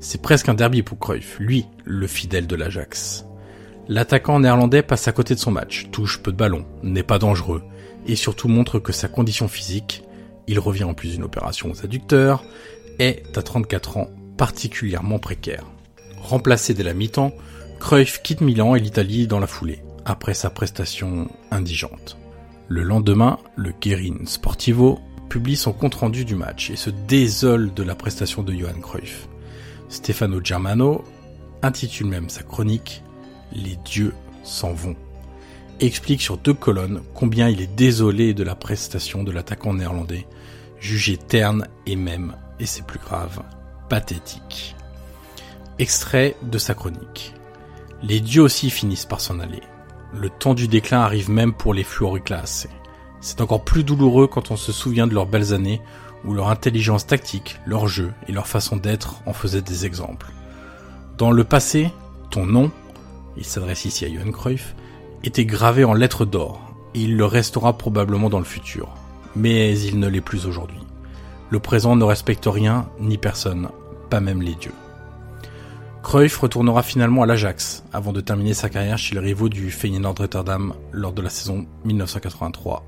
C'est 0.00 0.20
presque 0.20 0.50
un 0.50 0.54
derby 0.54 0.82
pour 0.82 0.98
Cruyff, 0.98 1.38
lui, 1.38 1.64
le 1.84 2.06
fidèle 2.06 2.46
de 2.46 2.56
l'Ajax. 2.56 3.24
L'attaquant 3.88 4.38
néerlandais 4.38 4.82
passe 4.82 5.08
à 5.08 5.12
côté 5.12 5.34
de 5.34 5.40
son 5.40 5.50
match, 5.50 5.86
touche 5.90 6.22
peu 6.22 6.32
de 6.32 6.36
ballons, 6.36 6.66
n'est 6.82 7.02
pas 7.02 7.18
dangereux, 7.18 7.62
et 8.06 8.16
surtout 8.16 8.48
montre 8.48 8.78
que 8.78 8.92
sa 8.92 9.08
condition 9.08 9.48
physique, 9.48 10.02
il 10.46 10.58
revient 10.58 10.84
en 10.84 10.92
plus 10.92 11.12
d'une 11.12 11.24
opération 11.24 11.70
aux 11.70 11.82
adducteurs, 11.82 12.44
est 12.98 13.22
à 13.34 13.42
34 13.42 13.96
ans 13.96 14.10
particulièrement 14.36 15.18
précaire. 15.18 15.64
Remplacé 16.20 16.74
dès 16.74 16.82
la 16.82 16.92
mi-temps, 16.92 17.32
Cruyff 17.80 18.22
quitte 18.22 18.40
Milan 18.40 18.74
et 18.74 18.80
l'Italie 18.80 19.26
dans 19.26 19.38
la 19.38 19.46
foulée, 19.46 19.82
après 20.04 20.34
sa 20.34 20.50
prestation 20.50 21.28
indigente. 21.50 22.16
Le 22.68 22.82
lendemain, 22.82 23.38
le 23.54 23.72
Guerin 23.80 24.26
Sportivo 24.26 24.98
publie 25.28 25.56
son 25.56 25.72
compte-rendu 25.72 26.24
du 26.24 26.34
match 26.34 26.70
et 26.70 26.76
se 26.76 26.90
désole 26.90 27.72
de 27.74 27.82
la 27.82 27.94
prestation 27.94 28.42
de 28.42 28.52
Johan 28.52 28.80
Cruyff. 28.80 29.28
Stefano 29.88 30.40
Germano 30.42 31.04
intitule 31.62 32.08
même 32.08 32.28
sa 32.28 32.42
chronique 32.42 33.02
Les 33.52 33.76
dieux 33.84 34.14
s'en 34.42 34.72
vont 34.72 34.96
et 35.80 35.86
explique 35.86 36.22
sur 36.22 36.38
deux 36.38 36.54
colonnes 36.54 37.02
combien 37.14 37.48
il 37.48 37.60
est 37.60 37.74
désolé 37.74 38.34
de 38.34 38.42
la 38.42 38.54
prestation 38.54 39.22
de 39.22 39.32
l'attaquant 39.32 39.74
néerlandais, 39.74 40.26
jugé 40.80 41.16
terne 41.16 41.68
et 41.86 41.96
même, 41.96 42.34
et 42.58 42.66
c'est 42.66 42.86
plus 42.86 42.98
grave, 42.98 43.42
pathétique. 43.88 44.74
Extrait 45.78 46.36
de 46.42 46.58
sa 46.58 46.74
chronique. 46.74 47.35
Les 48.02 48.20
dieux 48.20 48.42
aussi 48.42 48.70
finissent 48.70 49.06
par 49.06 49.20
s'en 49.20 49.40
aller. 49.40 49.62
Le 50.14 50.30
temps 50.30 50.54
du 50.54 50.68
déclin 50.68 51.00
arrive 51.00 51.30
même 51.30 51.52
pour 51.52 51.74
les 51.74 51.84
fluoriclassés. 51.84 52.70
C'est 53.20 53.40
encore 53.40 53.64
plus 53.64 53.84
douloureux 53.84 54.26
quand 54.26 54.50
on 54.50 54.56
se 54.56 54.72
souvient 54.72 55.06
de 55.06 55.14
leurs 55.14 55.26
belles 55.26 55.52
années 55.52 55.80
où 56.24 56.34
leur 56.34 56.48
intelligence 56.48 57.06
tactique, 57.06 57.60
leur 57.66 57.88
jeu 57.88 58.12
et 58.28 58.32
leur 58.32 58.46
façon 58.46 58.76
d'être 58.76 59.22
en 59.26 59.32
faisaient 59.32 59.62
des 59.62 59.86
exemples. 59.86 60.30
Dans 61.18 61.30
le 61.30 61.44
passé, 61.44 61.90
ton 62.30 62.46
nom, 62.46 62.70
il 63.36 63.44
s'adresse 63.44 63.84
ici 63.84 64.04
à 64.04 64.12
Johan 64.12 64.32
Cruyff, 64.32 64.74
était 65.24 65.46
gravé 65.46 65.84
en 65.84 65.94
lettres 65.94 66.24
d'or, 66.24 66.60
et 66.94 67.00
il 67.00 67.16
le 67.16 67.24
restera 67.24 67.76
probablement 67.76 68.28
dans 68.28 68.38
le 68.38 68.44
futur. 68.44 68.94
Mais 69.34 69.78
il 69.78 69.98
ne 69.98 70.08
l'est 70.08 70.20
plus 70.20 70.46
aujourd'hui. 70.46 70.80
Le 71.50 71.60
présent 71.60 71.96
ne 71.96 72.04
respecte 72.04 72.46
rien 72.46 72.88
ni 73.00 73.18
personne, 73.18 73.68
pas 74.10 74.20
même 74.20 74.42
les 74.42 74.54
dieux. 74.54 74.72
Cruyff 76.06 76.38
retournera 76.38 76.82
finalement 76.84 77.24
à 77.24 77.26
l'Ajax 77.26 77.82
avant 77.92 78.12
de 78.12 78.20
terminer 78.20 78.54
sa 78.54 78.68
carrière 78.68 78.96
chez 78.96 79.16
les 79.16 79.20
rivaux 79.20 79.48
du 79.48 79.72
Feyenoord 79.72 80.14
Rotterdam 80.16 80.72
lors 80.92 81.12
de 81.12 81.20
la 81.20 81.28
saison 81.28 81.66
1983-1984. 81.84 82.82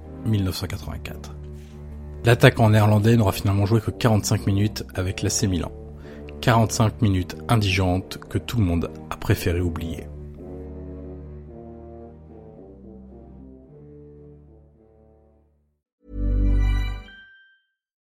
L'attaquant 2.25 2.71
néerlandais 2.71 3.17
n'aura 3.17 3.33
finalement 3.33 3.67
joué 3.67 3.81
que 3.81 3.91
45 3.91 4.47
minutes 4.47 4.85
avec 4.95 5.23
l'AC 5.23 5.49
Milan. 5.49 5.73
45 6.43 7.03
minutes 7.03 7.37
indigentes 7.49 8.21
que 8.31 8.39
tout 8.39 8.59
le 8.59 8.65
monde 8.65 8.89
a 9.11 9.17
préféré 9.17 9.61
oublier. 9.61 10.07